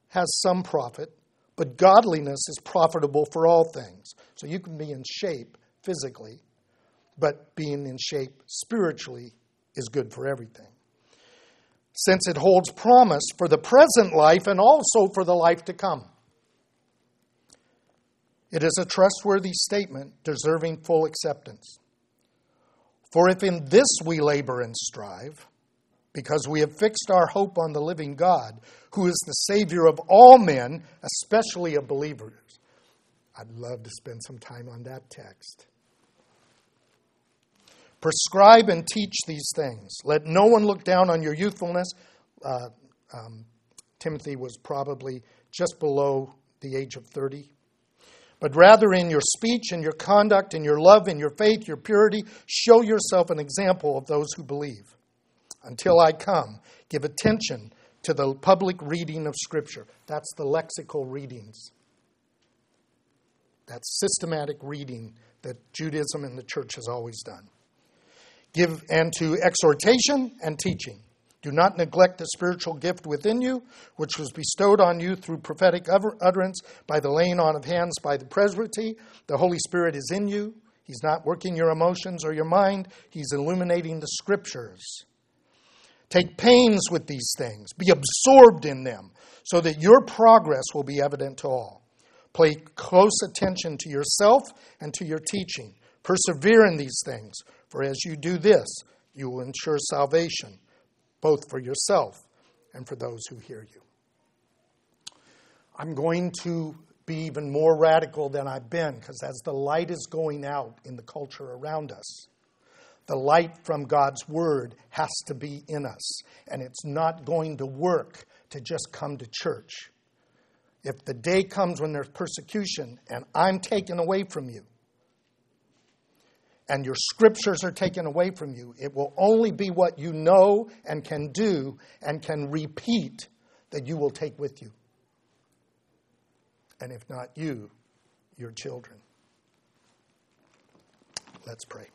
has 0.10 0.40
some 0.42 0.64
profit, 0.64 1.16
but 1.56 1.78
godliness 1.78 2.50
is 2.50 2.58
profitable 2.64 3.28
for 3.32 3.46
all 3.46 3.66
things. 3.72 4.14
So 4.36 4.48
you 4.48 4.60
can 4.60 4.78
be 4.78 4.92
in 4.92 5.04
shape 5.06 5.58
physically 5.84 6.42
but 7.18 7.56
being 7.56 7.86
in 7.86 7.98
shape 7.98 8.42
spiritually 8.48 9.34
is 9.76 9.90
good 9.90 10.14
for 10.14 10.28
everything. 10.28 10.68
Since 11.94 12.28
it 12.28 12.38
holds 12.38 12.72
promise 12.72 13.24
for 13.38 13.48
the 13.48 13.58
present 13.58 14.14
life 14.14 14.48
and 14.48 14.60
also 14.60 15.08
for 15.14 15.24
the 15.24 15.36
life 15.36 15.66
to 15.66 15.74
come. 15.74 16.06
It 18.52 18.64
is 18.64 18.78
a 18.80 18.86
trustworthy 18.86 19.52
statement 19.54 20.14
deserving 20.24 20.84
full 20.84 21.06
acceptance. 21.06 21.80
For 23.12 23.30
if 23.30 23.44
in 23.44 23.66
this 23.66 23.88
we 24.04 24.20
labor 24.20 24.62
and 24.62 24.76
strive, 24.76 25.48
because 26.14 26.48
we 26.48 26.60
have 26.60 26.78
fixed 26.78 27.10
our 27.12 27.28
hope 27.28 27.58
on 27.58 27.74
the 27.74 27.82
living 27.82 28.16
God, 28.16 28.60
who 28.92 29.08
is 29.08 29.24
the 29.26 29.34
Savior 29.34 29.88
of 29.88 30.00
all 30.08 30.38
men, 30.38 30.84
especially 31.04 31.76
of 31.76 31.88
believers. 31.88 32.60
I'd 33.38 33.52
love 33.52 33.84
to 33.84 33.90
spend 33.90 34.22
some 34.24 34.38
time 34.38 34.70
on 34.70 34.84
that 34.84 35.10
text. 35.10 35.66
Prescribe 38.04 38.68
and 38.68 38.86
teach 38.86 39.16
these 39.28 39.50
things. 39.56 39.96
Let 40.04 40.26
no 40.26 40.44
one 40.46 40.66
look 40.66 40.84
down 40.84 41.10
on 41.10 41.24
your 41.24 41.34
youthfulness. 41.34 41.90
Uh, 42.44 42.68
um, 43.14 43.46
Timothy 43.98 44.36
was 44.36 44.58
probably 44.58 45.24
just 45.54 45.80
below 45.80 46.36
the 46.60 46.76
age 46.76 46.98
of 46.98 47.06
30. 47.08 47.50
But 48.42 48.58
rather, 48.58 48.92
in 48.92 49.10
your 49.10 49.22
speech 49.22 49.72
and 49.72 49.82
your 49.82 49.94
conduct, 49.94 50.54
in 50.54 50.66
your 50.66 50.82
love, 50.82 51.08
in 51.08 51.18
your 51.18 51.30
faith, 51.30 51.66
your 51.66 51.78
purity, 51.78 52.26
show 52.46 52.82
yourself 52.82 53.30
an 53.30 53.40
example 53.40 53.98
of 53.98 54.06
those 54.06 54.34
who 54.34 54.44
believe. 54.44 54.98
Until 55.64 56.02
I 56.02 56.12
come, 56.12 56.60
give 56.90 57.06
attention 57.06 57.72
to 58.02 58.14
the 58.14 58.36
public 58.36 58.82
reading 58.82 59.28
of 59.28 59.34
Scripture. 59.38 59.88
That's 60.08 60.34
the 60.36 60.44
lexical 60.44 61.10
readings. 61.10 61.72
that 63.68 63.80
systematic 63.86 64.58
reading 64.62 65.14
that 65.42 65.56
Judaism 65.72 66.26
and 66.26 66.38
the 66.38 66.44
church 66.44 66.76
has 66.76 66.90
always 66.90 67.24
done. 67.24 67.48
Give 68.54 68.84
and 68.90 69.12
to 69.18 69.38
exhortation 69.42 70.32
and 70.44 70.60
teaching. 70.60 71.00
Do 71.42 71.52
not 71.52 71.78
neglect 71.78 72.20
the 72.20 72.28
spiritual 72.28 72.76
gift 72.76 73.06
within 73.06 73.42
you, 73.42 73.64
which 73.98 74.18
was 74.18 74.32
bestowed 74.32 74.80
on 74.80 75.02
you 75.02 75.16
through 75.16 75.40
prophetic 75.40 75.88
utterance 75.90 76.62
by 76.88 77.02
the 77.02 77.12
laying 77.12 77.40
on 77.40 77.58
of 77.58 77.66
hands 77.66 77.96
by 78.02 78.16
the 78.16 78.26
presbytery. 78.26 78.96
The 79.28 79.38
Holy 79.38 79.60
Spirit 79.60 79.96
is 79.96 80.10
in 80.14 80.28
you. 80.30 80.56
He's 80.84 81.04
not 81.04 81.26
working 81.26 81.56
your 81.56 81.70
emotions 81.70 82.24
or 82.24 82.34
your 82.34 82.46
mind, 82.46 82.88
He's 83.10 83.32
illuminating 83.34 84.00
the 84.00 84.08
scriptures. 84.08 85.06
Take 86.10 86.38
pains 86.38 86.92
with 86.92 87.08
these 87.08 87.34
things, 87.38 87.74
be 87.74 87.90
absorbed 87.90 88.66
in 88.66 88.84
them, 88.84 89.12
so 89.44 89.60
that 89.62 89.82
your 89.82 90.02
progress 90.06 90.64
will 90.74 90.84
be 90.84 91.02
evident 91.02 91.40
to 91.40 91.48
all. 91.48 91.84
Pay 92.34 92.56
close 92.76 93.22
attention 93.24 93.78
to 93.80 93.90
yourself 93.90 94.44
and 94.80 94.94
to 94.94 95.06
your 95.06 95.20
teaching. 95.20 95.74
Persevere 96.04 96.66
in 96.66 96.78
these 96.78 97.02
things 97.06 97.34
for 97.74 97.82
as 97.84 98.06
you 98.06 98.16
do 98.16 98.38
this, 98.38 98.68
you 99.16 99.32
will 99.32 99.42
ensure 99.42 99.80
salvation, 99.80 100.60
both 101.22 101.50
for 101.50 101.60
yourself 101.60 102.22
and 102.76 102.88
for 102.88 102.96
those 102.96 103.26
who 103.28 103.38
hear 103.38 103.66
you. 103.74 103.82
I'm 105.76 105.96
going 105.96 106.32
to 106.44 106.76
be 107.08 107.26
even 107.26 107.52
more 107.52 107.76
radical 107.76 108.30
than 108.30 108.48
I've 108.48 108.70
been 108.70 109.00
because 109.00 109.24
as 109.24 109.42
the 109.44 109.54
light 109.54 109.90
is 109.90 110.08
going 110.08 110.46
out 110.46 110.78
in 110.86 110.96
the 110.96 111.02
culture 111.02 111.46
around 111.46 111.92
us, 111.92 112.28
the 113.08 113.18
light 113.18 113.66
from 113.66 113.86
God's 113.86 114.30
Word 114.30 114.76
has 114.90 115.10
to 115.26 115.34
be 115.34 115.64
in 115.68 115.88
us. 115.88 116.22
And 116.48 116.62
it's 116.62 116.86
not 116.86 117.26
going 117.26 117.58
to 117.58 117.66
work 117.66 118.24
to 118.52 118.62
just 118.62 118.90
come 118.92 119.18
to 119.18 119.26
church. 119.32 119.90
If 120.84 121.04
the 121.06 121.16
day 121.16 121.44
comes 121.44 121.82
when 121.82 121.92
there's 121.92 122.10
persecution 122.10 123.00
and 123.10 123.26
I'm 123.34 123.60
taken 123.60 123.98
away 123.98 124.26
from 124.26 124.48
you, 124.48 124.62
and 126.70 126.86
your 126.86 126.96
scriptures 126.96 127.64
are 127.64 127.72
taken 127.72 128.06
away 128.06 128.32
from 128.32 128.54
you, 128.54 128.74
it 128.80 128.94
will 128.94 129.14
only 129.18 129.52
be 129.52 129.70
what 129.70 130.00
you 130.00 130.14
know 130.14 130.70
and 130.86 131.04
can 131.04 131.32
do 131.32 131.78
and 132.02 132.22
can 132.22 132.50
repeat 132.50 133.28
that 133.72 133.88
you 133.88 133.98
will 133.98 134.12
take 134.12 134.38
with 134.40 134.62
you. 134.62 134.72
And 136.80 136.92
if 136.92 137.10
not 137.10 137.30
you, 137.36 137.70
your 138.38 138.52
children. 138.52 139.00
Let's 141.46 141.66
pray. 141.66 141.88